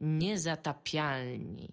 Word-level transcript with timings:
Niezatapialni. 0.00 1.68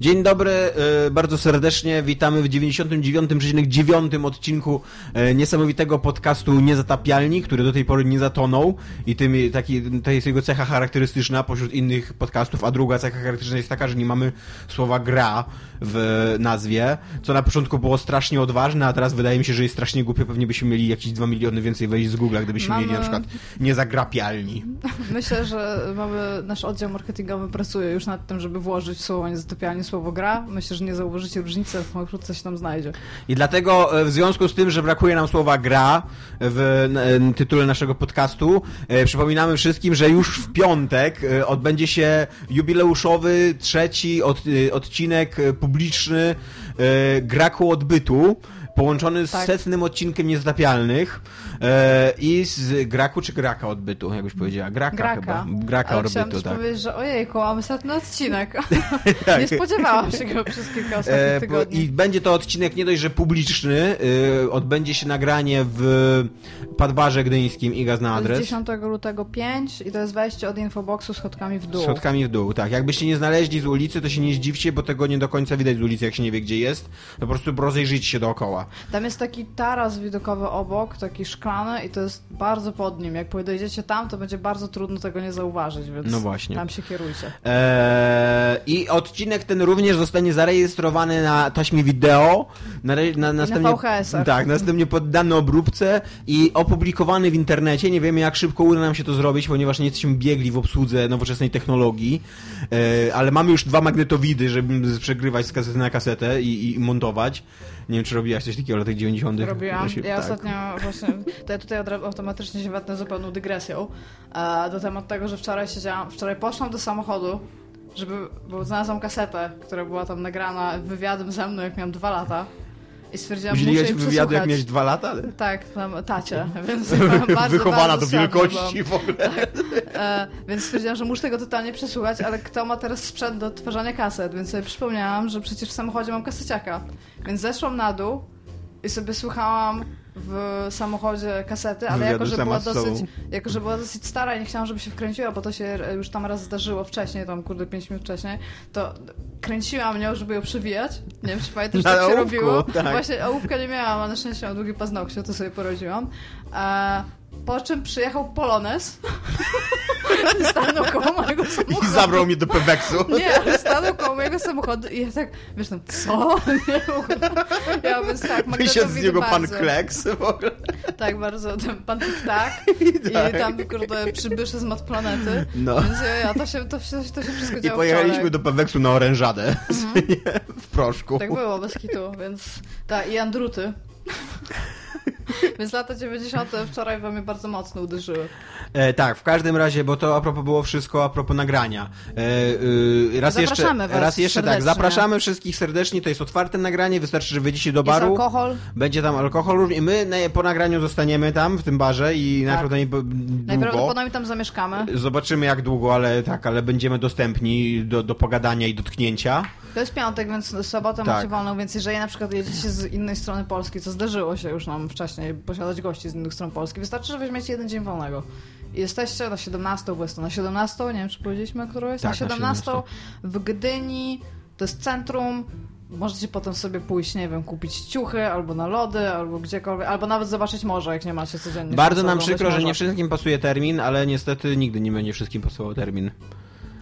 Dzień 0.00 0.22
dobry, 0.22 0.50
e, 0.50 1.10
bardzo 1.10 1.38
serdecznie 1.38 2.02
witamy 2.02 2.42
w 2.42 2.48
99,9 2.48 4.26
odcinku 4.26 4.80
e, 5.14 5.34
niesamowitego 5.34 5.98
podcastu 5.98 6.60
Niezatapialni, 6.60 7.42
który 7.42 7.64
do 7.64 7.72
tej 7.72 7.84
pory 7.84 8.04
nie 8.04 8.18
zatonął 8.18 8.76
i 9.06 9.16
tym, 9.16 9.34
taki, 9.52 9.82
to 9.82 10.10
jest 10.10 10.26
jego 10.26 10.42
cecha 10.42 10.64
charakterystyczna 10.64 11.42
pośród 11.42 11.72
innych 11.72 12.12
podcastów, 12.12 12.64
a 12.64 12.70
druga 12.70 12.98
cecha 12.98 13.16
charakterystyczna 13.18 13.56
jest 13.56 13.68
taka, 13.68 13.88
że 13.88 13.94
nie 13.94 14.06
mamy 14.06 14.32
słowa 14.68 14.98
gra 14.98 15.44
w 15.80 16.36
nazwie, 16.38 16.98
co 17.22 17.34
na 17.34 17.42
początku 17.42 17.78
było 17.78 17.98
strasznie 17.98 18.40
odważne, 18.40 18.86
a 18.86 18.92
teraz 18.92 19.14
wydaje 19.14 19.38
mi 19.38 19.44
się, 19.44 19.54
że 19.54 19.62
jest 19.62 19.74
strasznie 19.74 20.04
głupie, 20.04 20.24
pewnie 20.24 20.46
byśmy 20.46 20.68
mieli 20.68 20.88
jakieś 20.88 21.12
2 21.12 21.26
miliony 21.26 21.62
więcej 21.62 21.88
wejść 21.88 22.10
z 22.10 22.16
Google, 22.16 22.36
gdybyśmy 22.42 22.68
Mamy- 22.68 22.82
mieli 22.82 22.94
na 22.94 23.00
przykład 23.00 23.22
Niezagrapialni. 23.60 24.64
Myślę, 25.10 25.44
że 25.44 25.92
mamy, 25.96 26.42
nasz 26.44 26.64
oddział 26.64 26.90
marketingowy 26.90 27.48
pracuje 27.48 27.90
już 27.90 28.06
nad 28.06 28.26
tym, 28.26 28.40
żeby 28.40 28.60
włożyć 28.60 29.00
słowo 29.00 29.28
niezatopialnie 29.74 29.84
słowo 29.84 30.12
gra. 30.12 30.46
Myślę, 30.48 30.76
że 30.76 30.84
nie 30.84 30.94
zauważycie 30.94 31.40
różnicy, 31.40 31.78
a 31.78 32.04
wkrótce 32.04 32.34
się 32.34 32.42
tam 32.42 32.58
znajdzie. 32.58 32.92
I 33.28 33.34
dlatego 33.34 34.00
e, 34.00 34.04
w 34.04 34.10
związku 34.10 34.48
z 34.48 34.54
tym, 34.54 34.70
że 34.70 34.82
brakuje 34.82 35.14
nam 35.14 35.28
słowa 35.28 35.58
gra 35.58 36.02
w 36.40 36.88
e, 37.30 37.34
tytule 37.34 37.66
naszego 37.66 37.94
podcastu, 37.94 38.62
e, 38.88 39.04
przypominamy 39.04 39.56
wszystkim, 39.56 39.94
że 39.94 40.10
już 40.10 40.38
w 40.38 40.52
piątek 40.52 41.20
odbędzie 41.46 41.86
się 41.86 42.26
jubileuszowy 42.50 43.54
trzeci 43.58 44.22
od, 44.22 44.42
odcinek 44.72 45.36
publiczny 45.60 46.34
Graku 47.22 47.70
Odbytu. 47.70 48.36
Połączony 48.74 49.26
z 49.26 49.30
Tak. 49.30 49.46
setnym 49.46 49.82
odcinkiem 49.82 50.26
Niezatapialnych 50.26 51.20
e, 51.60 52.12
i 52.18 52.44
z 52.44 52.88
Graku 52.88 53.20
czy 53.20 53.32
Graka 53.32 53.68
Odbytu, 53.68 54.14
jakbyś 54.14 54.34
powiedziała? 54.34 54.70
Graka, 54.70 54.96
Graka. 54.96 55.20
chyba. 55.20 55.46
Graka 55.48 55.90
Ale 55.90 55.98
Odbytu, 55.98 56.30
też 56.30 56.42
tak. 56.42 56.56
powiedzieć, 56.56 56.80
że 56.82 56.94
ojejku, 56.96 57.38
mamy 57.38 57.62
setny 57.62 57.94
odcinek. 57.94 58.54
Tak. 59.26 59.40
Nie 59.40 59.48
spodziewałam 59.48 60.10
się 60.12 60.24
go 60.24 60.44
przez 60.44 60.68
kilka 60.68 60.96
ostatnich 60.98 61.22
E, 61.24 61.40
tygodni. 61.40 61.80
I 61.80 61.88
będzie 61.88 62.20
to 62.20 62.32
odcinek 62.32 62.76
nie 62.76 62.84
dość, 62.84 63.00
że 63.00 63.10
publiczny. 63.10 63.96
y, 64.44 64.50
odbędzie 64.50 64.94
się 64.94 65.08
nagranie 65.08 65.64
w 65.68 66.24
Padbarze 66.76 67.24
Gdyńskim. 67.24 67.74
Iga 67.74 67.96
zna 67.96 68.08
To 68.08 68.14
jest 68.14 68.24
adres. 68.30 68.40
10 68.48 68.68
lutego 68.82 69.24
5 69.24 69.80
i 69.80 69.92
to 69.92 69.98
jest 69.98 70.14
wejście 70.14 70.48
od 70.48 70.58
infoboxu 70.58 71.14
schodkami 71.14 71.58
w 71.58 71.66
dół. 71.66 71.82
Schodkami 71.82 72.24
w 72.26 72.28
dół, 72.28 72.52
tak. 72.54 72.72
Jakbyście 72.72 73.06
nie 73.06 73.16
znaleźli 73.16 73.60
z 73.60 73.66
ulicy, 73.66 74.00
to 74.00 74.08
się 74.08 74.20
nie 74.20 74.34
zdziwcie, 74.34 74.72
bo 74.72 74.82
tego 74.82 75.06
nie 75.06 75.18
do 75.18 75.28
końca 75.28 75.56
widać 75.56 75.76
z 75.76 75.82
ulicy, 75.82 76.04
jak 76.04 76.14
się 76.14 76.22
nie 76.22 76.30
wie, 76.32 76.40
gdzie 76.40 76.58
jest. 76.58 76.84
To 77.14 77.20
po 77.20 77.26
prostu 77.26 77.52
rozejrzyjcie 77.56 78.06
się 78.06 78.20
dookoła. 78.20 78.63
Tam 78.92 79.04
jest 79.04 79.18
taki 79.18 79.44
taras 79.44 79.98
widokowy 79.98 80.48
obok, 80.48 80.96
taki 80.96 81.24
szklany 81.24 81.84
i 81.84 81.90
to 81.90 82.00
jest 82.00 82.24
bardzo 82.30 82.72
pod 82.72 83.00
nim. 83.00 83.14
Jak 83.14 83.28
podejdziecie 83.28 83.82
tam, 83.82 84.08
to 84.08 84.18
będzie 84.18 84.38
bardzo 84.38 84.68
trudno 84.68 85.00
tego 85.00 85.20
nie 85.20 85.32
zauważyć, 85.32 85.90
więc 85.90 86.12
No 86.12 86.20
właśnie. 86.20 86.56
tam 86.56 86.68
się 86.68 86.82
kierujcie. 86.82 87.32
Eee, 87.44 88.58
I 88.66 88.88
odcinek 88.88 89.44
ten 89.44 89.62
również 89.62 89.96
zostanie 89.96 90.32
zarejestrowany 90.32 91.22
na 91.22 91.50
taśmie 91.50 91.84
wideo. 91.84 92.46
Na, 92.84 92.94
na, 93.16 93.32
następnie, 93.32 93.70
VHS-ach. 93.70 94.26
Tak, 94.26 94.46
następnie 94.46 94.86
poddany 94.86 95.34
obróbce 95.34 96.00
i 96.26 96.50
opublikowany 96.54 97.30
w 97.30 97.34
internecie. 97.34 97.90
Nie 97.90 98.00
wiemy, 98.00 98.20
jak 98.20 98.36
szybko 98.36 98.64
uda 98.64 98.80
nam 98.80 98.94
się 98.94 99.04
to 99.04 99.14
zrobić, 99.14 99.48
ponieważ 99.48 99.78
nie 99.78 99.84
jesteśmy 99.84 100.14
biegli 100.14 100.50
w 100.50 100.58
obsłudze 100.58 101.08
nowoczesnej 101.08 101.50
technologii. 101.50 102.22
Eee, 102.70 103.10
ale 103.10 103.30
mamy 103.30 103.50
już 103.50 103.64
dwa 103.64 103.80
magnetowidy, 103.80 104.48
żeby 104.50 104.98
przegrywać 104.98 105.46
z 105.46 105.52
kasety 105.52 105.78
na 105.78 105.90
kasetę 105.90 106.42
i, 106.42 106.74
i 106.74 106.78
montować. 106.78 107.42
Nie 107.88 107.96
wiem, 107.98 108.04
czy 108.04 108.14
robiłaś 108.14 108.44
coś 108.44 108.56
takiego 108.56 108.76
w 108.76 108.78
latach 108.78 108.94
90. 108.94 109.40
Robiłam. 109.40 109.88
Się- 109.88 110.00
Ja 110.00 110.14
tak. 110.16 110.24
ostatnio 110.24 110.50
właśnie, 110.82 111.08
to 111.46 111.52
ja 111.52 111.58
tutaj 111.58 111.78
automatycznie 112.04 112.62
się 112.62 112.70
wetnę 112.70 112.96
zupełną 112.96 113.30
dygresją 113.30 113.86
do 114.72 114.80
tematu 114.80 115.08
tego, 115.08 115.28
że 115.28 115.36
wczoraj 115.36 115.68
siedziałam, 115.68 116.10
wczoraj 116.10 116.36
poszłam 116.36 116.70
do 116.70 116.78
samochodu, 116.78 117.40
żeby, 117.96 118.28
bo 118.48 118.64
znalazłam 118.64 119.00
kasetę, 119.00 119.50
która 119.60 119.84
była 119.84 120.04
tam 120.06 120.22
nagrana 120.22 120.78
wywiadem 120.78 121.32
ze 121.32 121.48
mną, 121.48 121.62
jak 121.62 121.76
miałam 121.76 121.92
dwa 121.92 122.10
lata 122.10 122.46
i 123.14 123.18
stwierdziłam, 123.18 123.56
muszę 123.56 123.62
Udzieliłaś 123.62 123.88
jej 123.88 123.98
wywiadu, 123.98 124.34
jak 124.34 124.46
miałeś 124.46 124.64
dwa 124.64 124.82
lata? 124.82 125.14
Tak, 125.36 125.64
tam 125.64 126.04
tacie, 126.04 126.46
więc 126.68 126.94
bardzo, 127.34 127.48
Wychowana 127.48 127.88
bardzo 127.88 128.06
do 128.06 128.12
wielkości 128.12 128.82
w 128.82 128.92
ogóle. 128.92 129.30
E, 129.94 130.26
więc 130.48 130.64
stwierdziłam, 130.64 130.96
że 130.96 131.04
muszę 131.04 131.22
tego 131.22 131.38
totalnie 131.38 131.72
przesłuchać, 131.72 132.20
ale 132.20 132.38
kto 132.38 132.64
ma 132.64 132.76
teraz 132.76 133.04
sprzęt 133.04 133.38
do 133.38 133.46
odtwarzania 133.46 133.92
kaset? 133.92 134.34
Więc 134.34 134.50
sobie 134.50 134.62
przypomniałam, 134.62 135.28
że 135.28 135.40
przecież 135.40 135.68
w 135.68 135.72
samochodzie 135.72 136.12
mam 136.12 136.22
kaseciaka. 136.22 136.80
Więc 137.26 137.40
zeszłam 137.40 137.76
na 137.76 137.92
dół 137.92 138.24
i 138.82 138.88
sobie 138.88 139.14
słuchałam 139.14 139.84
w 140.16 140.66
samochodzie 140.70 141.44
kasety, 141.48 141.88
ale 141.88 142.06
jako 142.12 142.26
że, 142.26 142.36
była 142.44 142.60
dosyć, 142.60 143.08
jako, 143.30 143.50
że 143.50 143.60
była 143.60 143.76
dosyć 143.78 144.06
stara 144.06 144.34
i 144.36 144.40
nie 144.40 144.46
chciałam, 144.46 144.66
żeby 144.66 144.80
się 144.80 144.90
wkręciła, 144.90 145.32
bo 145.32 145.40
to 145.42 145.52
się 145.52 145.78
już 145.96 146.08
tam 146.08 146.26
raz 146.26 146.42
zdarzyło 146.44 146.84
wcześniej, 146.84 147.26
tam 147.26 147.42
kurde 147.42 147.66
5 147.66 147.90
minut 147.90 148.04
wcześniej, 148.04 148.38
to 148.72 148.94
kręciłam 149.40 150.00
nią, 150.00 150.14
żeby 150.14 150.34
ją 150.34 150.40
przewijać. 150.42 150.92
Nie 151.22 151.28
wiem, 151.28 151.40
czy 151.40 151.52
pamiętasz, 151.52 151.84
Na 151.84 151.90
tak 151.90 152.00
się 152.00 152.04
ołówku, 152.06 152.24
robiło. 152.24 152.62
tak. 152.62 152.90
Właśnie 152.90 153.26
ołówka 153.26 153.56
nie 153.58 153.68
miałam, 153.68 154.00
a 154.00 154.08
na 154.08 154.16
szczęście 154.16 154.46
mam 154.46 154.54
długie 154.56 154.74
paznokcie, 154.74 155.22
to 155.22 155.34
sobie 155.34 155.50
porodziłam. 155.50 156.10
E, 156.54 157.04
po 157.46 157.60
czym 157.60 157.82
przyjechał 157.82 158.32
Polones. 158.32 158.98
stanął 160.50 160.84
koło 160.84 161.22
mojego 161.22 161.44
I 161.44 161.46
samochodu. 161.46 161.92
zabrał 161.92 162.26
mnie 162.26 162.36
do 162.36 162.46
Peweksu. 162.46 163.04
Nie, 163.18 163.40
ale 163.40 163.58
stanął 163.58 163.94
koło 163.94 164.16
mojego 164.16 164.38
samochodu 164.38 164.88
i 164.88 165.00
ja 165.00 165.12
tak, 165.12 165.28
wiesz 165.56 165.68
tam, 165.68 165.80
co? 165.84 166.36
Nie, 166.68 166.80
ja 167.90 168.02
więc 168.02 168.20
tak, 168.20 168.50
Wysiadł 168.50 168.88
z 168.88 168.96
niego 168.96 169.20
pan 169.20 169.42
bardzo. 169.42 169.58
Kleks 169.58 170.04
w 170.04 170.22
ogóle. 170.22 170.50
Tak, 170.96 171.18
bardzo, 171.18 171.56
ten 171.56 171.76
pan 171.76 172.00
tak. 172.26 172.62
I 172.80 173.10
tam, 173.38 173.58
kurde, 173.64 174.12
przybysze 174.12 174.58
z 174.58 174.64
mat 174.64 174.82
planety. 174.82 175.46
No. 175.54 175.82
Więc 175.82 175.96
ja, 176.22 176.34
to, 176.34 176.46
się, 176.46 176.64
to, 176.64 176.80
się, 176.80 176.96
to 177.14 177.22
się 177.22 177.32
wszystko 177.32 177.58
I 177.58 177.60
działo 177.60 177.76
pojechaliśmy 177.76 178.14
wczoraj. 178.14 178.30
do 178.30 178.38
Peweksu 178.38 178.78
na 178.78 178.90
orężadę. 178.90 179.56
w 180.60 180.66
proszku. 180.66 181.18
Tak 181.18 181.34
było, 181.34 181.58
bez 181.58 181.74
kitu, 181.74 182.12
więc... 182.18 182.44
Tak, 182.86 183.10
i 183.10 183.18
Andruty. 183.18 183.72
Więc 185.58 185.72
lata 185.72 185.94
90. 185.94 186.50
wczoraj 186.72 187.00
we 187.00 187.12
mnie 187.12 187.22
bardzo 187.22 187.48
mocno 187.48 187.82
uderzyły. 187.82 188.28
E, 188.72 188.94
tak, 188.94 189.18
w 189.18 189.22
każdym 189.22 189.56
razie, 189.56 189.84
bo 189.84 189.96
to 189.96 190.16
a 190.16 190.20
propos 190.20 190.44
było 190.44 190.62
wszystko 190.62 191.04
a 191.04 191.08
propos 191.08 191.36
nagrania. 191.36 191.90
E, 192.16 192.20
y, 192.20 193.20
raz 193.20 193.36
jeszcze, 193.38 193.56
Zapraszamy 193.56 193.88
was 193.88 194.00
raz 194.00 194.18
jeszcze 194.18 194.42
tak, 194.42 194.62
zapraszamy 194.62 195.20
wszystkich 195.20 195.56
serdecznie, 195.56 196.00
to 196.02 196.08
jest 196.08 196.22
otwarte 196.22 196.58
nagranie, 196.58 197.00
wystarczy, 197.00 197.34
że 197.34 197.40
wejdziecie 197.40 197.72
do 197.72 197.80
Jest 197.80 197.86
baru. 197.86 198.06
alkohol. 198.12 198.56
Będzie 198.76 199.02
tam 199.02 199.16
alkohol 199.16 199.70
i 199.70 199.80
my 199.80 200.06
po 200.32 200.42
nagraniu 200.42 200.80
zostaniemy 200.80 201.32
tam, 201.32 201.56
w 201.58 201.62
tym 201.62 201.78
barze 201.78 202.14
i 202.14 202.44
Tak. 202.46 202.46
najprawdopodobniej 202.46 202.86
po- 202.86 203.02
długo. 203.02 203.44
Najprawdopodobniej 203.46 204.10
tam 204.10 204.26
zamieszkamy. 204.26 204.86
Zobaczymy 204.94 205.46
jak 205.46 205.62
długo, 205.62 205.94
ale 205.94 206.22
tak, 206.22 206.46
ale 206.46 206.62
będziemy 206.62 206.98
dostępni 206.98 207.84
do, 207.84 208.02
do 208.02 208.14
pogadania 208.14 208.66
i 208.66 208.74
dotknięcia. 208.74 209.42
To 209.74 209.80
jest 209.80 209.94
piątek, 209.94 210.28
więc 210.28 210.66
sobotę 210.66 210.96
Tak. 210.96 211.06
macie 211.06 211.28
wolną, 211.28 211.58
więc 211.58 211.74
jeżeli 211.74 211.98
na 211.98 212.06
przykład 212.06 212.32
jedziecie 212.32 212.70
z 212.70 212.92
innej 212.92 213.16
strony 213.16 213.44
Polski, 213.44 213.80
co 213.80 213.90
zdarzyło 213.90 214.36
się 214.36 214.50
już 214.50 214.66
nam 214.66 214.88
wcześniej 214.88 215.23
posiadać 215.34 215.80
gości 215.80 216.10
z 216.10 216.14
innych 216.14 216.34
stron 216.34 216.50
Polski, 216.50 216.80
wystarczy, 216.80 217.12
że 217.12 217.18
weźmiecie 217.18 217.52
jeden 217.52 217.68
dzień 217.68 217.84
wolnego. 217.84 218.22
Jesteście 218.74 219.28
na 219.28 219.36
17, 219.36 219.94
bo 219.94 220.02
jest 220.02 220.16
to 220.16 220.22
na 220.22 220.30
17, 220.30 220.84
nie 220.84 220.92
wiem 220.92 221.08
czy 221.08 221.22
powiedzieliśmy, 221.22 221.68
którą 221.68 221.92
jest, 221.92 222.02
Tak, 222.02 222.20
na 222.20 222.26
na 222.26 222.34
17 222.34 222.64
17. 222.64 222.92
w 223.24 223.38
Gdyni, 223.38 224.20
to 224.56 224.64
jest 224.64 224.82
centrum, 224.82 225.44
możecie 225.90 226.28
potem 226.28 226.54
sobie 226.54 226.80
pójść, 226.80 227.14
nie 227.14 227.28
wiem, 227.28 227.42
kupić 227.42 227.80
ciuchy, 227.80 228.26
albo 228.26 228.54
na 228.54 228.66
lody, 228.66 229.08
albo 229.08 229.38
gdziekolwiek, 229.38 229.88
albo 229.88 230.06
nawet 230.06 230.28
zobaczyć 230.28 230.64
morze, 230.64 230.92
jak 230.92 231.04
nie 231.04 231.14
macie 231.14 231.38
codziennie. 231.38 231.76
Bardzo 231.76 232.02
nam 232.02 232.18
przykro, 232.18 232.50
że 232.50 232.62
nie 232.62 232.74
wszystkim 232.74 233.08
pasuje 233.08 233.38
termin, 233.38 233.80
ale 233.80 234.06
niestety 234.06 234.56
nigdy 234.56 234.80
nie 234.80 234.92
będzie 234.92 235.12
wszystkim 235.12 235.42
pasował 235.42 235.74
termin. 235.74 236.10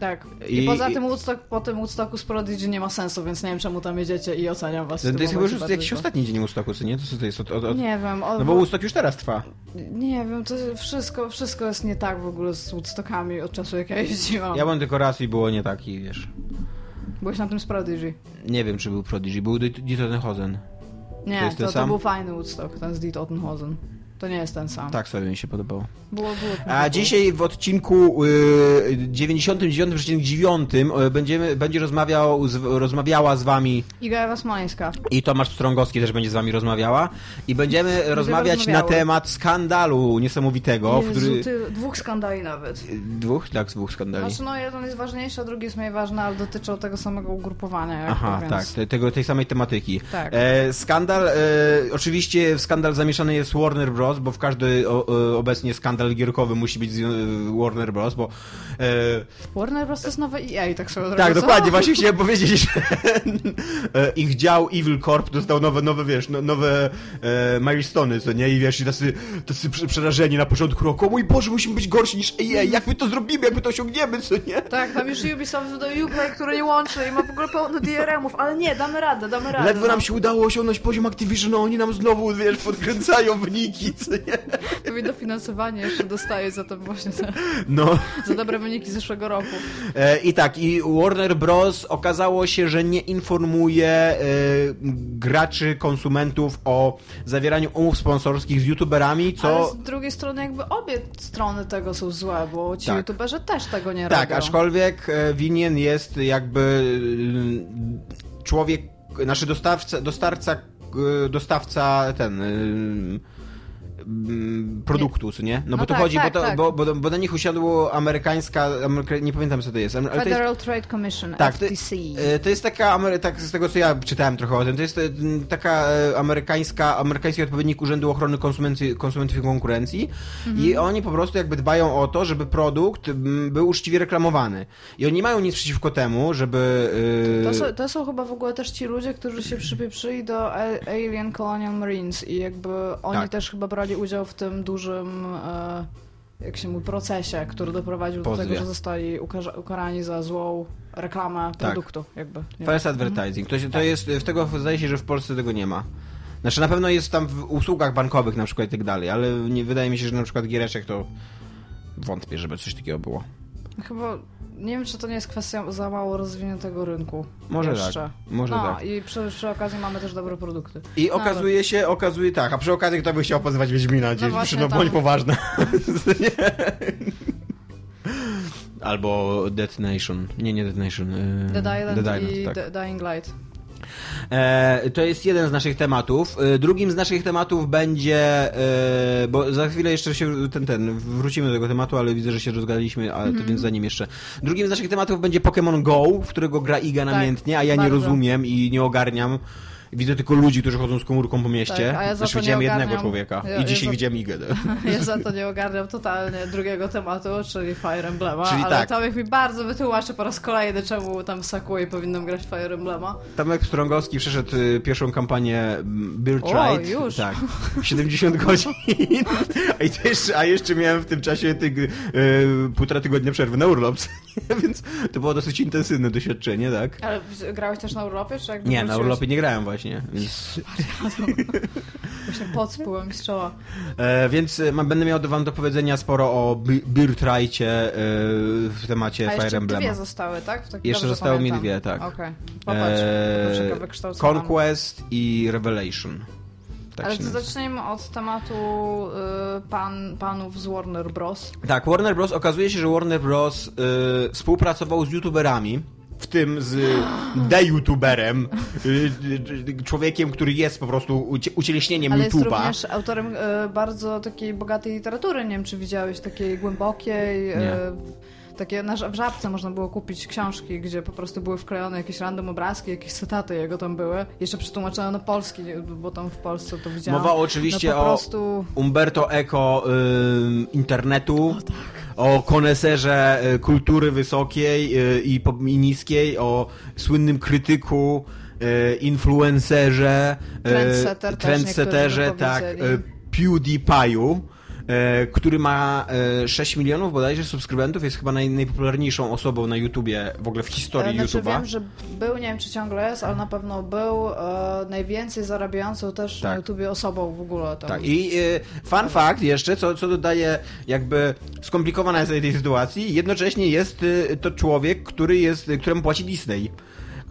Tak. 0.03 0.27
I, 0.49 0.65
I- 0.65 0.67
poza 0.67 0.89
i- 0.89 0.95
tym 0.95 1.03
Woodstock, 1.03 1.41
po 1.43 1.61
tym 1.61 1.77
Woodstocku 1.77 2.19
z 2.19 2.25
Prodigy 2.25 2.69
nie 2.69 2.81
ma 2.81 2.91
sensu, 2.91 3.25
więc 3.25 3.43
nie 3.43 3.51
wiem 3.51 3.59
czemu 3.59 3.81
tam 3.81 3.99
jedziecie 3.99 4.35
i 4.35 4.49
oceniam 4.49 4.89
was. 4.89 5.03
To, 5.03 5.13
to 5.13 5.19
jest 5.23 5.33
chyba 5.35 5.43
już 5.47 5.69
jakiś 5.71 5.93
ostatni 5.93 6.25
dzień 6.25 6.39
Woodstocku, 6.39 6.75
co 6.75 6.85
nie? 6.85 6.97
To 6.99 7.03
co 7.11 7.17
to 7.17 7.27
jest? 7.27 7.41
Od, 7.41 7.51
od, 7.51 7.65
od... 7.65 7.79
Nie 7.79 7.99
wiem, 7.99 8.23
o, 8.23 8.39
No 8.39 8.45
bo 8.45 8.55
Woodstock 8.55 8.83
już 8.83 8.93
teraz 8.93 9.17
trwa. 9.17 9.43
nie 9.93 10.25
wiem, 10.27 10.45
to 10.45 10.55
wszystko, 10.77 11.31
wszystko 11.31 11.67
jest 11.67 11.85
nie 11.85 11.97
tak 11.97 12.23
w 12.23 12.27
ogóle 12.27 12.55
z 12.55 12.71
Woodstockami 12.71 13.41
od 13.41 13.53
czasu 13.53 13.77
jak 13.77 13.91
ja 13.91 13.99
jeździłam. 14.01 14.57
Ja 14.57 14.65
byłem 14.65 14.79
tylko 14.79 14.99
raz 14.99 15.21
i 15.21 15.29
było 15.29 15.51
nie 15.51 15.63
taki, 15.63 16.01
wiesz. 16.01 16.29
Byłeś 17.23 17.39
na 17.39 17.47
tym 17.47 17.61
z 17.61 17.67
Prodigy. 17.67 18.15
Nie 18.49 18.65
wiem, 18.65 18.79
czy 18.79 18.91
był 18.91 19.03
Prodigy, 19.03 19.43
był 19.43 19.59
Dieter 19.59 20.21
Hosen. 20.21 20.59
Nie, 21.27 21.51
To 21.59 21.67
to, 21.67 21.73
to, 21.73 21.87
był 21.87 21.99
fajny 21.99 22.33
Woodstock, 22.33 22.79
ten 22.79 22.95
z 22.95 23.01
Die 23.01 23.13
Tottenhausen. 23.13 23.77
To 24.23 24.29
nie 24.29 24.37
jest 24.37 24.55
ten 24.55 24.69
sam. 24.69 24.91
Tak 24.91 25.09
sobie 25.09 25.27
mi 25.27 25.37
się 25.37 25.49
podobało. 25.49 25.85
Było, 26.13 26.29
było. 26.29 26.75
A 26.77 26.81
było. 26.81 26.91
dzisiaj 26.91 27.33
w 27.33 27.43
odcinku 27.43 28.25
y, 28.25 28.29
99,9 29.13 31.01
y, 31.07 31.11
będziemy, 31.11 31.57
będzie 31.57 31.81
rozmawiał 31.81 32.49
z, 32.49 32.65
rozmawiała 32.65 33.37
z 33.37 33.43
wami 33.43 33.85
Iga 34.01 34.25
Ewa 34.25 34.37
Smoleńska. 34.37 34.93
i 35.11 35.23
Tomasz 35.23 35.49
Strągowski 35.49 36.01
też 36.01 36.13
będzie 36.13 36.31
z 36.31 36.33
wami 36.33 36.53
rozmawiała 36.53 37.09
i 37.49 37.55
będziemy 37.55 38.15
rozmawiać 38.15 38.59
na 38.59 38.73
rozmawiały. 38.73 38.91
temat 38.91 39.29
skandalu 39.29 40.19
niesamowitego, 40.19 41.03
Jezu, 41.03 41.21
który... 41.21 41.45
ty, 41.45 41.71
dwóch 41.71 41.97
skandali 41.97 42.43
nawet. 42.43 42.85
Dwóch? 43.19 43.49
Tak, 43.49 43.71
z 43.71 43.75
dwóch 43.75 43.93
skandali. 43.93 44.35
Znaczy, 44.35 44.43
no 44.43 44.57
jeden 44.57 44.85
jest 44.85 44.97
ważniejszy, 44.97 45.41
a 45.41 45.45
drugi 45.45 45.65
jest 45.65 45.77
mniej 45.77 45.91
ważny, 45.91 46.23
ale 46.23 46.37
dotyczą 46.37 46.79
tego 46.79 46.97
samego 46.97 47.33
ugrupowania. 47.33 48.07
Aha, 48.09 48.39
więc... 48.41 48.53
tak, 48.53 48.67
te, 48.67 48.87
tego, 48.87 49.11
tej 49.11 49.25
samej 49.25 49.47
tematyki. 49.47 50.01
Tak. 50.13 50.33
E, 50.33 50.73
skandal, 50.73 51.29
e, 51.29 51.33
oczywiście 51.93 52.57
w 52.57 52.61
skandal 52.61 52.95
zamieszany 52.95 53.35
jest 53.35 53.53
Warner 53.53 53.93
Bros., 53.93 54.12
Bros., 54.13 54.25
bo 54.25 54.33
w 54.33 54.39
każdy 54.39 54.89
o, 54.89 55.07
o, 55.07 55.39
obecnie 55.39 55.75
skandal 55.75 56.15
gierkowy 56.15 56.55
musi 56.55 56.79
być 56.79 56.93
z 56.93 57.01
e, 57.01 57.59
Warner 57.61 57.93
Bros., 57.93 58.15
bo... 58.15 58.29
E, 58.81 58.89
Warner 59.55 59.87
Bros. 59.87 60.03
to 60.03 60.09
jest 60.09 60.19
nowe 60.19 60.39
EA, 60.39 60.75
tak 60.75 60.91
sobie 60.91 61.17
tak, 61.17 61.35
dokładnie, 61.35 61.71
właśnie 61.71 61.95
chciałem 61.95 62.17
powiedzieć, 62.17 62.61
że 62.61 62.67
e, 63.95 64.13
ich 64.17 64.37
dział 64.37 64.69
Evil 64.73 65.01
Corp 65.01 65.31
dostał 65.31 65.61
nowe, 65.61 65.83
nowe 65.83 66.05
wiesz, 66.05 66.29
no, 66.29 66.43
nowe 66.43 66.91
e, 67.23 68.21
co 68.21 68.33
nie? 68.33 68.49
I 68.49 68.59
wiesz, 68.59 68.81
i 68.81 68.85
tacy, 68.85 69.13
tacy 69.47 69.71
przerażeni 69.87 70.37
na 70.37 70.47
początku 70.47 70.85
roku, 70.85 71.07
o 71.07 71.11
mój 71.11 71.25
Boże, 71.25 71.51
musimy 71.51 71.75
być 71.75 71.89
gorsi 71.89 72.17
niż 72.17 72.35
EA, 72.41 72.63
jak 72.63 72.87
my 72.87 72.95
to 72.95 73.09
zrobimy, 73.09 73.45
jak 73.45 73.55
my 73.55 73.61
to 73.61 73.69
osiągniemy, 73.69 74.21
co 74.21 74.35
nie? 74.47 74.63
Tak, 74.63 74.93
tam 74.93 75.09
już 75.09 75.19
Ubisoft 75.35 75.71
wydał 75.71 75.89
Uplay, 76.05 76.31
który 76.31 76.57
nie 76.57 76.65
łączy 76.65 77.01
i 77.09 77.13
ma 77.13 77.23
w 77.23 77.31
ogóle 77.31 77.49
pełno 77.49 77.81
DRM-ów, 77.81 78.35
ale 78.35 78.57
nie, 78.57 78.77
damy 78.77 79.01
radę, 79.01 79.29
damy 79.29 79.53
radę. 79.53 79.65
Ledwo 79.65 79.87
nam 79.87 79.97
no. 79.97 80.01
się 80.01 80.13
udało 80.13 80.45
osiągnąć 80.45 80.79
poziom 80.79 81.07
Activision, 81.07 81.51
no 81.51 81.63
oni 81.63 81.79
nam 81.79 81.93
znowu, 81.93 82.35
wiesz, 82.35 82.57
podkręcają 82.57 83.39
wyniki, 83.39 83.93
nie? 84.11 84.39
To 84.85 84.93
mi 84.93 85.03
dofinansowanie 85.03 85.83
jeszcze 85.83 86.05
dostaje 86.05 86.51
za 86.51 86.65
to 86.65 86.77
właśnie 86.77 87.13
te, 87.13 87.33
no. 87.69 87.99
za 88.27 88.35
dobre 88.35 88.59
wyniki 88.59 88.91
zeszłego 88.91 89.29
roku. 89.29 89.47
E, 89.95 90.19
I 90.19 90.35
tak, 90.35 90.59
i 90.59 90.81
Warner 90.83 91.37
Bros. 91.37 91.85
okazało 91.85 92.47
się, 92.47 92.69
że 92.69 92.85
nie 92.85 93.01
informuje 93.01 93.89
e, 93.89 94.17
graczy, 95.19 95.77
konsumentów 95.77 96.59
o 96.65 96.99
zawieraniu 97.25 97.71
umów 97.75 97.99
sponsorskich 97.99 98.61
z 98.61 98.65
youtuberami, 98.65 99.35
co... 99.35 99.57
Ale 99.57 99.69
z 99.69 99.77
drugiej 99.77 100.11
strony 100.11 100.43
jakby 100.43 100.69
obie 100.69 100.99
strony 101.19 101.67
tego 101.67 101.95
są 101.95 102.11
złe, 102.11 102.49
bo 102.53 102.77
ci 102.77 102.87
tak. 102.87 102.97
youtuberzy 102.97 103.41
też 103.41 103.65
tego 103.65 103.93
nie 103.93 104.03
tak, 104.03 104.11
robią. 104.11 104.29
Tak, 104.29 104.39
aczkolwiek 104.39 105.09
e, 105.09 105.35
winien 105.35 105.79
jest 105.79 106.17
jakby 106.17 106.83
człowiek, 108.45 108.83
nasz 109.27 109.45
dostawca, 109.45 110.01
dostarca, 110.01 110.57
dostawca 111.31 112.13
ten 112.13 112.43
Mm, 114.07 114.83
produktu, 114.85 115.31
nie? 115.43 115.63
No, 115.67 115.71
no 115.71 115.77
bo 115.77 115.87
to 115.87 115.95
tak, 115.95 116.03
chodzi, 116.03 116.17
tak, 116.17 116.33
bo, 116.33 116.41
to, 116.41 116.47
tak. 116.47 116.57
bo, 116.57 116.73
bo, 116.73 116.95
bo, 116.95 117.11
na 117.11 117.17
nich 117.17 117.33
usiadło 117.33 117.95
amerykańska, 117.95 118.69
ameryka, 118.85 119.19
nie 119.19 119.33
pamiętam 119.33 119.63
co 119.63 119.73
to 119.73 119.79
jest. 119.79 119.95
Federal 119.95 120.25
to 120.25 120.49
jest, 120.49 120.61
Trade 120.61 120.89
Commission, 120.89 121.35
tak, 121.35 121.55
FTC. 121.55 121.97
To, 121.97 122.21
e, 122.21 122.39
to, 122.39 122.49
jest 122.49 122.63
taka, 122.63 122.99
tak 123.21 123.41
z 123.41 123.53
tego 123.53 123.69
co 123.69 123.79
ja 123.79 123.95
czytałem 123.95 124.37
trochę 124.37 124.57
o 124.57 124.65
tym, 124.65 124.77
to 124.77 124.83
jest 124.83 124.99
e, 124.99 125.03
taka 125.49 125.89
e, 125.89 126.19
amerykańska, 126.19 126.97
amerykański 126.97 127.43
odpowiednik 127.43 127.83
Urzędu 127.83 128.11
Ochrony 128.11 128.39
Konsumentów 128.39 129.37
i 129.39 129.43
Konkurencji 129.43 130.11
mhm. 130.47 130.67
i 130.67 130.77
oni 130.77 131.03
po 131.03 131.11
prostu 131.11 131.39
jakby 131.39 131.57
dbają 131.57 132.01
o 132.01 132.09
to, 132.09 132.25
żeby 132.25 132.47
produkt 132.47 133.11
był 133.51 133.69
uczciwie 133.69 133.99
reklamowany. 133.99 134.67
I 134.99 135.07
oni 135.07 135.15
nie 135.15 135.23
mają 135.23 135.41
nic 135.41 135.55
przeciwko 135.55 135.91
temu, 135.91 136.35
żeby... 136.35 136.91
To 137.45 137.55
są, 137.55 137.65
to 137.75 137.89
są 137.89 138.07
chyba 138.07 138.25
w 138.25 138.33
ogóle 138.33 138.53
też 138.53 138.71
ci 138.71 138.85
ludzie, 138.85 139.15
którzy 139.15 139.43
się 139.43 139.57
przypieprzyli 139.57 140.25
do 140.25 140.55
Alien 140.87 141.33
Colonial 141.33 141.75
Marines 141.75 142.29
i 142.29 142.37
jakby 142.37 142.69
oni 143.03 143.21
tak. 143.21 143.29
też 143.29 143.51
chyba 143.51 143.69
brali 143.69 143.92
udział 143.97 144.25
w 144.25 144.35
tym 144.35 144.65
dużym 144.65 145.27
e, 145.35 145.87
jak 146.45 146.57
się 146.57 146.69
mówi, 146.69 146.85
procesie, 146.85 147.47
który 147.49 147.73
doprowadził 147.73 148.23
Pozwie. 148.23 148.45
do 148.45 148.49
tego, 148.49 148.61
że 148.61 148.67
zostali 148.67 149.21
ukarani 149.57 150.03
za 150.03 150.23
złą 150.23 150.67
reklamę 150.93 151.53
tak. 151.59 151.73
produktu. 151.73 152.05
Jakby, 152.17 152.45
False 152.65 152.89
advertising. 152.89 153.49
To, 153.49 153.59
się, 153.59 153.67
to 153.67 153.73
tak. 153.73 153.85
jest, 153.85 154.07
w 154.07 154.23
tego 154.23 154.49
zdaje 154.59 154.79
się, 154.79 154.89
że 154.89 154.99
w 154.99 155.03
Polsce 155.03 155.37
tego 155.37 155.53
nie 155.53 155.67
ma. 155.67 155.85
Znaczy 156.41 156.61
na 156.61 156.69
pewno 156.69 156.89
jest 156.89 157.13
tam 157.13 157.27
w 157.27 157.53
usługach 157.53 157.95
bankowych 157.95 158.37
na 158.37 158.45
przykład 158.45 158.69
i 158.69 158.71
tak 158.71 158.85
dalej, 158.85 159.11
ale 159.11 159.31
nie 159.31 159.65
wydaje 159.65 159.91
mi 159.91 159.99
się, 159.99 160.09
że 160.09 160.17
na 160.17 160.23
przykład 160.23 160.47
giereczek 160.47 160.85
to 160.85 161.07
wątpię, 161.97 162.39
żeby 162.39 162.59
coś 162.59 162.75
takiego 162.75 162.99
było. 162.99 163.25
Chyba 163.85 164.19
nie 164.57 164.73
wiem, 164.73 164.85
czy 164.85 164.99
to 164.99 165.07
nie 165.07 165.15
jest 165.15 165.29
kwestia 165.29 165.73
za 165.73 165.91
mało 165.91 166.17
rozwiniętego 166.17 166.85
rynku. 166.85 167.27
Może 167.51 167.71
jeszcze. 167.71 167.93
tak. 167.93 168.11
Może 168.31 168.55
no, 168.55 168.63
tak. 168.63 168.85
i 168.85 169.03
przy, 169.03 169.29
przy, 169.29 169.49
okazji 169.49 169.79
mamy 169.79 170.01
też 170.01 170.15
dobre 170.15 170.37
produkty. 170.37 170.81
I 170.97 171.07
no, 171.07 171.15
okazuje 171.15 171.55
ale... 171.55 171.65
się, 171.65 171.89
okazuje 171.89 172.33
tak, 172.33 172.53
a 172.53 172.59
przy 172.59 172.73
okazji 172.73 173.01
kto 173.01 173.13
by 173.13 173.23
chciał 173.23 173.41
pozywać 173.41 173.73
Wiedźmina? 173.73 174.09
No, 174.21 174.31
właśnie, 174.31 174.61
no 174.61 174.69
bądź 174.69 174.91
poważna. 174.91 175.37
Albo 178.81 179.43
Dead 179.51 179.79
Nation. 179.79 180.29
Nie, 180.39 180.53
nie 180.53 180.65
Dead 180.65 180.77
Nation. 180.77 181.11
Yy... 181.11 181.63
Dead 181.63 181.81
Island, 181.81 182.01
Dead 182.01 182.23
Island 182.23 182.37
i 182.37 182.45
tak. 182.45 182.71
Dying 182.71 183.03
Light. 183.03 183.35
E, 184.31 184.91
to 184.91 185.03
jest 185.03 185.27
jeden 185.27 185.49
z 185.49 185.53
naszych 185.53 185.77
tematów. 185.77 186.37
E, 186.39 186.59
drugim 186.59 186.91
z 186.91 186.95
naszych 186.95 187.23
tematów 187.23 187.71
będzie, 187.71 188.19
e, 189.25 189.29
bo 189.29 189.53
za 189.53 189.69
chwilę 189.69 189.91
jeszcze 189.91 190.15
się 190.15 190.49
ten, 190.51 190.67
ten, 190.67 190.99
wrócimy 190.99 191.47
do 191.49 191.53
tego 191.53 191.69
tematu, 191.69 191.97
ale 191.97 192.15
widzę, 192.15 192.33
że 192.33 192.41
się 192.41 192.53
rozgadaliśmy, 192.53 193.15
a 193.15 193.23
mm 193.23 193.47
więc 193.47 193.61
zanim 193.61 193.85
jeszcze. 193.85 194.07
Drugim 194.43 194.67
z 194.67 194.71
naszych 194.71 194.89
tematów 194.89 195.21
będzie 195.21 195.41
Pokémon 195.41 195.83
Go, 195.83 196.05
w 196.25 196.27
którego 196.27 196.61
gra 196.61 196.79
Iga 196.79 197.05
tak, 197.05 197.15
namiętnie, 197.15 197.59
a 197.59 197.65
ja 197.65 197.77
bardzo. 197.77 197.95
nie 197.95 198.01
rozumiem 198.01 198.47
i 198.47 198.71
nie 198.73 198.83
ogarniam. 198.83 199.39
Widzę 199.93 200.17
tylko 200.17 200.35
ludzi, 200.35 200.61
którzy 200.61 200.79
chodzą 200.79 200.99
z 200.99 201.05
komórką 201.05 201.43
po 201.43 201.49
mieście. 201.49 201.87
Tak, 201.93 201.97
a 201.97 202.03
ja 202.03 202.09
za 202.09 202.17
znaczy, 202.17 202.39
widziałem 202.39 202.63
jednego 202.63 202.99
człowieka. 202.99 203.43
Ja, 203.45 203.57
I 203.57 203.65
dzisiaj 203.65 203.87
ja 203.87 203.93
widziałem 203.93 204.17
Igę. 204.17 204.39
Ja 204.93 205.05
za 205.05 205.19
to 205.19 205.31
nie 205.31 205.49
ogarniam 205.49 205.89
totalnie 205.89 206.47
drugiego 206.47 206.89
tematu, 206.89 207.29
czyli 207.53 207.75
Fire 207.75 208.09
Emblema. 208.09 208.47
Czyli 208.47 208.63
ale 208.63 208.77
tak. 208.77 208.89
Tomek 208.89 209.17
mi 209.17 209.25
bardzo 209.25 209.65
wytłumaczy 209.65 210.15
po 210.15 210.25
raz 210.25 210.41
kolejny, 210.41 210.83
czemu 210.83 211.23
tam 211.23 211.43
Sakui 211.45 211.87
powinnam 211.87 212.27
grać 212.27 212.43
Fire 212.43 212.75
Emblema. 212.75 213.17
Tomek 213.37 213.67
Strągowski 213.67 214.19
przeszedł 214.19 214.57
y, 214.57 214.81
pierwszą 214.81 215.13
kampanię 215.13 215.77
Birthright. 216.19 216.97
O, 216.97 217.05
już. 217.05 217.17
Tak. 217.17 217.37
70 217.83 218.37
godzin. 218.37 218.73
A, 219.81 220.09
jeszcze, 220.09 220.39
a 220.39 220.45
jeszcze 220.45 220.75
miałem 220.75 221.01
w 221.01 221.07
tym 221.07 221.21
czasie 221.21 221.55
tyg, 221.55 221.77
yy, 221.77 221.89
półtora 222.77 223.01
tygodnia 223.01 223.33
przerwy 223.33 223.57
na 223.57 223.67
urlop. 223.67 223.97
Więc 224.63 224.83
to 225.13 225.21
było 225.21 225.35
dosyć 225.35 225.61
intensywne 225.61 226.11
doświadczenie, 226.11 226.71
tak? 226.71 226.99
Ale 227.03 227.21
grałeś 227.53 227.79
też 227.79 227.95
na 227.95 228.05
urlopie? 228.05 228.39
Czy 228.39 228.61
nie, 228.65 228.85
na 228.85 228.97
urlopie 228.97 229.27
nie 229.27 229.37
grałem 229.37 229.65
właśnie. 229.65 230.03
Więc... 230.13 230.61
Właśnie 232.25 232.47
pot 232.55 232.73
spłyłem 232.73 233.13
z 233.13 233.23
czoła. 233.23 233.55
E, 233.97 234.29
więc 234.29 234.61
e, 234.61 234.73
będę 234.73 235.05
miał 235.05 235.21
wam 235.21 235.45
do 235.45 235.53
powiedzenia 235.53 235.97
sporo 235.97 236.31
o 236.31 236.57
Birthrightie 236.87 237.69
e, 237.69 237.93
w 238.69 238.87
temacie 238.89 239.29
A 239.29 239.31
Fire 239.31 239.59
Emblema. 239.59 239.81
dwie 239.81 239.95
zostały, 239.95 240.43
tak? 240.43 240.69
tak 240.69 240.85
jeszcze 240.85 241.09
zostały 241.09 241.41
mi 241.41 241.53
dwie, 241.53 241.81
tak. 241.81 242.03
Okej, 242.03 242.15
okay. 242.15 242.35
popatrz. 242.65 243.01
E, 243.01 244.27
Conquest 244.27 245.05
i 245.11 245.49
Revelation. 245.53 246.25
Tak 246.97 247.07
Ale 247.07 247.17
zacznijmy 247.17 247.83
od 247.83 248.09
tematu 248.09 248.55
y, 249.57 249.69
pan, 249.71 250.17
panów 250.19 250.61
z 250.61 250.67
Warner 250.67 251.13
Bros. 251.13 251.53
Tak, 251.69 251.87
Warner 251.87 252.17
Bros. 252.17 252.33
okazuje 252.33 252.71
się, 252.71 252.79
że 252.79 252.89
Warner 252.89 253.21
Bros. 253.21 253.69
Y, 253.69 253.73
współpracował 254.33 255.07
z 255.07 255.13
youtuberami 255.13 255.83
w 256.19 256.27
tym 256.27 256.61
z 256.61 256.77
de-youtuberem, 257.51 258.49
y, 258.87 259.83
człowiekiem, 259.85 260.31
który 260.31 260.53
jest 260.53 260.81
po 260.81 260.87
prostu 260.87 261.39
ucieleśnieniem 261.55 262.13
Ale 262.13 262.25
YouTube'a. 262.25 262.55
Ale 262.55 262.67
jest 262.67 262.83
również 262.83 262.85
autorem 262.85 263.37
e, 263.37 263.69
bardzo 263.69 264.21
takiej 264.21 264.55
bogatej 264.55 264.93
literatury, 264.93 265.45
nie 265.45 265.51
wiem 265.51 265.65
czy 265.65 265.77
widziałeś, 265.77 266.21
takiej 266.21 266.59
głębokiej... 266.59 267.51
E, 267.51 267.93
takie 268.63 268.83
na, 268.83 268.97
w 268.97 269.15
żabce 269.15 269.51
można 269.51 269.71
było 269.71 269.89
kupić 269.89 270.27
książki, 270.27 270.81
gdzie 270.81 271.03
po 271.03 271.13
prostu 271.13 271.41
były 271.41 271.59
wklejone 271.59 271.97
jakieś 271.97 272.21
random 272.21 272.49
obrazki, 272.49 272.91
jakieś 272.91 273.13
cytaty 273.13 273.55
jego 273.55 273.79
tam 273.79 273.97
były. 273.97 274.27
Jeszcze 274.41 274.59
przetłumaczone 274.59 275.11
na 275.11 275.19
polski, 275.19 275.63
bo 275.97 276.11
tam 276.11 276.31
w 276.31 276.37
Polsce 276.37 276.79
to 276.79 276.91
widziałam. 276.91 277.23
Mowa 277.23 277.35
oczywiście 277.35 277.91
no, 277.91 278.05
prostu... 278.05 278.65
o 278.75 278.81
Umberto 278.81 279.33
Eco 279.33 279.85
y, 279.87 279.91
internetu. 280.73 281.49
O, 281.49 281.63
tak 281.63 281.77
o 282.17 282.43
koneserze 282.43 283.41
y, 283.55 283.59
kultury 283.59 284.11
wysokiej 284.11 284.99
y, 284.99 285.23
i, 285.25 285.41
i 285.67 285.79
niskiej, 285.79 286.39
o 286.39 286.67
słynnym 286.97 287.39
krytyku, 287.39 288.25
y, 288.63 288.97
influencerze, 288.97 290.37
trendsetter, 290.63 291.37
trendsetterze, 291.37 292.33
tak, 292.39 292.65
PewDiePie'u 293.31 294.41
który 295.33 295.59
ma 295.59 296.07
6 296.47 296.77
e, 296.77 296.79
milionów 296.79 297.13
bodajże 297.13 297.45
subskrybentów, 297.45 298.05
jest 298.05 298.17
chyba 298.17 298.33
naj, 298.33 298.51
najpopularniejszą 298.51 299.33
osobą 299.33 299.67
na 299.67 299.77
YouTubie, 299.77 300.33
w 300.39 300.49
ogóle 300.49 300.63
w 300.63 300.69
historii 300.69 301.17
znaczy, 301.17 301.39
YouTube'a. 301.39 301.45
wiem, 301.45 301.65
że 301.65 301.81
był, 302.19 302.35
nie 302.35 302.49
wiem 302.49 302.59
czy 302.59 302.71
ciągle 302.71 303.11
jest, 303.11 303.25
ale 303.25 303.37
na 303.37 303.47
pewno 303.47 303.83
był 303.83 304.29
e, 304.29 304.87
najwięcej 304.91 305.45
zarabiającą 305.45 306.13
też 306.13 306.41
tak. 306.41 306.51
na 306.51 306.57
YouTubie 306.57 306.91
osobą 306.91 307.35
w 307.35 307.41
ogóle. 307.41 307.77
Tam. 307.77 307.89
Tak, 307.89 308.05
i 308.05 308.31
e, 308.39 308.61
fun 308.85 309.09
fact 309.09 309.43
jeszcze, 309.43 309.77
co, 309.77 309.95
co 309.95 310.09
dodaje 310.09 310.59
jakby 310.87 311.35
skomplikowana 311.63 312.27
tej 312.27 312.53
sytuacji, 312.53 313.15
jednocześnie 313.15 313.67
jest 313.67 314.05
to 314.41 314.51
człowiek, 314.51 315.03
który 315.03 315.37
jest, 315.37 315.71
któremu 315.81 316.03
płaci 316.03 316.25
Disney 316.25 316.71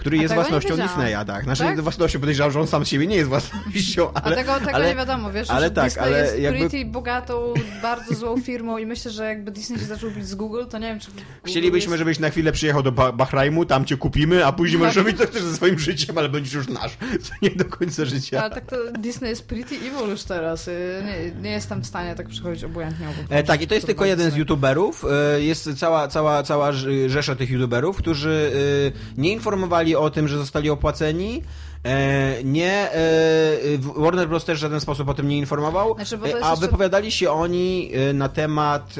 który 0.01 0.17
jest 0.17 0.33
własnością 0.33 0.77
Disneya, 0.77 1.25
tak. 1.27 1.43
Znaczy 1.43 1.63
tak? 1.63 1.81
własnością 1.81 2.19
podejrzewam, 2.19 2.51
że 2.51 2.59
on 2.59 2.67
sam 2.67 2.85
z 2.85 2.87
siebie 2.87 3.07
nie 3.07 3.15
jest 3.15 3.29
własnością, 3.29 4.13
ale... 4.13 4.35
A 4.35 4.39
tego, 4.39 4.59
tego 4.59 4.71
ale, 4.71 4.87
nie 4.89 4.95
wiadomo, 4.95 5.31
wiesz, 5.31 5.49
ale 5.49 5.71
tak, 5.71 5.85
Disney 5.85 6.03
ale 6.03 6.21
jest 6.21 6.39
jakby... 6.39 6.59
pretty 6.59 6.85
bogatą, 6.85 7.53
bardzo 7.81 8.15
złą 8.15 8.41
firmą 8.41 8.77
i 8.77 8.85
myślę, 8.85 9.11
że 9.11 9.25
jakby 9.25 9.51
Disney 9.51 9.79
się 9.79 9.85
zaczął 9.85 10.11
bić 10.11 10.27
z 10.27 10.35
Google, 10.35 10.65
to 10.69 10.77
nie 10.77 10.87
wiem, 10.87 10.99
czy 10.99 11.07
Chcielibyśmy, 11.45 11.91
jest... 11.91 11.99
żebyś 11.99 12.19
na 12.19 12.29
chwilę 12.29 12.51
przyjechał 12.51 12.83
do 12.83 12.91
Bahrajmu, 12.91 13.65
tam 13.65 13.85
cię 13.85 13.97
kupimy, 13.97 14.45
a 14.45 14.51
później 14.51 14.79
możesz 14.79 14.95
robić 14.95 15.17
co 15.17 15.27
chcesz 15.27 15.43
ze 15.43 15.55
swoim 15.55 15.79
życiem, 15.79 16.17
ale 16.17 16.29
będziesz 16.29 16.53
już 16.53 16.67
nasz. 16.67 16.97
Co 17.21 17.33
nie 17.41 17.49
do 17.49 17.65
końca 17.65 18.05
życia. 18.05 18.41
Ale 18.41 18.49
tak 18.49 18.65
to 18.65 18.75
Disney 18.99 19.29
jest 19.29 19.47
pretty 19.47 19.75
evil 19.75 20.09
już 20.09 20.23
teraz. 20.23 20.67
Y, 20.67 21.03
nie, 21.05 21.41
nie 21.41 21.51
jestem 21.51 21.81
w 21.81 21.87
stanie 21.87 22.15
tak 22.15 22.29
przychodzić 22.29 22.63
obojętnie 22.63 23.05
obok. 23.09 23.25
E, 23.29 23.43
tak, 23.43 23.61
i 23.61 23.67
to 23.67 23.73
jest 23.73 23.87
tylko 23.87 24.05
jeden 24.05 24.31
z 24.31 24.35
youtuberów. 24.35 25.05
E, 25.35 25.41
jest 25.41 25.69
cała, 25.79 26.07
cała, 26.07 26.43
cała 26.43 26.71
rzesza 27.07 27.35
tych 27.35 27.49
youtuberów, 27.49 27.97
którzy 27.97 28.51
e, 29.17 29.21
nie 29.21 29.31
informowali 29.31 29.90
pisali 29.91 29.95
o 29.95 30.09
tym, 30.09 30.27
że 30.27 30.37
zostali 30.37 30.69
opłaceni. 30.69 31.41
E, 31.83 32.43
nie, 32.43 32.91
e, 32.91 32.97
Warner 33.97 34.27
Bros. 34.29 34.45
też 34.45 34.57
w 34.57 34.61
żaden 34.61 34.79
sposób 34.79 35.09
o 35.09 35.13
tym 35.13 35.27
nie 35.27 35.37
informował, 35.37 35.95
Znaczy, 35.95 36.15
e, 36.15 36.19
a 36.23 36.49
jeszcze- 36.51 36.65
wypowiadali 36.65 37.11
się 37.11 37.31
oni 37.31 37.91
e, 37.93 38.13
na 38.13 38.29
temat... 38.29 38.95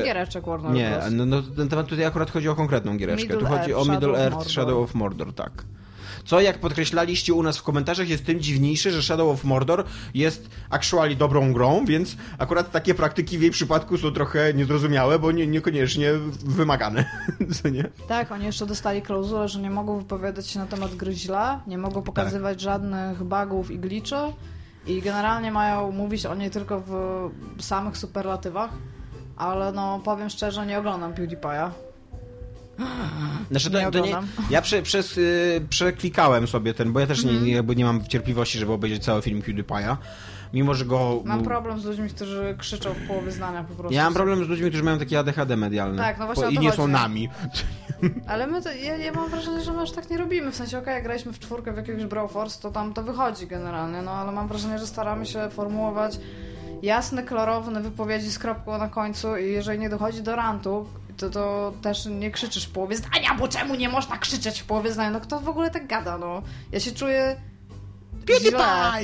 E, 0.00 0.04
Giereczek 0.04 0.44
Warner 0.46 0.72
nie, 0.72 0.90
Bros. 0.90 1.12
no, 1.12 1.26
no 1.26 1.42
ten 1.42 1.68
temat 1.68 1.86
tutaj 1.86 2.04
akurat 2.04 2.30
chodzi 2.30 2.48
o 2.48 2.54
konkretną 2.54 2.96
giereczkę. 2.96 3.28
tu 3.28 3.34
Middle 3.34 3.48
chodzi 3.58 3.72
Earth, 3.72 3.88
o 3.88 3.92
Middle 3.92 4.14
Shadow 4.14 4.32
Earth. 4.34 4.50
Shadow 4.50 4.78
of 4.84 4.94
Mordor, 4.94 5.32
tak. 5.34 5.52
Co, 6.24 6.40
jak 6.40 6.58
podkreślaliście 6.58 7.34
u 7.34 7.42
nas 7.42 7.58
w 7.58 7.62
komentarzach, 7.62 8.08
jest 8.08 8.26
tym 8.26 8.40
dziwniejsze, 8.40 8.90
że 8.90 9.02
Shadow 9.02 9.28
of 9.28 9.44
Mordor 9.44 9.84
jest 10.14 10.48
actually 10.70 11.16
dobrą 11.16 11.52
grą, 11.52 11.84
więc 11.84 12.16
akurat 12.38 12.70
takie 12.70 12.94
praktyki 12.94 13.38
w 13.38 13.42
jej 13.42 13.50
przypadku 13.50 13.98
są 13.98 14.10
trochę 14.12 14.54
niezrozumiałe, 14.54 15.18
bo 15.18 15.32
nie, 15.32 15.46
niekoniecznie 15.46 16.12
wymagane. 16.44 17.04
Co 17.62 17.68
nie? 17.68 17.84
Tak, 18.08 18.32
oni 18.32 18.44
jeszcze 18.44 18.66
dostali 18.66 19.02
klauzulę, 19.02 19.48
że 19.48 19.60
nie 19.60 19.70
mogą 19.70 19.98
wypowiadać 19.98 20.46
się 20.50 20.58
na 20.58 20.66
temat 20.66 20.94
gry 20.94 21.14
źle, 21.14 21.58
nie 21.66 21.78
mogą 21.78 21.94
Tak. 21.94 22.04
pokazywać 22.04 22.60
żadnych 22.60 23.22
bugów 23.24 23.70
i 23.70 23.78
glitchy 23.78 24.16
i 24.86 25.02
generalnie 25.02 25.52
mają 25.52 25.90
mówić 25.92 26.26
o 26.26 26.34
niej 26.34 26.50
tylko 26.50 26.80
w 27.56 27.62
samych 27.64 27.96
superlatywach, 27.96 28.70
ale 29.36 29.72
no 29.72 30.00
powiem 30.04 30.30
szczerze, 30.30 30.66
nie 30.66 30.78
oglądam 30.78 31.14
PewDiePie'a. 31.14 31.70
Znaczy, 33.50 33.70
to, 33.70 33.78
Nie 33.80 33.90
to 33.90 33.98
nie, 33.98 34.16
ja 34.50 34.62
prze, 34.62 34.82
przez, 34.82 35.18
y, 35.18 35.66
przeklikałem 35.70 36.46
sobie 36.46 36.74
ten, 36.74 36.92
bo 36.92 37.00
ja 37.00 37.06
też 37.06 37.24
nie, 37.24 37.30
Mhm. 37.30 37.46
nie, 37.46 37.52
jakby 37.54 37.76
nie 37.76 37.84
mam 37.84 38.06
cierpliwości, 38.06 38.58
żeby 38.58 38.72
obejrzeć 38.72 39.04
cały 39.04 39.22
film 39.22 39.42
PewDiePie'a, 39.42 39.96
mimo 40.54 40.74
że 40.74 40.84
go... 40.84 41.22
Mam 41.24 41.42
problem 41.42 41.80
z 41.80 41.84
ludźmi, 41.84 42.08
którzy 42.08 42.54
krzyczą 42.58 42.90
w 42.94 43.06
połowie 43.06 43.30
zdania 43.32 43.64
po 43.64 43.74
prostu. 43.74 43.94
Ja 43.94 44.04
mam 44.04 44.14
problem 44.14 44.44
z 44.44 44.48
ludźmi, 44.48 44.68
którzy 44.68 44.84
mają 44.84 44.98
takie 44.98 45.18
ADHD 45.18 45.56
medialne. 45.56 46.02
Tak, 46.02 46.18
no 46.18 46.26
właśnie 46.26 46.42
Bo- 46.42 46.48
o 46.48 46.52
I 46.52 46.58
nie 46.58 46.72
są 46.72 46.88
nami. 46.88 47.28
Ale 48.28 48.46
my 48.46 48.62
to, 48.62 48.72
ja, 48.72 48.96
ja 48.96 49.12
mam 49.12 49.30
wrażenie, 49.30 49.60
że 49.64 49.72
my 49.72 49.82
aż 49.82 49.90
tak 49.92 50.10
nie 50.10 50.18
robimy. 50.18 50.50
W 50.52 50.56
sensie, 50.56 50.78
okej, 50.78 50.94
jak 50.94 51.02
graliśmy 51.02 51.32
w 51.32 51.38
czwórkę 51.38 51.72
w 51.72 51.76
jakiegoś 51.76 52.04
Broforce, 52.04 52.62
to 52.62 52.70
tam 52.70 52.94
to 52.94 53.02
wychodzi 53.02 53.46
generalnie, 53.46 54.02
no 54.02 54.10
ale 54.10 54.32
mam 54.32 54.48
wrażenie, 54.48 54.78
że 54.78 54.86
staramy 54.86 55.26
się 55.26 55.48
formułować 55.50 56.18
jasne, 56.82 57.22
klarowne 57.22 57.80
wypowiedzi 57.82 58.30
z 58.30 58.38
kropką 58.38 58.78
na 58.78 58.88
końcu 58.88 59.36
i 59.36 59.52
jeżeli 59.52 59.78
nie 59.78 59.88
dochodzi 59.88 60.22
do 60.22 60.36
rantu, 60.36 60.86
to, 61.16 61.30
to 61.30 61.72
też 61.82 62.06
nie 62.06 62.30
krzyczysz 62.30 62.66
w 62.66 62.70
połowie 62.70 62.96
zdania, 62.96 63.34
bo 63.38 63.48
czemu 63.48 63.74
nie 63.74 63.88
można 63.88 64.18
krzyczeć 64.18 64.60
w 64.60 64.64
połowie 64.64 64.92
zdania? 64.92 65.10
No 65.10 65.20
kto 65.20 65.40
w 65.40 65.48
ogóle 65.48 65.70
tak 65.70 65.86
gada, 65.86 66.18
no? 66.18 66.42
Ja 66.72 66.80
się 66.80 66.92
czuję. 66.92 67.36
PewDiePie! 68.26 68.58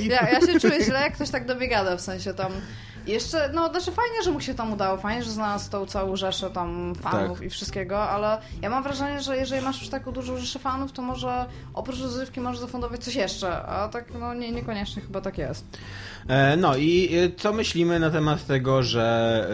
Ja, 0.09 0.29
ja 0.29 0.41
się 0.41 0.59
czuję 0.59 0.83
źle, 0.83 1.01
jak 1.01 1.13
ktoś 1.13 1.29
tak 1.29 1.45
do 1.45 1.55
mnie 1.55 1.67
gada, 1.67 1.97
w 1.97 2.01
sensie 2.01 2.33
tam... 2.33 2.51
Jeszcze, 3.07 3.49
no, 3.53 3.69
znaczy 3.69 3.91
fajnie, 3.91 4.23
że 4.23 4.31
mu 4.31 4.41
się 4.41 4.53
tam 4.53 4.73
udało, 4.73 4.97
fajnie, 4.97 5.23
że 5.23 5.31
znalazł 5.31 5.71
tą 5.71 5.85
całą 5.85 6.15
rzeszę 6.15 6.49
tam 6.49 6.95
fanów 6.95 7.37
Tak. 7.37 7.47
i 7.47 7.49
wszystkiego, 7.49 8.03
ale 8.09 8.41
ja 8.61 8.69
mam 8.69 8.83
wrażenie, 8.83 9.21
że 9.21 9.37
jeżeli 9.37 9.61
masz 9.65 9.79
już 9.81 9.89
taką 9.89 10.11
dużą 10.11 10.37
rzeszę 10.37 10.59
fanów, 10.59 10.91
to 10.91 11.01
może 11.01 11.45
oprócz 11.73 11.99
rozrywki 12.01 12.41
możesz 12.41 12.59
zafundować 12.61 13.03
coś 13.03 13.15
jeszcze, 13.15 13.53
a 13.63 13.87
tak, 13.87 14.05
no, 14.19 14.33
nie, 14.33 14.51
niekoniecznie 14.51 15.01
chyba 15.01 15.21
tak 15.21 15.37
jest. 15.37 15.65
E, 16.27 16.57
No 16.57 16.75
i 16.77 17.15
e, 17.15 17.31
co 17.39 17.53
myślimy 17.53 17.99
na 17.99 18.09
temat 18.09 18.45
tego, 18.47 18.83
że... 18.83 19.47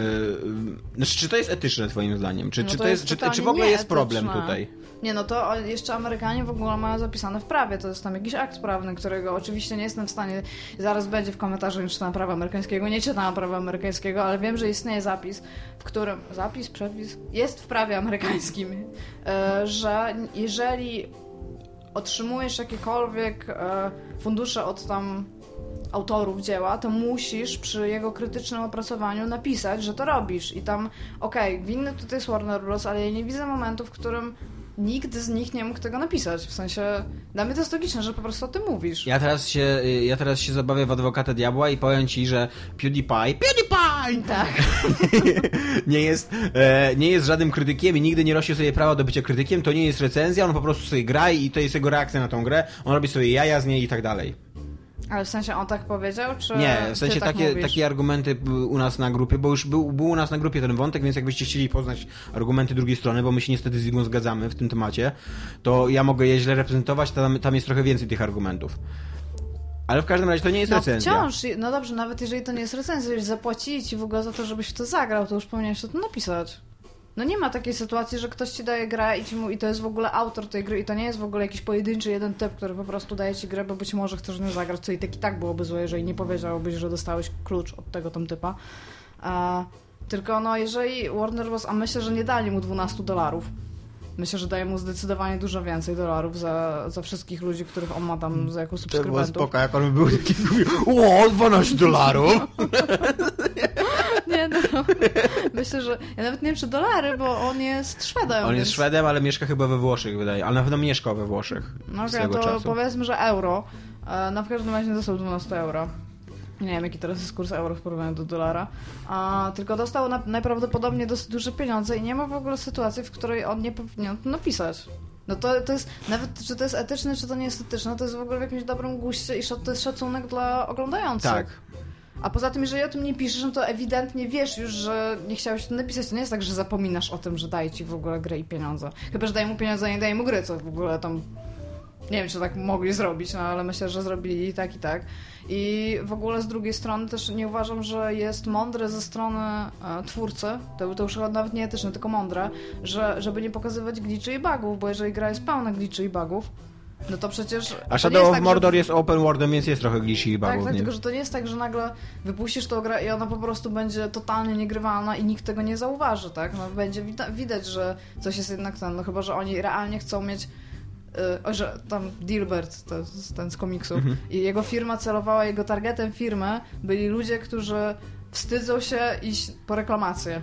e, 0.94 0.98
Znaczy, 0.98 1.18
czy 1.18 1.30
to 1.30 1.38
jest 1.38 1.50
etyczne 1.50 1.88
twoim 1.88 2.18
zdaniem? 2.18 2.51
Czy, 2.51 2.63
No 2.63 2.70
czy, 2.70 2.77
to 2.77 2.88
jest 2.88 3.06
czy, 3.06 3.18
czy 3.18 3.42
w 3.42 3.48
ogóle 3.48 3.68
jest 3.68 3.88
problem 3.88 4.30
tutaj? 4.30 4.68
Nie, 5.04 5.13
no 5.13 5.24
to 5.24 5.60
jeszcze 5.60 5.94
Amerykanie 5.94 6.44
w 6.44 6.50
ogóle 6.50 6.77
mają 6.77 7.00
zapisane 7.00 7.39
w 7.39 7.44
prawie, 7.44 7.77
to 7.77 7.88
jest 7.88 8.04
tam 8.04 8.13
jakiś 8.13 8.36
akt 8.36 8.60
prawny, 8.60 8.96
którego 8.96 9.36
oczywiście 9.36 9.77
nie 9.77 9.84
jestem 9.84 10.08
w 10.08 10.12
stanie, 10.12 10.42
zaraz 10.80 11.08
będzie 11.08 11.32
w 11.32 11.38
komentarzu, 11.38 11.82
nie 11.82 11.89
czytam 11.89 12.13
prawa 12.13 12.34
amerykańskiego, 12.34 12.89
nie 12.89 13.01
czytałam 13.01 13.34
prawa 13.34 13.58
amerykańskiego, 13.58 14.24
ale 14.24 14.39
wiem, 14.39 14.58
że 14.58 14.70
istnieje 14.70 15.01
zapis, 15.01 15.44
w 15.80 15.84
którym, 15.84 16.20
zapis, 16.32 16.70
przepis, 16.70 17.18
jest 17.32 17.63
w 17.63 17.68
prawie 17.68 17.98
amerykańskim, 17.98 18.86
e, 19.25 19.68
że 19.68 20.16
jeżeli 20.36 21.08
otrzymujesz 21.94 22.60
jakiekolwiek 22.60 23.50
e, 23.50 23.92
fundusze 24.20 24.66
od 24.66 24.88
tam 24.88 25.25
autorów 25.92 26.42
dzieła, 26.42 26.77
to 26.77 26.89
musisz 26.89 27.58
przy 27.58 27.89
jego 27.89 28.12
krytycznym 28.12 28.62
opracowaniu 28.62 29.27
napisać, 29.27 29.84
że 29.84 29.94
to 29.94 30.06
robisz. 30.06 30.56
I 30.56 30.62
tam, 30.62 30.89
okej, 31.20 31.62
winny 31.62 31.94
tutaj 31.94 32.18
jest 32.18 32.27
Warner 32.27 32.62
Bros., 32.62 32.86
ale 32.86 33.06
ja 33.06 33.12
nie 33.12 33.24
widzę 33.24 33.46
momentu, 33.46 33.86
w 33.86 33.92
którym 33.92 34.36
nikt 34.77 35.15
z 35.15 35.29
nich 35.29 35.53
nie 35.53 35.65
mógł 35.65 35.79
tego 35.79 36.00
napisać. 36.00 36.41
W 36.41 36.53
sensie, 36.53 36.81
dla 37.34 37.46
mnie 37.46 37.53
to 37.53 37.60
jest 37.60 37.72
logiczne, 37.72 38.03
że 38.03 38.13
po 38.13 38.22
prostu 38.22 38.46
o 38.46 38.48
tym 38.48 38.62
mówisz. 38.69 39.07
Ja 39.07 39.19
teraz 39.19 39.48
się, 39.48 39.81
y, 39.86 40.05
ja 40.05 40.17
teraz 40.17 40.39
się 40.39 40.53
zabawię 40.53 40.86
w 40.86 40.91
adwokata 40.91 41.34
diabła 41.34 41.69
i 41.69 41.77
powiem 41.77 42.07
ci, 42.07 42.27
że 42.27 42.48
PewDiePie, 42.77 43.34
PewDiePie! 43.39 43.77
Tak. 44.27 44.48
nie 45.88 46.01
jest, 46.01 46.31
e, 46.53 46.96
nie 46.96 47.12
jest 47.12 47.25
żadnym 47.25 47.51
krytykiem 47.51 47.98
i 47.98 48.01
nigdy 48.01 48.24
nie 48.24 48.34
rośnie 48.34 48.55
sobie 48.55 48.74
prawa 48.74 48.96
do 48.96 49.03
bycia 49.03 49.22
krytykiem, 49.22 49.62
to 49.62 49.72
nie 49.74 49.86
jest 49.86 50.01
recenzja, 50.01 50.46
on 50.46 50.53
po 50.53 50.62
prostu 50.62 50.86
sobie 50.86 51.03
gra 51.03 51.31
i 51.31 51.50
to 51.50 51.60
jest 51.60 51.75
jego 51.75 51.89
reakcja 51.89 52.19
na 52.19 52.27
tą 52.27 52.43
grę, 52.43 52.67
on 52.86 52.93
robi 52.93 53.07
sobie 53.07 53.31
jaja 53.31 53.62
z 53.62 53.65
niej 53.65 53.84
i 53.84 53.88
tak 53.88 54.01
dalej. 54.01 54.47
Ale 55.10 55.26
w 55.26 55.30
sensie 55.30 55.56
on 55.56 55.68
tak 55.68 55.86
powiedział, 55.86 56.32
czy 56.38 56.56
Nie, 56.58 56.78
w 56.94 56.98
sensie 56.98 57.20
tak 57.20 57.34
takie, 57.34 57.50
mówisz? 57.50 57.64
takie 57.64 57.86
argumenty 57.86 58.38
u 58.70 58.78
nas 58.78 59.00
na 59.00 59.12
grupie, 59.12 59.38
bo 59.38 59.50
już 59.50 59.66
był, 59.66 59.92
był 59.92 60.06
u 60.06 60.16
nas 60.16 60.32
na 60.32 60.38
grupie 60.38 60.62
ten 60.62 60.76
wątek, 60.76 61.04
więc 61.04 61.16
jakbyście 61.16 61.46
chcieli 61.46 61.70
poznać 61.70 62.08
argumenty 62.34 62.76
drugiej 62.76 62.96
strony, 62.96 63.24
bo 63.24 63.32
my 63.32 63.42
się 63.42 63.52
niestety 63.52 63.80
z 63.80 63.86
Igą 63.86 64.04
zgadzamy 64.04 64.50
w 64.50 64.56
tym 64.56 64.70
temacie, 64.70 65.12
to 65.64 65.90
ja 65.90 66.04
mogę 66.04 66.28
je 66.28 66.40
źle 66.40 66.56
reprezentować, 66.56 67.12
tam, 67.12 67.40
tam 67.40 67.56
jest 67.56 67.68
trochę 67.68 67.84
więcej 67.84 68.08
tych 68.08 68.22
argumentów. 68.22 68.80
Ale 69.88 70.02
w 70.02 70.06
każdym 70.06 70.30
razie 70.30 70.44
to 70.44 70.50
nie 70.50 70.60
jest 70.60 70.72
No 70.72 70.78
recenzja. 70.78 71.12
wciąż, 71.12 71.42
no 71.58 71.72
dobrze, 71.72 71.96
nawet 71.96 72.22
jeżeli 72.22 72.42
to 72.44 72.52
nie 72.52 72.60
jest 72.62 72.74
recenzja, 72.74 73.10
jeżeli 73.10 73.26
zapłacili 73.28 73.84
ci 73.84 73.98
w 73.98 74.04
ogóle 74.04 74.24
za 74.24 74.34
to, 74.34 74.46
żebyś 74.46 74.68
w 74.70 74.74
to 74.74 74.86
zagrał, 74.86 75.28
to 75.28 75.36
już 75.36 75.46
powinieneś 75.46 75.82
to 75.82 75.88
napisać. 76.00 76.62
No 77.17 77.24
nie 77.24 77.38
ma 77.38 77.50
takiej 77.50 77.74
sytuacji, 77.74 78.19
że 78.19 78.29
ktoś 78.29 78.50
ci 78.50 78.63
daje 78.63 78.88
grę 78.88 79.17
i, 79.17 79.25
ci 79.25 79.36
mu, 79.36 79.50
i 79.50 79.57
to 79.57 79.67
jest 79.67 79.81
w 79.81 79.86
ogóle 79.86 80.12
autor 80.12 80.47
tej 80.47 80.63
gry 80.63 80.79
i 80.79 80.86
to 80.86 80.93
nie 80.93 81.03
jest 81.03 81.19
w 81.19 81.24
ogóle 81.24 81.45
jakiś 81.45 81.62
pojedynczy 81.62 82.09
jeden 82.12 82.33
typ, 82.33 82.55
który 82.55 82.75
po 82.75 82.83
prostu 82.83 83.15
daje 83.15 83.36
ci 83.36 83.47
grę, 83.47 83.65
bo 83.65 83.75
być 83.75 83.93
może 83.93 84.17
chcesz 84.17 84.39
nią 84.39 84.51
zagrać, 84.51 84.79
co 84.79 84.91
i 84.91 84.97
tak 84.97 85.15
i 85.15 85.19
tak 85.19 85.39
byłoby 85.39 85.65
złe, 85.65 85.81
jeżeli 85.81 86.03
nie 86.03 86.13
powiedziałbyś, 86.13 86.75
że 86.75 86.89
dostałeś 86.89 87.31
klucz 87.43 87.74
od 87.74 87.91
tego 87.91 88.12
tam 88.12 88.27
typa. 88.27 88.55
A, 89.21 89.65
tylko 90.09 90.39
no 90.39 90.57
jeżeli 90.57 91.09
Warner 91.09 91.45
Bros., 91.45 91.65
a 91.65 91.74
myślę, 91.74 92.01
że 92.01 92.12
nie 92.12 92.24
dali 92.24 92.51
mu 92.51 92.62
12 92.62 93.03
dolarów, 93.03 93.45
Myślę, 94.17 94.39
że 94.39 94.47
daje 94.47 94.65
mu 94.65 94.77
zdecydowanie 94.77 95.38
dużo 95.38 95.63
więcej 95.63 95.95
dolarów 95.95 96.39
za, 96.39 96.86
za 96.89 97.01
wszystkich 97.01 97.41
ludzi, 97.41 97.65
których 97.65 97.97
on 97.97 98.03
ma 98.03 98.17
tam 98.17 98.51
za 98.51 98.62
jako 98.62 98.77
To 98.77 98.81
było 98.81 98.91
subskrybentów. 98.91 99.36
spoko, 99.36 99.57
jak 99.57 99.75
on 99.75 99.83
by 99.83 99.91
był 99.91 100.17
taki 100.17 100.36
mówił, 100.51 100.67
o, 101.25 101.29
12 101.29 101.75
dolarów! 101.75 102.33
Nie 104.27 104.47
no. 104.47 104.57
Myślę, 105.58 105.82
że. 105.82 105.98
Ja 106.18 106.24
nawet 106.24 106.42
nie 106.42 106.46
wiem, 106.46 106.56
czy 106.56 106.68
dolary, 106.68 107.18
bo 107.18 107.42
on 107.42 107.62
jest 107.62 108.06
Szwedem. 108.06 108.46
On 108.46 108.56
jest 108.56 108.66
więc... 108.66 108.76
Szwedem, 108.76 109.06
ale 109.06 109.22
mieszka 109.22 109.46
chyba 109.46 109.68
we 109.68 109.78
Włoszech, 109.78 110.18
wydaje, 110.18 110.46
ale 110.46 110.56
na 110.56 110.62
pewno 110.62 110.78
mieszkał 110.78 111.16
we 111.16 111.26
Włoszech 111.26 111.72
No 111.88 112.10
swego 112.10 112.34
to 112.34 112.44
czasu. 112.44 112.64
powiedzmy, 112.66 113.06
że 113.06 113.20
euro. 113.20 113.64
E, 114.08 114.32
No 114.32 114.44
w 114.44 114.50
każdym 114.50 114.74
razie 114.74 114.94
dostał 114.94 115.18
12 115.18 115.60
euro. 115.60 115.88
Nie 116.62 116.68
wiem, 116.68 116.84
jaki 116.84 117.00
teraz 117.00 117.20
jest 117.20 117.34
kurs 117.34 117.52
euro 117.52 117.76
w 117.76 117.82
porównaniu 117.82 118.16
do 118.16 118.26
dolara. 118.26 118.68
A, 119.08 119.52
tylko 119.56 119.76
dostał 119.78 120.10
na, 120.10 120.22
najprawdopodobniej 120.26 121.08
dosyć 121.08 121.28
duże 121.28 121.52
pieniądze 121.52 121.98
i 121.98 122.02
nie 122.02 122.16
ma 122.16 122.28
w 122.28 122.34
ogóle 122.34 122.58
sytuacji, 122.58 123.04
w 123.04 123.12
której 123.12 123.46
on 123.46 123.62
nie 123.62 123.72
powinien 123.72 124.18
to 124.18 124.30
napisać. 124.30 124.86
No 125.28 125.36
to, 125.36 125.62
to 125.62 125.74
jest, 125.74 125.90
nawet 126.10 126.30
czy 126.48 126.56
to 126.56 126.64
jest 126.64 126.76
etyczne, 126.76 127.16
czy 127.16 127.28
to 127.28 127.36
nie 127.36 127.46
jest 127.46 127.62
etyczne, 127.62 127.96
to 127.98 128.04
jest 128.04 128.16
w 128.16 128.20
ogóle 128.20 128.38
w 128.38 128.42
jakimś 128.42 128.64
dobrym 128.64 128.98
guście 128.98 129.38
i 129.38 129.42
to 129.64 129.72
jest 129.72 129.84
szacunek 129.84 130.28
dla 130.28 130.68
oglądających. 130.68 131.32
Tak. 131.32 131.48
A 132.21 132.29
poza 132.29 132.50
tym, 132.50 132.62
jeżeli 132.62 132.83
o 132.83 132.89
tym 132.89 133.03
nie 133.03 133.13
piszesz, 133.13 133.43
no 133.43 133.51
to 133.51 133.67
ewidentnie 133.67 134.27
wiesz 134.27 134.57
już, 134.57 134.71
że 134.71 135.17
nie 135.27 135.36
chciałeś 135.36 135.67
to 135.67 135.75
napisać. 135.75 136.07
To 136.07 136.15
nie 136.15 136.21
jest 136.21 136.31
tak, 136.31 136.41
że 136.41 136.53
zapominasz 136.53 137.12
o 137.12 137.17
tym, 137.17 137.38
że 137.38 137.47
daje 137.47 137.71
ci 137.71 137.83
w 137.83 137.93
ogóle 137.93 138.19
grę 138.19 138.39
i 138.39 138.43
pieniądze. 138.43 138.89
Chyba, 139.12 139.27
że 139.27 139.33
daje 139.33 139.47
mu 139.47 139.55
pieniądze, 139.55 139.86
a 139.86 139.89
nie 139.89 140.00
daje 140.00 140.15
mu 140.15 140.24
gry, 140.24 140.43
co 140.43 140.57
w 140.57 140.67
ogóle 140.67 141.00
tam... 141.00 141.21
Nie 142.12 142.17
wiem, 142.17 142.29
czy 142.29 142.39
tak 142.39 142.55
mogli 142.55 142.93
zrobić, 142.93 143.33
no 143.33 143.39
ale 143.39 143.63
myślę, 143.63 143.89
że 143.89 144.03
zrobili 144.03 144.47
i 144.47 144.53
tak, 144.53 144.75
i 144.75 144.79
tak. 144.79 145.05
I 145.50 145.95
w 146.03 146.13
ogóle 146.13 146.41
z 146.41 146.47
drugiej 146.47 146.74
strony 146.74 147.09
też 147.09 147.29
nie 147.29 147.47
uważam, 147.47 147.83
że 147.83 148.13
jest 148.13 148.47
mądre 148.47 148.89
ze 148.89 149.01
strony 149.01 149.39
e, 149.39 150.03
twórcy, 150.05 150.47
to, 150.77 150.95
to 150.95 151.03
już 151.03 151.17
nawet 151.17 151.53
nie 151.53 151.63
etyczne, 151.63 151.91
tylko 151.91 152.09
mądre, 152.09 152.50
że, 152.83 153.21
żeby 153.21 153.41
nie 153.41 153.50
pokazywać 153.50 154.01
glitchy 154.01 154.33
i 154.33 154.39
bugów, 154.39 154.79
bo 154.79 154.89
jeżeli 154.89 155.13
gra 155.13 155.29
jest 155.29 155.43
pełna 155.43 155.71
glitchy 155.71 156.03
i 156.03 156.09
bugów, 156.09 156.50
no 157.10 157.18
to 157.18 157.30
przecież... 157.30 157.75
A 157.89 157.98
Shadow 157.98 158.24
of 158.27 158.34
tak, 158.34 158.44
Mordor 158.44 158.74
że... 158.74 158.77
jest 158.77 158.89
open 158.89 159.20
worldem, 159.20 159.51
więc 159.51 159.68
jest 159.68 159.82
trochę 159.82 160.01
glitchy 160.01 160.30
i 160.30 160.39
Tak, 160.39 160.51
bugów, 160.51 160.68
tak, 160.68 160.75
tylko 160.77 160.92
że 160.92 161.00
to 161.00 161.12
nie 161.12 161.18
jest 161.18 161.32
tak, 161.32 161.48
że 161.48 161.56
nagle 161.56 161.94
wypuścisz 162.25 162.68
tą 162.68 162.82
grę 162.82 163.06
i 163.06 163.10
ona 163.10 163.27
po 163.27 163.38
prostu 163.38 163.70
będzie 163.70 164.08
totalnie 164.08 164.58
niegrywalna 164.58 165.16
i 165.16 165.24
nikt 165.25 165.46
tego 165.46 165.62
nie 165.62 165.77
zauważy, 165.77 166.30
tak? 166.30 166.54
No 166.54 166.70
będzie 166.70 167.01
wida- 167.04 167.32
widać, 167.32 167.66
że 167.66 167.98
coś 168.22 168.38
jest 168.38 168.50
jednak 168.50 168.80
ten, 168.80 168.96
no 168.96 169.04
chyba, 169.04 169.22
że 169.22 169.36
oni 169.36 169.62
realnie 169.62 170.00
chcą 170.00 170.22
mieć 170.24 170.44
y, 170.44 171.44
o, 171.44 171.54
że 171.54 171.80
tam 171.89 172.12
Dilbert, 172.22 172.84
to 172.86 172.98
jest 172.98 173.36
ten 173.36 173.51
z 173.51 173.58
komiksów, 173.58 173.98
Mhm. 173.98 174.18
i 174.30 174.38
jego 174.38 174.62
firma 174.62 174.98
celowała, 174.98 175.46
jego 175.46 175.63
targetem 175.63 176.12
firmy 176.12 176.62
byli 176.84 177.08
ludzie, 177.08 177.39
którzy 177.39 177.96
wstydzą 178.32 178.80
się 178.80 179.00
iść 179.22 179.51
po 179.68 179.75
reklamację. 179.75 180.42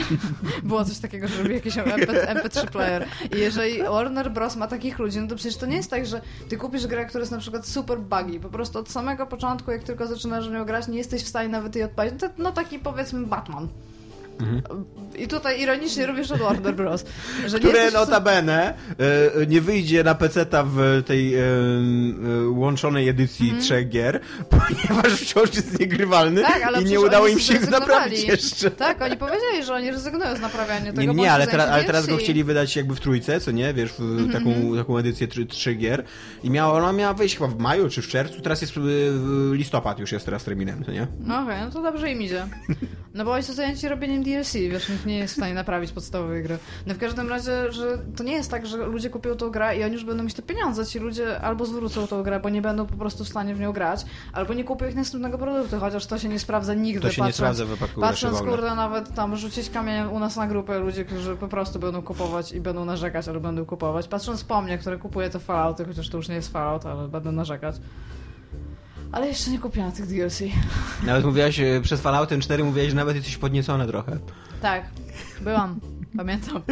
Było 0.62 0.84
coś 0.84 0.98
takiego, 0.98 1.28
że 1.28 1.42
robi 1.42 1.54
jakiś 1.54 1.78
MP, 1.78 2.26
MP3 2.34 2.66
player. 2.66 3.06
I 3.36 3.38
jeżeli 3.38 3.82
Warner 3.82 4.30
Bros. 4.30 4.56
ma 4.56 4.66
takich 4.66 4.98
ludzi, 4.98 5.20
no 5.20 5.28
to 5.28 5.36
przecież 5.36 5.56
to 5.56 5.66
nie 5.66 5.76
jest 5.76 5.90
tak, 5.90 6.06
że 6.06 6.20
ty 6.48 6.56
kupisz 6.56 6.86
grę, 6.86 7.06
która 7.06 7.22
jest 7.22 7.32
na 7.32 7.38
przykład 7.38 7.66
super 7.66 8.00
buggy. 8.00 8.40
Po 8.40 8.48
prostu 8.48 8.78
od 8.78 8.90
samego 8.90 9.26
początku, 9.26 9.70
jak 9.70 9.82
tylko 9.82 10.06
zaczynasz 10.06 10.48
w 10.48 10.52
nią 10.52 10.64
grać, 10.64 10.88
nie 10.88 10.98
jesteś 10.98 11.22
w 11.22 11.28
stanie 11.28 11.48
nawet 11.48 11.74
jej 11.76 11.84
odpalić. 11.84 12.14
No, 12.22 12.28
no 12.38 12.52
taki 12.52 12.78
powiedzmy 12.78 13.26
Batman. 13.26 13.68
I 15.18 15.28
tutaj 15.28 15.60
ironicznie 15.60 16.06
również 16.06 16.30
od 16.30 16.38
Warner 16.38 16.74
Bros. 16.74 17.04
Że 17.46 17.58
Które 17.58 17.84
nie 17.84 17.90
notabene 17.90 18.74
e, 19.42 19.46
nie 19.46 19.60
wyjdzie 19.60 20.04
na 20.04 20.14
PC-ta 20.14 20.64
w 20.64 21.02
tej 21.06 21.34
e, 21.34 21.40
e, 21.40 22.48
łączonej 22.48 23.08
edycji 23.08 23.48
mm. 23.48 23.62
trzech 23.62 23.88
gier, 23.88 24.20
ponieważ 24.50 25.12
wciąż 25.12 25.54
jest 25.54 25.80
niegrywalny 25.80 26.42
tak, 26.42 26.82
i 26.82 26.84
nie 26.84 27.00
udało 27.00 27.28
im 27.28 27.38
się 27.38 27.60
naprawić 27.60 28.24
jeszcze. 28.24 28.70
Tak, 28.70 29.02
oni 29.02 29.16
powiedzieli, 29.16 29.64
że 29.64 29.74
oni 29.74 29.90
rezygnują 29.90 30.36
z 30.36 30.40
naprawiania 30.40 30.92
tego. 30.92 31.12
Nie, 31.12 31.22
nie 31.22 31.32
ale, 31.32 31.46
teraz, 31.46 31.68
ale 31.68 31.84
teraz 31.84 32.06
go 32.06 32.16
chcieli 32.16 32.44
wydać 32.44 32.76
jakby 32.76 32.94
w 32.94 33.00
trójce, 33.00 33.40
co 33.40 33.50
nie, 33.50 33.74
wiesz, 33.74 33.92
w 33.92 34.00
mm 34.00 34.28
-hmm. 34.28 34.32
taką, 34.32 34.76
taką 34.76 34.98
edycję 34.98 35.28
trzech 35.28 35.78
gier 35.78 36.04
i 36.42 36.50
miała, 36.50 36.72
ona 36.72 36.92
miała 36.92 37.14
wyjść 37.14 37.36
chyba 37.36 37.48
w 37.48 37.58
maju 37.58 37.88
czy 37.88 38.02
w 38.02 38.08
czerwcu, 38.08 38.40
teraz 38.40 38.60
jest 38.60 38.72
listopad 39.52 39.98
już 39.98 40.12
jest 40.12 40.24
teraz 40.24 40.44
terminem, 40.44 40.84
co 40.84 40.92
nie? 40.92 41.02
Okej, 41.02 41.36
okay, 41.42 41.64
no 41.64 41.70
to 41.70 41.82
dobrze 41.82 42.10
im 42.10 42.22
idzie. 42.22 42.46
No 43.14 43.24
bo 43.24 43.32
oni 43.32 43.42
są 43.42 43.52
zajęci 43.52 43.88
robieniem 43.88 44.21
DLC, 44.22 44.52
wiesz, 44.52 44.88
nikt 44.88 45.06
nie 45.06 45.18
jest 45.18 45.34
w 45.34 45.36
stanie 45.36 45.54
naprawić 45.54 45.92
podstawowej 45.92 46.42
gry. 46.42 46.58
No 46.86 46.94
w 46.94 46.98
każdym 46.98 47.28
razie, 47.28 47.72
że 47.72 47.98
to 48.16 48.24
nie 48.24 48.32
jest 48.32 48.50
tak, 48.50 48.66
że 48.66 48.76
ludzie 48.76 49.10
kupią 49.10 49.36
tą 49.36 49.50
grę 49.50 49.76
i 49.76 49.84
oni 49.84 49.92
już 49.92 50.04
będą 50.04 50.22
mieć 50.22 50.34
te 50.34 50.42
pieniądze. 50.42 50.86
Ci 50.86 50.98
ludzie 50.98 51.40
albo 51.40 51.66
zwrócą 51.66 52.06
tą 52.06 52.22
grę, 52.22 52.40
bo 52.40 52.48
nie 52.48 52.62
będą 52.62 52.86
po 52.86 52.96
prostu 52.96 53.24
w 53.24 53.28
stanie 53.28 53.54
w 53.54 53.60
nią 53.60 53.72
grać, 53.72 54.04
albo 54.32 54.54
nie 54.54 54.64
kupią 54.64 54.88
ich 54.88 54.94
następnego 54.94 55.38
produktu, 55.38 55.80
chociaż 55.80 56.06
to 56.06 56.18
się 56.18 56.28
nie 56.28 56.38
sprawdza 56.38 56.74
nigdy. 56.74 57.00
To 57.00 57.10
się 57.10 57.22
patrząc, 57.22 57.58
nie 57.58 57.64
sprawdza 57.66 57.86
w 57.86 58.00
Patrząc, 58.00 58.38
kurde, 58.38 58.74
nawet 58.74 59.14
tam 59.14 59.36
rzucić 59.36 59.70
kamieniem 59.70 60.12
u 60.12 60.18
nas 60.18 60.36
na 60.36 60.46
grupę 60.46 60.78
ludzi, 60.78 61.04
którzy 61.04 61.36
po 61.36 61.48
prostu 61.48 61.78
będą 61.78 62.02
kupować 62.02 62.52
i 62.52 62.60
będą 62.60 62.84
narzekać, 62.84 63.28
ale 63.28 63.40
będą 63.40 63.64
kupować. 63.64 64.08
Patrząc 64.08 64.44
po 64.44 64.62
mnie, 64.62 64.78
który 64.78 64.98
kupuje 64.98 65.30
te 65.30 65.38
Fallouty, 65.38 65.84
chociaż 65.84 66.08
to 66.08 66.16
już 66.16 66.28
nie 66.28 66.34
jest 66.34 66.52
Fallout, 66.52 66.86
ale 66.86 67.08
będę 67.08 67.32
narzekać. 67.32 67.76
Ale 69.12 69.28
jeszcze 69.28 69.50
nie 69.50 69.58
kupiłam 69.58 69.92
tych 69.92 70.06
DLC. 70.06 70.42
Nawet 71.02 71.24
mówiłaś, 71.24 71.60
e, 71.60 71.80
przez 71.82 72.00
Falloutem 72.00 72.40
4 72.40 72.64
mówiłaś, 72.64 72.88
że 72.88 72.96
nawet 72.96 73.16
jesteś 73.16 73.36
podniecona 73.36 73.86
trochę. 73.86 74.18
Tak, 74.62 74.84
byłam. 75.40 75.80
Pamiętam. 76.16 76.62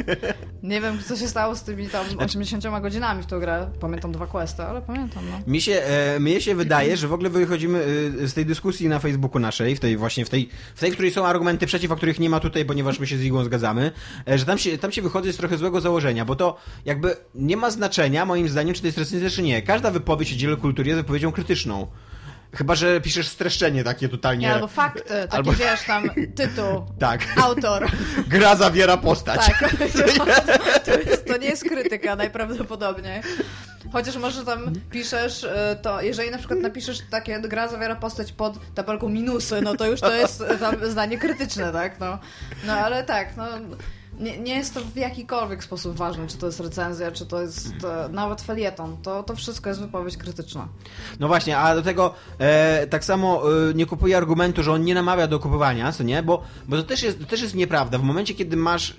Nie 0.62 0.80
wiem, 0.80 0.98
co 1.08 1.16
się 1.16 1.28
stało 1.28 1.56
z 1.56 1.62
tymi 1.62 1.88
tam 1.88 2.06
80 2.18 2.62
znaczy- 2.62 2.82
godzinami 2.82 3.22
w 3.22 3.26
tą 3.26 3.40
grę. 3.40 3.70
Pamiętam 3.80 4.12
dwa 4.12 4.26
questy, 4.26 4.62
ale 4.62 4.82
pamiętam, 4.82 5.24
no. 5.30 5.52
Mi 5.52 5.60
się, 5.60 5.72
e, 5.72 6.20
mnie 6.20 6.40
się 6.40 6.54
wydaje, 6.54 6.96
że 6.96 7.08
w 7.08 7.12
ogóle 7.12 7.30
wychodzimy 7.30 7.84
e, 8.22 8.28
z 8.28 8.34
tej 8.34 8.46
dyskusji 8.46 8.88
na 8.88 8.98
Facebooku 8.98 9.40
naszej, 9.40 9.76
w 9.76 9.80
tej 9.80 9.96
właśnie, 9.96 10.24
w 10.24 10.30
tej, 10.30 10.48
w 10.74 10.80
tej, 10.80 10.90
w 10.90 10.92
której 10.92 11.10
są 11.10 11.26
argumenty 11.26 11.66
przeciw, 11.66 11.92
a 11.92 11.96
których 11.96 12.20
nie 12.20 12.30
ma 12.30 12.40
tutaj, 12.40 12.64
ponieważ 12.64 12.98
my 13.00 13.06
się 13.06 13.16
z 13.16 13.22
Igą 13.22 13.44
zgadzamy, 13.44 13.92
e, 14.28 14.38
że 14.38 14.44
tam 14.44 14.58
się, 14.58 14.78
tam 14.78 14.92
się 14.92 15.02
wychodzi 15.02 15.32
z 15.32 15.36
trochę 15.36 15.56
złego 15.56 15.80
założenia, 15.80 16.24
bo 16.24 16.36
to 16.36 16.56
jakby 16.84 17.16
nie 17.34 17.56
ma 17.56 17.70
znaczenia, 17.70 18.26
moim 18.26 18.48
zdaniem, 18.48 18.74
czy 18.74 18.80
to 18.80 18.86
jest 18.86 18.98
recenzja, 18.98 19.30
czy 19.30 19.42
nie. 19.42 19.62
Każda 19.62 19.90
wypowiedź 19.90 20.32
o 20.32 20.36
dziele 20.36 20.56
kultury 20.56 20.88
jest 20.88 21.00
wypowiedzią 21.00 21.32
krytyczną. 21.32 21.86
Chyba, 22.54 22.74
że 22.74 23.00
piszesz 23.00 23.28
streszczenie 23.28 23.84
takie 23.84 24.08
totalnie... 24.08 24.46
Nie, 24.46 24.54
albo 24.54 24.66
fakty, 24.66 25.02
takie 25.02 25.32
albo... 25.32 25.52
wiesz, 25.52 25.84
tam 25.86 26.10
tytuł, 26.34 26.86
tak. 26.98 27.20
autor. 27.36 27.90
Gra 28.28 28.56
zawiera 28.56 28.96
postać. 28.96 29.40
Tak, 29.46 29.70
to, 30.84 30.98
jest, 31.10 31.26
to 31.26 31.36
nie 31.36 31.48
jest 31.48 31.64
krytyka 31.64 32.16
najprawdopodobniej. 32.16 33.22
Chociaż 33.92 34.16
może 34.16 34.44
tam 34.44 34.72
piszesz 34.90 35.44
e, 35.44 35.76
to, 35.82 36.02
jeżeli 36.02 36.30
na 36.30 36.38
przykład 36.38 36.60
napiszesz 36.60 36.98
takie, 37.10 37.40
gra 37.40 37.68
zawiera 37.68 37.96
postać 37.96 38.32
pod 38.32 38.74
tabelką 38.74 39.08
minusy, 39.08 39.60
no 39.62 39.76
to 39.76 39.86
już 39.86 40.00
to 40.00 40.14
jest 40.14 40.44
tam 40.60 40.90
zdanie 40.90 41.18
krytyczne, 41.18 41.72
tak? 41.72 42.00
No, 42.00 42.18
no 42.66 42.72
ale 42.72 43.04
tak, 43.04 43.36
no 43.36 43.44
nie, 44.20 44.38
nie 44.38 44.54
jest 44.54 44.74
to 44.74 44.80
w 44.80 44.96
jakikolwiek 44.96 45.64
sposób 45.64 45.96
ważne, 45.96 46.26
czy 46.26 46.36
to 46.36 46.46
jest 46.46 46.60
recenzja, 46.60 47.12
czy 47.12 47.26
to 47.26 47.42
jest 47.42 47.72
e, 47.84 48.08
nawet 48.08 48.40
felieton. 48.40 48.96
To, 49.02 49.22
to 49.22 49.36
wszystko 49.36 49.68
jest 49.68 49.80
wypowiedź 49.80 50.16
krytyczna. 50.16 50.68
No 51.20 51.28
właśnie, 51.28 51.58
a 51.58 51.74
do 51.74 51.82
tego 51.82 52.14
e, 52.38 52.86
tak 52.86 53.04
samo 53.04 53.42
e, 53.70 53.74
nie 53.74 53.86
kupuję 53.86 54.16
argumentu, 54.16 54.62
że 54.62 54.72
on 54.72 54.84
nie 54.84 54.94
namawia 54.94 55.26
do 55.26 55.38
kupowania, 55.38 55.92
co 55.92 56.02
nie? 56.02 56.22
Bo, 56.22 56.42
bo 56.68 56.76
to, 56.76 56.82
też 56.82 57.02
jest, 57.02 57.18
to 57.18 57.26
też 57.26 57.42
jest 57.42 57.54
nieprawda. 57.54 57.98
W 57.98 58.02
momencie, 58.02 58.34
kiedy 58.34 58.56
masz, 58.56 58.90
e, 58.90 58.94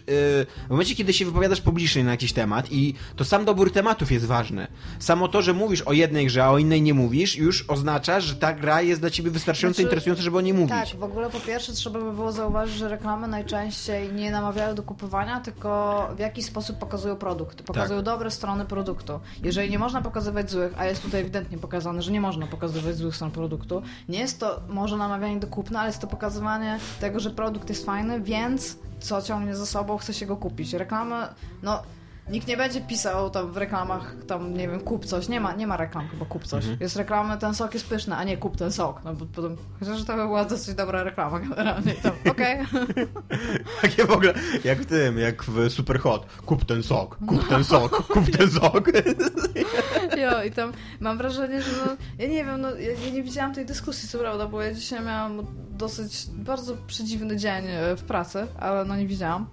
w 0.67 0.69
momencie, 0.69 0.95
kiedy 0.95 1.13
się 1.13 1.25
wypowiadasz 1.25 1.61
publicznie 1.61 2.03
na 2.03 2.11
jakiś 2.11 2.33
temat 2.33 2.71
i 2.71 2.93
to 3.15 3.25
sam 3.25 3.45
dobór 3.45 3.71
tematów 3.71 4.11
jest 4.11 4.25
ważny. 4.25 4.67
Samo 4.99 5.27
to, 5.27 5.41
że 5.41 5.53
mówisz 5.53 5.81
o 5.81 5.93
jednej 5.93 6.25
grze, 6.25 6.43
a 6.43 6.49
o 6.49 6.57
innej 6.57 6.81
nie 6.81 6.93
mówisz, 6.93 7.35
już 7.35 7.65
oznacza, 7.67 8.19
że 8.19 8.35
ta 8.35 8.53
gra 8.53 8.81
jest 8.81 9.01
dla 9.01 9.09
ciebie 9.09 9.31
wystarczająco 9.31 9.75
znaczy, 9.75 9.83
interesująca, 9.83 10.23
żeby 10.23 10.37
o 10.37 10.41
niej 10.41 10.53
mówić. 10.53 10.69
Tak, 10.69 10.99
w 10.99 11.03
ogóle 11.03 11.29
po 11.29 11.39
pierwsze 11.39 11.73
trzeba 11.73 11.99
by 11.99 12.11
było 12.11 12.31
zauważyć, 12.31 12.75
że 12.75 12.89
reklamy 12.89 13.27
najczęściej 13.27 14.13
nie 14.13 14.31
namawiają 14.31 14.75
do 14.75 14.83
kupowania 14.83 15.10
tylko 15.39 16.09
w 16.15 16.19
jaki 16.19 16.43
sposób 16.43 16.77
pokazują 16.77 17.15
produkt. 17.15 17.63
Pokazują 17.63 17.99
tak. 17.99 18.05
dobre 18.05 18.31
strony 18.31 18.65
produktu. 18.65 19.19
Jeżeli 19.43 19.69
nie 19.69 19.79
można 19.79 20.01
pokazywać 20.01 20.51
złych, 20.51 20.73
a 20.77 20.85
jest 20.85 21.01
tutaj 21.01 21.21
ewidentnie 21.21 21.57
pokazane, 21.57 22.01
że 22.01 22.11
nie 22.11 22.21
można 22.21 22.47
pokazywać 22.47 22.95
złych 22.95 23.15
stron 23.15 23.31
produktu, 23.31 23.81
nie 24.09 24.19
jest 24.19 24.39
to 24.39 24.61
może 24.69 24.97
namawianie 24.97 25.39
do 25.39 25.47
kupna, 25.47 25.79
ale 25.79 25.89
jest 25.89 26.01
to 26.01 26.07
pokazywanie 26.07 26.79
tego, 26.99 27.19
że 27.19 27.29
produkt 27.29 27.69
jest 27.69 27.85
fajny, 27.85 28.21
więc 28.21 28.77
co 28.99 29.21
ciągnie 29.21 29.55
za 29.55 29.65
sobą, 29.65 29.97
chce 29.97 30.13
się 30.13 30.25
go 30.25 30.37
kupić. 30.37 30.73
Reklamy, 30.73 31.15
no 31.63 31.83
Nikt 32.29 32.47
nie 32.47 32.57
będzie 32.57 32.81
pisał 32.81 33.29
tam 33.29 33.51
w 33.51 33.57
reklamach, 33.57 34.15
tam 34.27 34.53
nie 34.53 34.67
wiem, 34.67 34.79
kup 34.79 35.05
coś. 35.05 35.29
Nie 35.29 35.39
ma, 35.39 35.53
nie 35.53 35.67
ma 35.67 35.77
reklam 35.77 36.07
chyba 36.07 36.25
kup 36.25 36.43
coś. 36.43 36.63
Mhm. 36.63 36.77
Jest 36.81 36.95
reklama, 36.95 37.37
ten 37.37 37.53
sok 37.53 37.73
jest 37.73 37.87
pyszny, 37.87 38.15
a 38.15 38.23
nie 38.23 38.37
kup 38.37 38.57
ten 38.57 38.71
sok. 38.71 39.01
No 39.05 39.13
bo 39.13 39.25
potem, 39.25 39.57
chociaż 39.79 40.03
to 40.03 40.15
była 40.15 40.45
dosyć 40.45 40.75
dobra 40.75 41.03
reklama 41.03 41.39
generalnie. 41.39 41.95
Okej. 42.31 42.59
Okay. 42.71 43.07
Takie 43.81 44.05
w 44.05 44.11
ogóle, 44.11 44.33
jak 44.63 44.81
w 44.81 44.85
tym, 44.85 45.17
jak 45.17 45.43
w 45.43 45.69
Superhot. 45.69 46.25
Kup 46.45 46.65
ten 46.65 46.83
sok, 46.83 47.17
kup 47.27 47.47
ten 47.47 47.63
sok, 47.63 48.07
kup 48.07 48.31
ten 48.37 48.51
sok. 48.59 48.91
jo, 50.17 50.43
i 50.43 50.51
tam 50.51 50.71
mam 50.99 51.17
wrażenie, 51.17 51.61
że 51.61 51.71
no, 51.85 51.95
ja 52.19 52.27
nie 52.27 52.45
wiem, 52.45 52.61
no, 52.61 52.75
ja, 52.75 52.91
ja 53.05 53.11
nie 53.13 53.23
widziałam 53.23 53.53
tej 53.53 53.65
dyskusji, 53.65 54.09
co 54.09 54.19
prawda, 54.19 54.47
bo 54.47 54.61
ja 54.61 54.73
dzisiaj 54.73 55.05
miałam 55.05 55.45
dosyć, 55.69 56.25
bardzo 56.33 56.77
przedziwny 56.87 57.37
dzień 57.37 57.65
e, 57.67 57.95
w 57.95 58.03
pracy, 58.03 58.47
ale 58.59 58.85
no 58.85 58.95
nie 58.95 59.07
widziałam. 59.07 59.47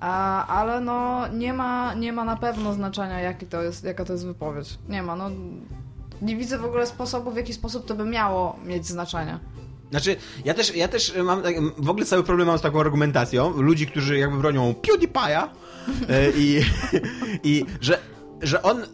A, 0.00 0.46
ale 0.46 0.80
no 0.80 1.28
nie 1.28 1.52
ma, 1.52 1.94
nie 1.94 2.12
ma 2.12 2.24
na 2.24 2.36
pewno 2.36 2.74
znaczenia, 2.74 3.20
jaki 3.20 3.46
to 3.46 3.62
jest, 3.62 3.84
jaka 3.84 4.04
to 4.04 4.12
jest 4.12 4.26
wypowiedź. 4.26 4.78
Nie 4.88 5.02
ma, 5.02 5.16
no 5.16 5.30
nie 6.22 6.36
widzę 6.36 6.58
w 6.58 6.64
ogóle 6.64 6.86
sposobu, 6.86 7.30
w 7.30 7.36
jaki 7.36 7.54
sposób 7.54 7.86
to 7.86 7.94
by 7.94 8.04
miało 8.04 8.56
mieć 8.64 8.86
znaczenie. 8.86 9.38
Znaczy, 9.90 10.16
ja 10.44 10.54
też, 10.54 10.76
ja 10.76 10.88
też 10.88 11.14
mam 11.24 11.42
tak, 11.42 11.54
w 11.78 11.90
ogóle 11.90 12.06
cały 12.06 12.22
problem 12.22 12.48
mam 12.48 12.58
z 12.58 12.62
taką 12.62 12.80
argumentacją 12.80 13.50
ludzi, 13.50 13.86
którzy 13.86 14.18
jakby 14.18 14.38
bronią 14.38 14.74
PewDiePie'a 14.82 15.48
e, 16.08 16.30
i, 16.36 16.60
i 17.50 17.64
że 17.80 17.98
że 18.42 18.62
on, 18.62 18.78
yy, 18.78 18.86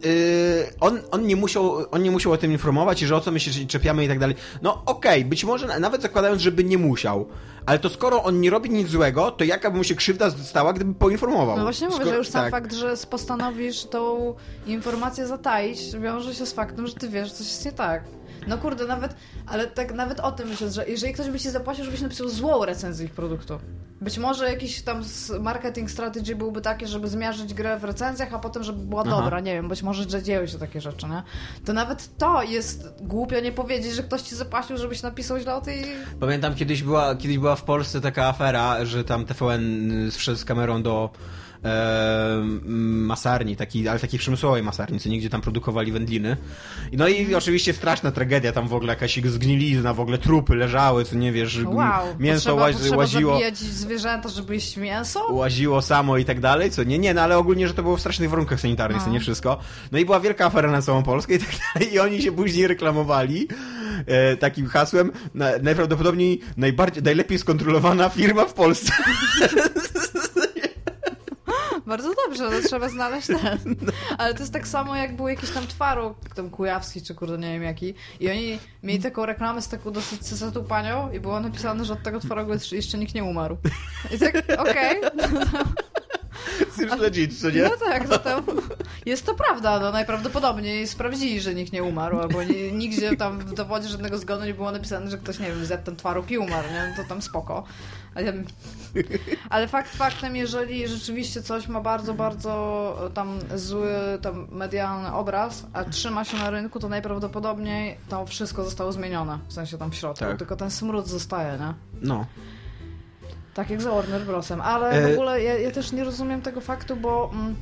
on, 0.79 0.99
on, 1.11 1.27
nie 1.27 1.35
musiał, 1.35 1.91
on 1.91 2.03
nie 2.03 2.11
musiał 2.11 2.31
o 2.31 2.37
tym 2.37 2.51
informować 2.51 3.01
i 3.01 3.05
że 3.05 3.15
o 3.15 3.21
co 3.21 3.31
my 3.31 3.39
się 3.39 3.65
czepiamy 3.65 4.05
i 4.05 4.07
tak 4.07 4.19
dalej. 4.19 4.35
No 4.61 4.83
okej, 4.85 5.19
okay, 5.19 5.29
być 5.29 5.43
może 5.43 5.79
nawet 5.79 6.01
zakładając, 6.01 6.41
żeby 6.41 6.63
nie 6.63 6.77
musiał, 6.77 7.27
ale 7.67 7.79
to 7.79 7.89
skoro 7.89 8.23
on 8.23 8.41
nie 8.41 8.49
robi 8.49 8.69
nic 8.69 8.87
złego, 8.87 9.31
to 9.31 9.43
jaka 9.43 9.71
by 9.71 9.77
mu 9.77 9.83
się 9.83 9.95
krzywda 9.95 10.31
stała, 10.31 10.73
gdyby 10.73 10.93
poinformował? 10.93 11.57
No 11.57 11.63
właśnie 11.63 11.89
mówię, 11.89 12.05
że 12.05 12.17
już 12.17 12.27
sam 12.27 12.41
tak. 12.41 12.51
fakt, 12.51 12.73
że 12.73 12.93
postanowisz 13.09 13.85
tą 13.85 14.33
informację 14.67 15.27
zataić, 15.27 15.79
wiąże 15.99 16.35
się 16.35 16.45
z 16.45 16.53
faktem, 16.53 16.87
że 16.87 16.93
ty 16.93 17.09
wiesz, 17.09 17.27
że 17.27 17.33
coś 17.33 17.47
jest 17.47 17.65
nie 17.65 17.71
tak. 17.71 18.03
No 18.47 18.57
kurde, 18.57 18.87
nawet, 18.87 19.15
ale 19.47 19.67
tak 19.67 19.93
nawet 19.93 20.19
o 20.19 20.31
tym 20.31 20.49
myślę, 20.49 20.71
że 20.71 20.87
jeżeli 20.87 21.13
ktoś 21.13 21.29
by 21.29 21.39
ci 21.39 21.49
zapłacił, 21.49 21.85
żebyś 21.85 22.01
napisał 22.01 22.29
złą 22.29 22.65
recenzję 22.65 23.05
ich 23.05 23.11
produktu. 23.11 23.59
Być 24.01 24.17
może 24.17 24.49
jakiś 24.51 24.81
tam 24.81 25.03
marketing 25.39 25.91
strategy 25.91 26.35
byłby 26.35 26.61
taki, 26.61 26.87
żeby 26.87 27.07
zmierzyć 27.07 27.53
grę 27.53 27.79
w 27.79 27.83
recenzjach, 27.83 28.33
a 28.33 28.39
potem, 28.39 28.63
żeby 28.63 28.79
była 28.79 29.03
Aha. 29.07 29.21
dobra, 29.21 29.39
nie 29.39 29.53
wiem, 29.53 29.67
być 29.67 29.83
może, 29.83 30.09
że 30.09 30.23
dzieją 30.23 30.47
się 30.47 30.59
takie 30.59 30.81
rzeczy, 30.81 31.05
nie? 31.05 31.23
To 31.65 31.73
nawet 31.73 32.17
to 32.17 32.43
jest 32.43 32.93
głupio 33.01 33.39
nie 33.39 33.51
powiedzieć, 33.51 33.93
że 33.93 34.03
ktoś 34.03 34.21
ci 34.21 34.35
zapłacił, 34.35 34.77
żebyś 34.77 35.01
napisał 35.01 35.39
źle 35.39 35.55
o 35.55 35.61
tej... 35.61 35.85
Pamiętam, 36.19 36.55
kiedyś 36.55 36.83
była, 36.83 37.15
kiedyś 37.15 37.37
była 37.37 37.55
w 37.55 37.63
Polsce 37.63 38.01
taka 38.01 38.25
afera, 38.25 38.85
że 38.85 39.03
tam 39.03 39.25
TVN 39.25 40.11
wszedł 40.11 40.37
z 40.37 40.45
kamerą 40.45 40.83
do 40.83 41.09
e, 41.63 42.41
masarni, 42.83 43.55
taki, 43.55 43.87
ale 43.87 43.99
takiej 43.99 44.19
przemysłowej 44.19 44.63
masarni, 44.63 44.99
co 44.99 45.09
nigdzie 45.09 45.29
tam 45.29 45.41
produkowali 45.41 45.91
wędliny. 45.91 46.37
No 46.93 47.07
i 47.07 47.35
oczywiście 47.35 47.73
straszna 47.73 48.11
tragedia, 48.11 48.51
tam 48.51 48.67
w 48.67 48.73
ogóle 48.73 48.93
jakaś 48.93 49.19
zgnilizna, 49.25 49.93
w 49.93 49.99
ogóle 49.99 50.17
trupy 50.17 50.55
leżały, 50.55 51.05
co 51.05 51.15
nie 51.15 51.31
wiesz, 51.31 51.59
wow, 51.65 52.05
mięso 52.19 52.49
potrzeba, 52.49 52.61
łaz, 52.61 52.75
potrzeba 52.75 52.97
łaziło. 52.97 53.33
zabijać 53.33 53.57
zwierzęta, 53.57 54.29
żeby 54.29 54.53
jeść 54.53 54.77
mięso? 54.77 55.33
Łaziło 55.33 55.81
samo 55.81 56.17
i 56.17 56.25
tak 56.25 56.39
dalej, 56.39 56.71
co 56.71 56.83
nie, 56.83 56.99
nie, 56.99 57.13
no 57.13 57.21
ale 57.21 57.37
ogólnie, 57.37 57.67
że 57.67 57.73
to 57.73 57.83
było 57.83 57.97
w 57.97 57.99
strasznych 57.99 58.29
warunkach 58.29 58.59
sanitarnych, 58.59 58.99
no. 58.99 59.05
co 59.05 59.11
nie 59.11 59.19
wszystko. 59.19 59.59
No 59.91 59.99
i 59.99 60.05
była 60.05 60.19
wielka 60.19 60.45
afera 60.45 60.71
na 60.71 60.81
całą 60.81 61.03
Polskę 61.03 61.33
i 61.33 61.39
tak 61.39 61.49
dalej, 61.73 61.93
i 61.93 61.99
oni 61.99 62.21
się 62.21 62.31
później 62.31 62.67
reklamowali 62.67 63.47
e, 64.05 64.37
takim 64.37 64.67
hasłem, 64.67 65.11
na, 65.33 65.49
najprawdopodobniej 65.61 66.41
najbardziej, 66.57 67.03
najlepiej 67.03 67.39
skontrolowana 67.39 68.09
firma 68.09 68.45
w 68.45 68.53
Polsce. 68.53 68.93
Bardzo 71.87 72.13
dobrze, 72.25 72.43
no 72.43 72.67
trzeba 72.67 72.89
znaleźć 72.89 73.27
ten. 73.27 73.75
Ale 74.17 74.33
to 74.33 74.39
jest 74.39 74.53
tak 74.53 74.67
samo, 74.67 74.95
jak 74.95 75.15
był 75.15 75.27
jakiś 75.27 75.49
tam 75.49 75.67
twaróg, 75.67 76.17
tam 76.35 76.49
kujawski, 76.49 77.01
czy 77.01 77.15
kurde, 77.15 77.37
nie 77.37 77.53
wiem 77.53 77.63
jaki. 77.63 77.93
I 78.19 78.29
oni 78.29 78.59
mieli 78.83 79.01
taką 79.01 79.25
reklamę 79.25 79.61
z 79.61 79.67
taką 79.67 79.91
dosyć 79.91 80.21
cyzatą 80.21 80.63
panią 80.63 81.11
i 81.11 81.19
było 81.19 81.39
napisane, 81.39 81.85
że 81.85 81.93
od 81.93 82.03
tego 82.03 82.19
twarogu 82.19 82.51
jeszcze 82.71 82.97
nikt 82.97 83.15
nie 83.15 83.23
umarł. 83.23 83.57
I 84.15 84.19
tak, 84.19 84.35
okej. 84.59 85.01
Okay. 85.01 85.11
Seems 86.77 87.01
legit, 87.01 87.39
co 87.41 87.49
nie? 87.49 87.63
No 87.63 87.69
tak, 87.85 88.07
zatem 88.07 88.43
jest 89.05 89.25
to 89.25 89.33
prawda, 89.35 89.79
no 89.79 89.91
najprawdopodobniej 89.91 90.87
sprawdzili, 90.87 91.41
że 91.41 91.55
nikt 91.55 91.73
nie 91.73 91.83
umarł, 91.83 92.19
albo 92.19 92.43
nie, 92.43 92.71
nigdzie 92.71 93.15
tam 93.15 93.39
w 93.39 93.53
dowodzie 93.53 93.87
żadnego 93.89 94.17
zgonu 94.17 94.45
nie 94.45 94.53
było 94.53 94.71
napisane, 94.71 95.11
że 95.11 95.17
ktoś, 95.17 95.39
nie 95.39 95.47
wiem, 95.47 95.65
zjadł 95.65 95.83
ten 95.83 95.95
twaróg 95.95 96.31
i 96.31 96.37
umarł, 96.37 96.67
nie? 96.73 96.93
No 96.97 97.03
to 97.03 97.09
tam 97.09 97.21
spoko. 97.21 97.63
Ale, 98.15 98.33
ale 99.49 99.67
fakt 99.67 99.95
faktem, 99.95 100.35
jeżeli 100.35 100.87
rzeczywiście 100.87 101.41
coś 101.41 101.67
ma 101.67 101.81
bardzo, 101.81 102.13
bardzo 102.13 103.11
tam 103.13 103.39
zły 103.55 103.89
tam 104.21 104.47
medialny 104.51 105.13
obraz, 105.13 105.65
a 105.73 105.83
trzyma 105.83 106.23
się 106.25 106.37
na 106.37 106.49
rynku, 106.49 106.79
to 106.79 106.89
najprawdopodobniej 106.89 107.97
to 108.09 108.25
wszystko 108.25 108.63
zostało 108.63 108.91
zmienione, 108.91 109.39
w 109.47 109.53
sensie 109.53 109.77
tam 109.77 109.91
w 109.91 109.95
środku, 109.95 110.25
Tak. 110.25 110.37
tylko 110.37 110.55
ten 110.55 110.71
smród 110.71 111.07
zostaje, 111.07 111.57
nie? 111.59 111.73
No. 112.01 112.25
Tak 113.57 113.69
jak 113.69 113.81
za 113.81 113.91
Warner 113.91 114.21
Brosem, 114.25 114.61
ale 114.61 114.89
E- 114.89 115.07
w 115.07 115.13
ogóle 115.13 115.43
ja, 115.43 115.57
ja 115.57 115.71
też 115.71 115.91
nie 115.91 116.03
rozumiem 116.03 116.41
tego 116.41 116.61
faktu, 116.61 116.95
bo 116.95 117.31
mm, 117.33 117.55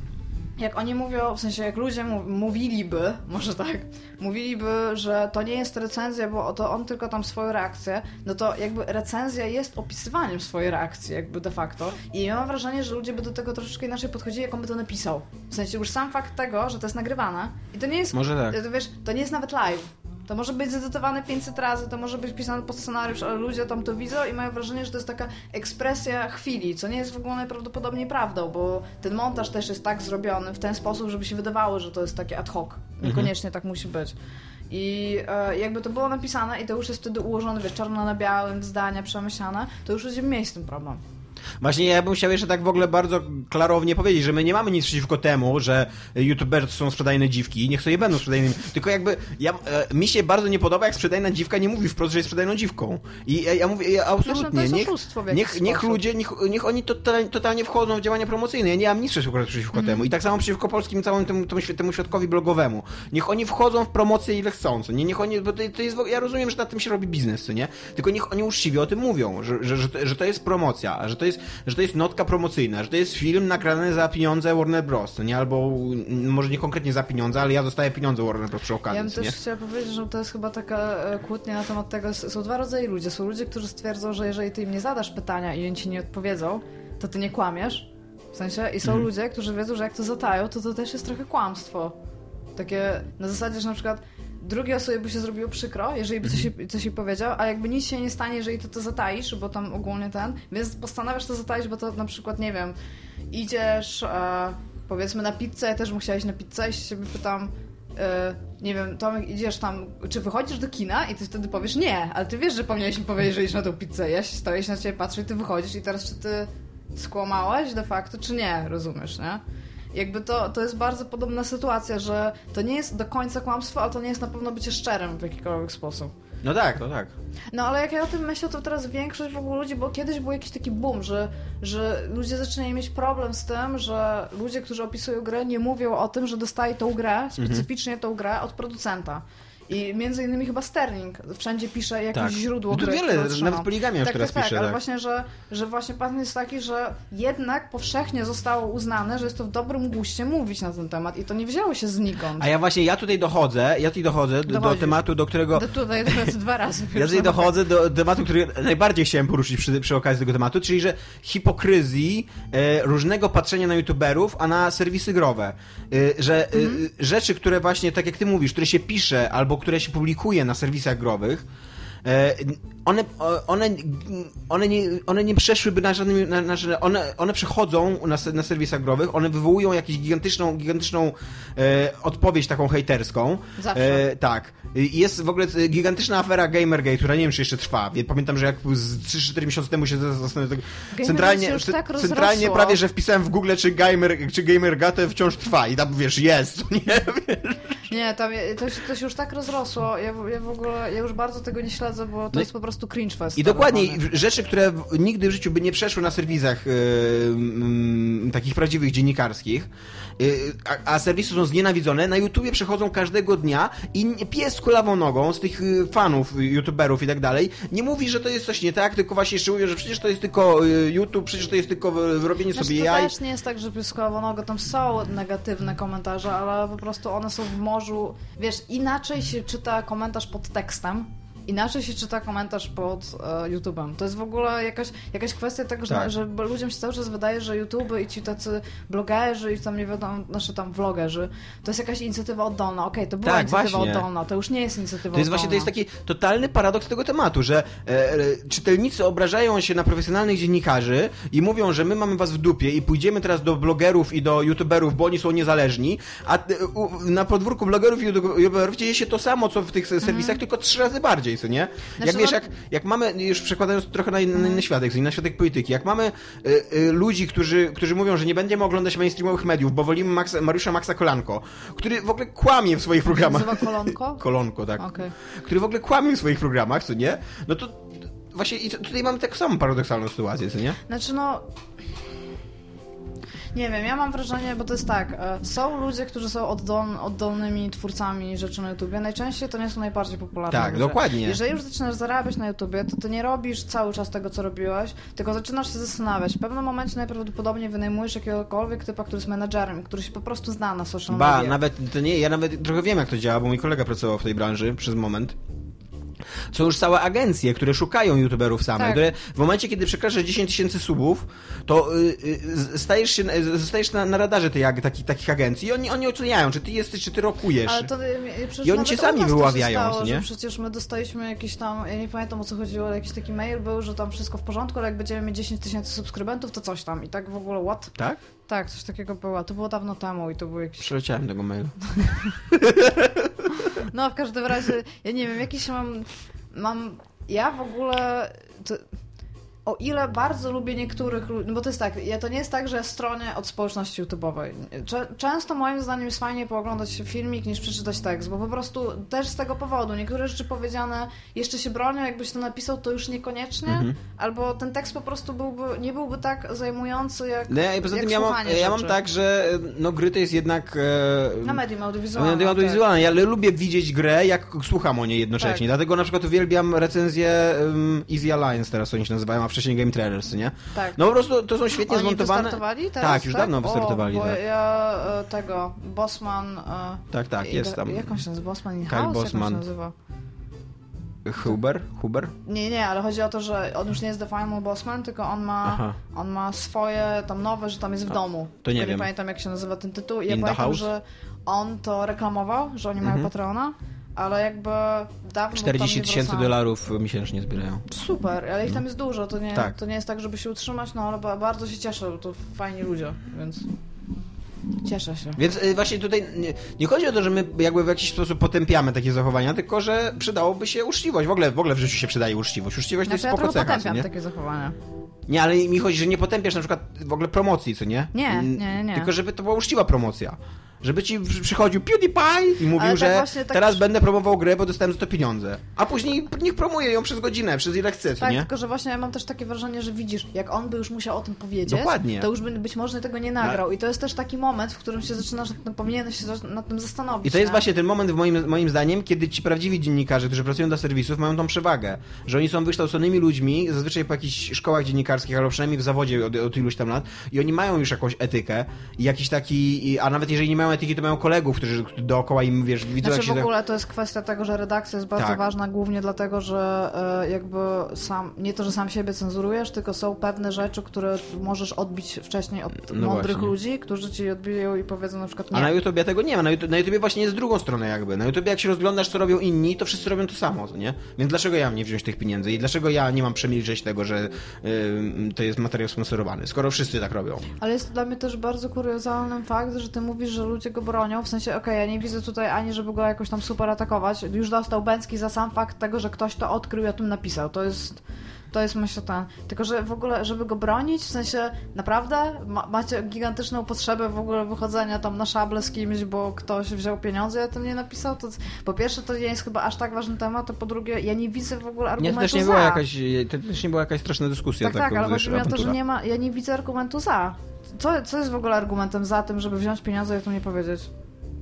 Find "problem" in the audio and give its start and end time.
40.64-40.96, 132.90-133.34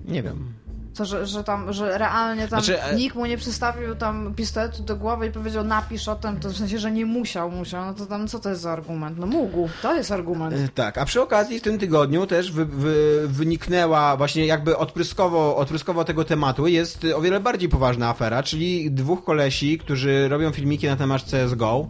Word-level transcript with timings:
Nie 0.04 0.22
wiem. 0.22 0.52
Co, 0.92 1.04
że, 1.04 1.26
że 1.26 1.44
tam, 1.44 1.72
że 1.72 1.98
realnie 1.98 2.48
tam 2.48 2.62
Znaczy, 2.62 2.82
e- 2.82 2.94
nikt 2.96 3.16
mu 3.16 3.26
nie 3.26 3.36
przystawił 3.36 3.94
tam 3.94 4.34
pistoletu 4.34 4.82
do 4.82 4.96
głowy 4.96 5.26
i 5.26 5.30
powiedział 5.30 5.64
napisz 5.64 6.08
o 6.08 6.16
tym, 6.16 6.40
to 6.40 6.48
w 6.48 6.56
sensie, 6.56 6.78
że 6.78 6.92
nie 6.92 7.06
musiał, 7.06 7.50
musiał, 7.50 7.84
no 7.84 7.94
to 7.94 8.06
tam 8.06 8.28
co 8.28 8.38
to 8.38 8.48
jest 8.48 8.62
za 8.62 8.72
argument? 8.72 9.18
No 9.18 9.26
mógł, 9.26 9.68
to 9.82 9.94
jest 9.94 10.12
argument. 10.12 10.54
E, 10.54 10.68
Tak, 10.68 10.98
a 10.98 11.04
przy 11.04 11.22
okazji 11.22 11.58
w 11.58 11.62
tym 11.62 11.78
tygodniu 11.78 12.26
też 12.26 12.52
wy, 12.52 12.64
wy, 12.66 13.22
wyniknęła 13.28 14.16
właśnie 14.16 14.46
jakby 14.46 14.76
odpryskowo, 14.76 15.56
odpryskowo 15.56 16.04
tego 16.04 16.24
tematu 16.24 16.66
jest 16.66 17.06
o 17.16 17.20
wiele 17.20 17.40
bardziej 17.40 17.68
poważna 17.68 18.08
afera, 18.08 18.42
czyli 18.42 18.90
dwóch 18.90 19.24
kolesi, 19.24 19.78
którzy 19.78 20.28
robią 20.28 20.52
filmiki 20.52 20.86
na 20.86 20.96
temat 20.96 21.22
CSGO 21.22 21.88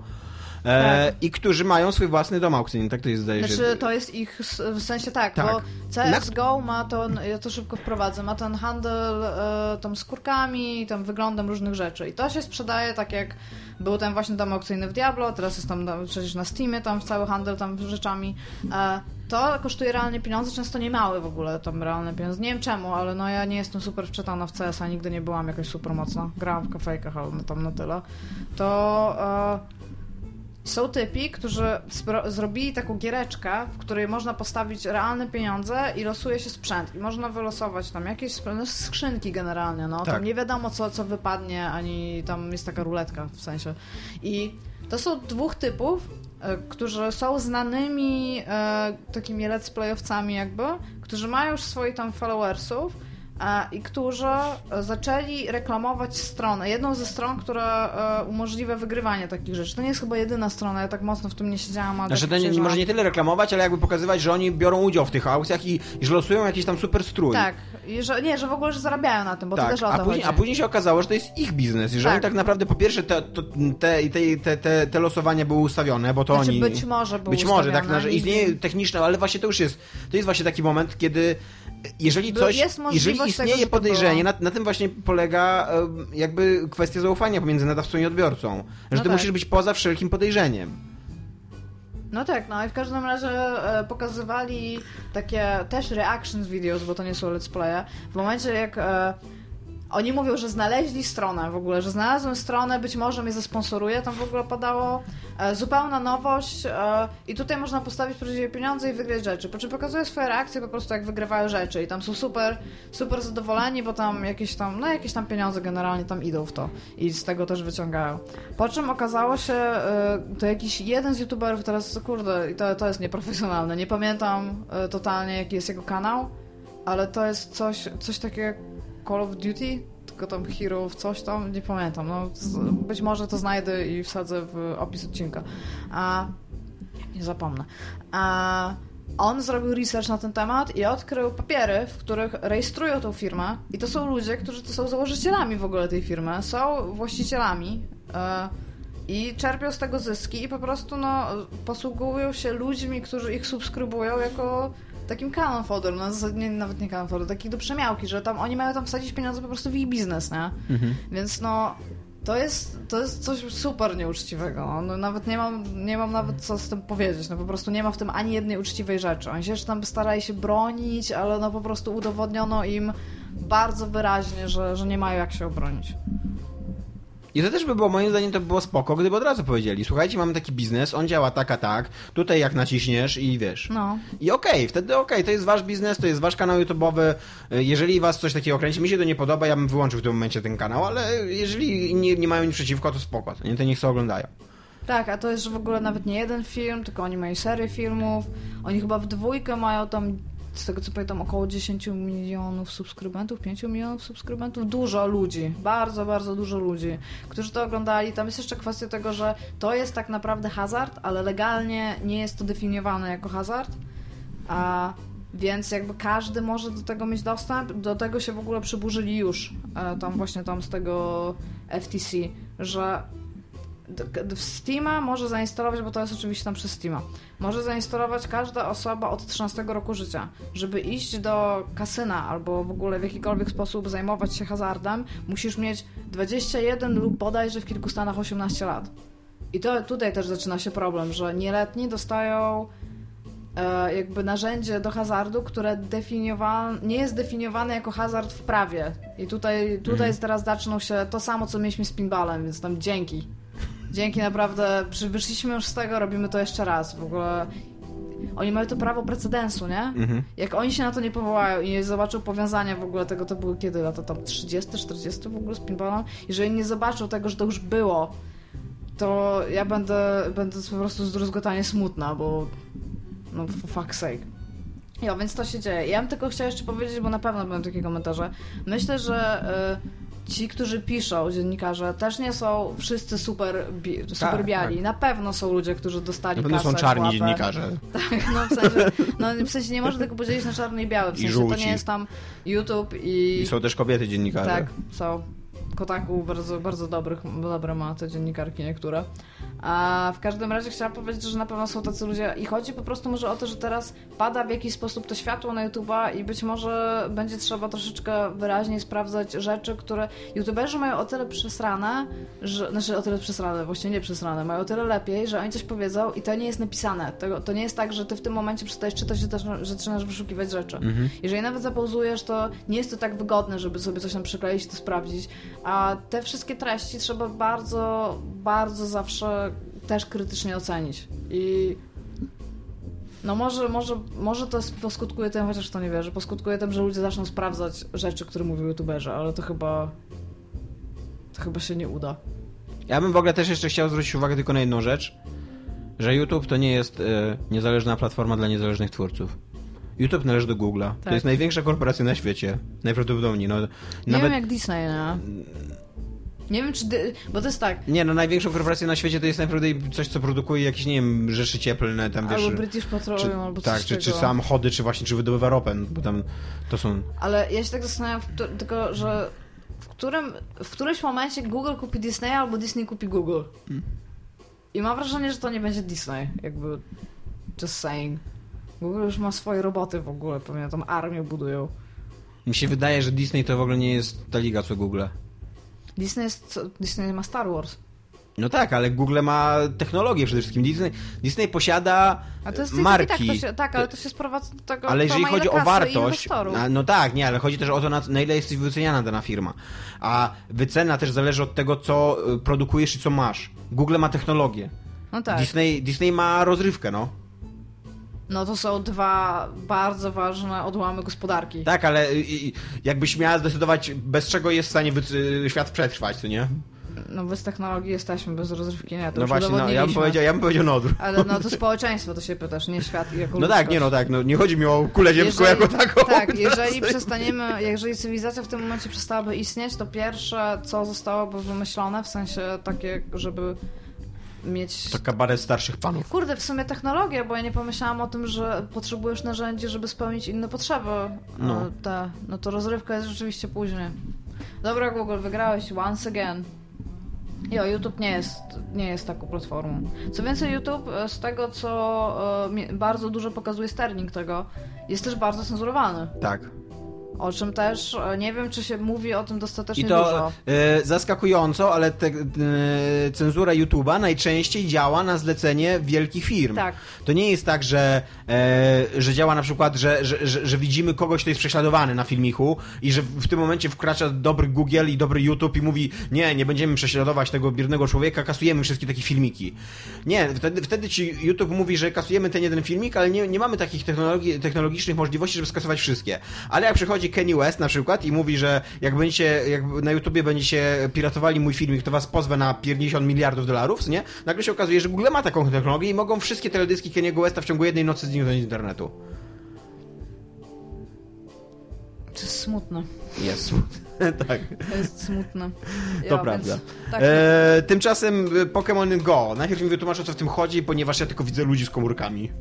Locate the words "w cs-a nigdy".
24.46-25.10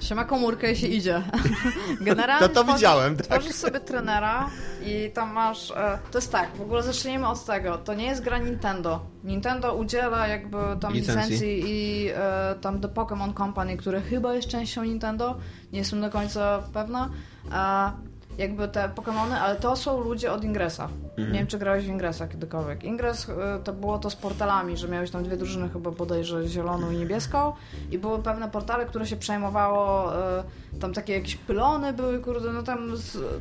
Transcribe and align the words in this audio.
Się 0.00 0.14
ma 0.14 0.24
komórkę 0.24 0.72
i 0.72 0.76
się 0.76 0.86
idzie. 0.86 1.22
Generalnie 2.00 2.46
No 2.48 2.54
to 2.54 2.64
tworzysz- 2.64 2.74
widziałem, 2.74 3.16
tak. 3.16 3.26
Tworzysz 3.26 3.56
sobie 3.56 3.80
trenera 3.80 4.50
i 4.86 5.10
tam 5.14 5.32
masz... 5.32 5.70
E, 5.70 5.98
to 6.10 6.18
jest 6.18 6.32
tak, 6.32 6.56
w 6.56 6.60
ogóle 6.60 6.82
zacznijmy 6.82 7.28
od 7.28 7.44
tego. 7.44 7.78
To 7.78 7.94
nie 7.94 8.06
jest 8.06 8.22
gra 8.24 8.38
Nintendo. 8.38 9.00
Nintendo 9.24 9.74
udziela 9.74 10.26
jakby 10.28 10.56
tam 10.80 10.92
Licencji. 10.92 11.32
licencji, 11.32 11.62
i 11.66 12.08
e, 12.14 12.54
tam 12.60 12.80
The 12.80 12.88
Pokémon 12.88 13.36
Company, 13.36 13.76
które 13.76 14.00
chyba 14.00 14.34
jest 14.34 14.48
częścią 14.48 14.84
Nintendo. 14.84 15.36
Nie 15.72 15.78
jestem 15.78 16.00
do 16.00 16.10
końca 16.10 16.62
pewna. 16.72 17.10
A 17.52 17.92
jakby 18.38 18.68
te 18.68 18.88
Pokémony, 18.88 19.34
ale 19.34 19.56
to 19.56 19.76
są 19.76 20.00
ludzie 20.00 20.32
od 20.32 20.44
Ingresa. 20.44 20.88
Mhm. 21.08 21.32
Nie 21.32 21.38
wiem, 21.38 21.46
czy 21.46 21.58
grałeś 21.58 21.84
w 21.84 21.88
Ingresa 21.88 22.28
kiedykolwiek. 22.28 22.84
Ingres 22.84 23.28
e, 23.28 23.58
to 23.64 23.72
było 23.72 23.98
to 23.98 24.10
z 24.10 24.16
portalami, 24.16 24.76
że 24.76 24.88
miałeś 24.88 25.10
tam 25.10 25.24
dwie 25.24 25.36
drużyny, 25.36 25.68
chyba 25.68 25.90
bodajże 25.90 26.48
zieloną 26.48 26.90
i 26.90 26.96
niebieską 26.96 27.52
i 27.90 27.98
były 27.98 28.22
pewne 28.22 28.50
portale, 28.50 28.86
które 28.86 29.06
się 29.06 29.16
przejmowało, 29.16 30.14
e, 30.16 30.44
tam 30.80 30.92
takie 30.92 31.12
jakieś 31.12 31.36
pylony 31.36 31.92
były, 31.92 32.20
kurde, 32.20 32.52
no 32.52 32.62
tam, 32.62 32.92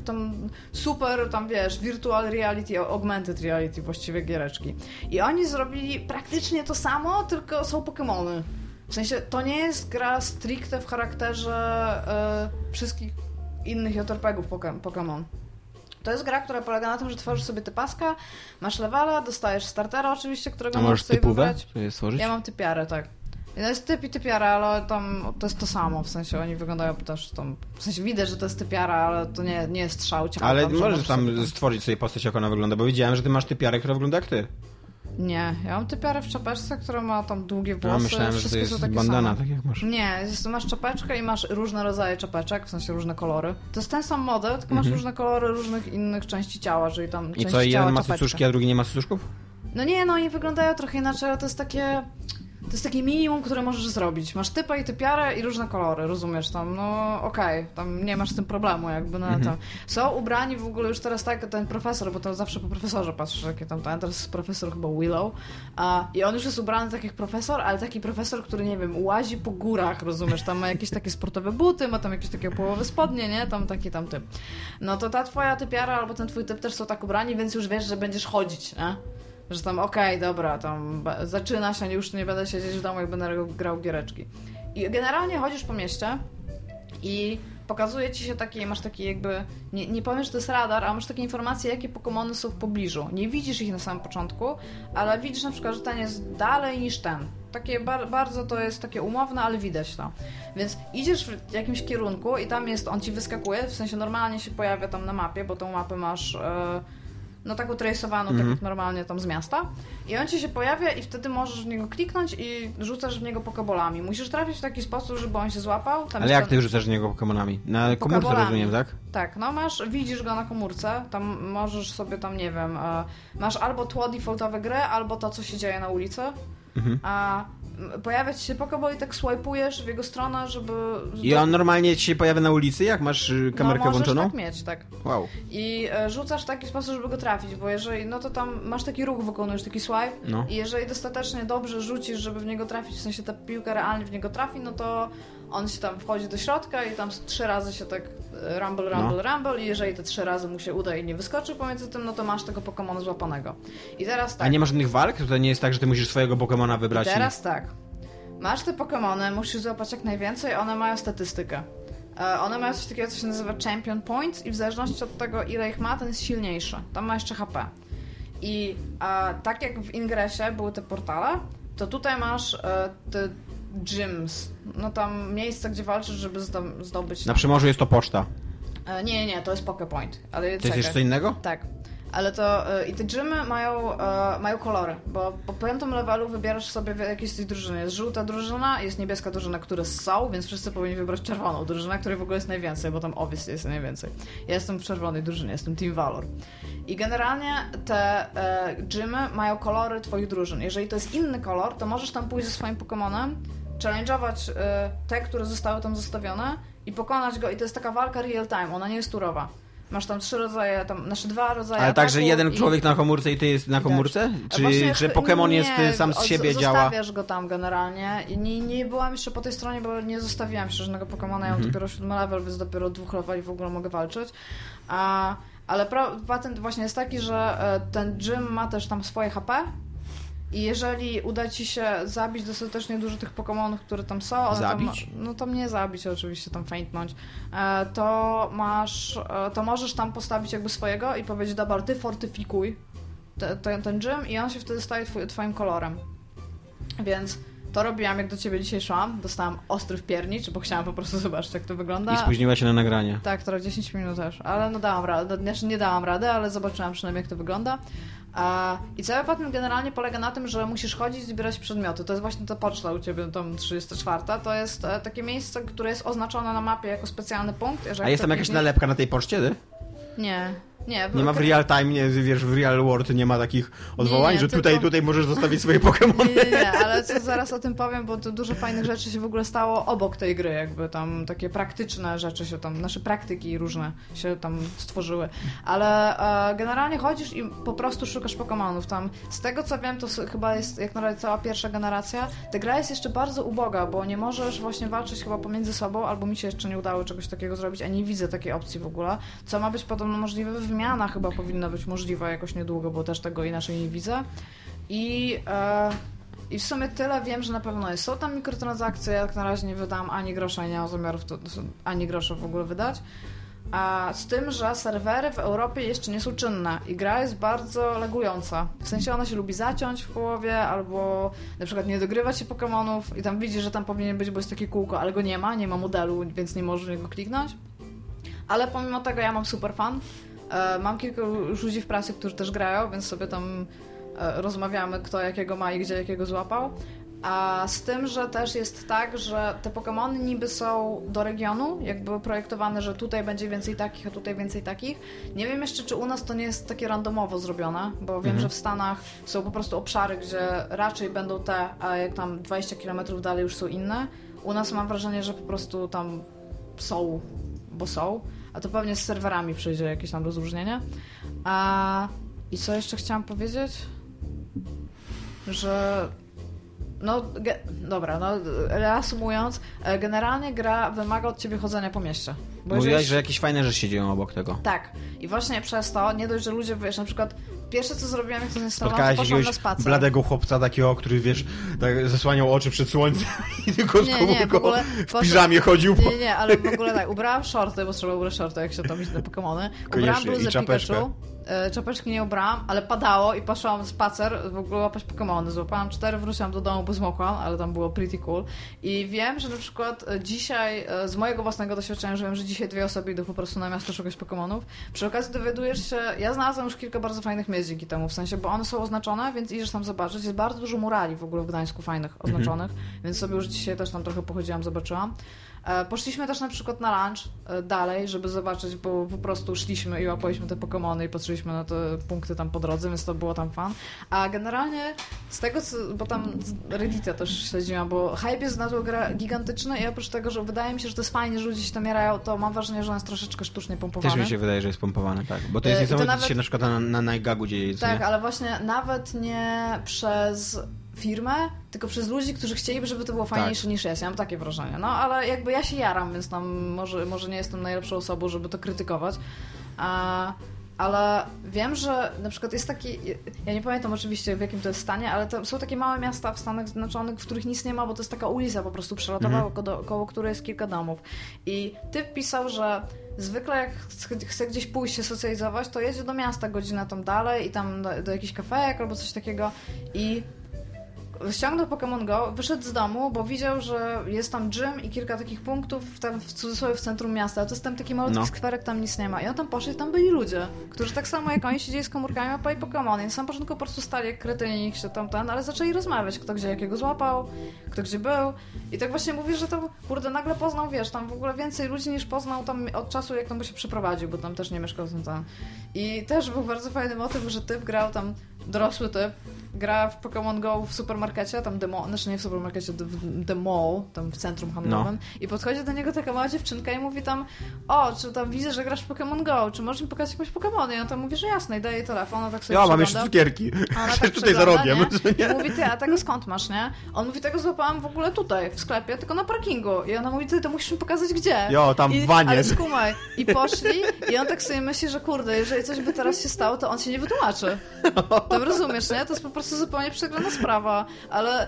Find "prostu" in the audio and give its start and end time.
250.93-251.19, 287.73-288.05, 349.51-349.77, 355.43-355.87, 403.33-403.59, 419.17-419.55, 458.71-458.95, 483.55-483.81, 529.29-529.57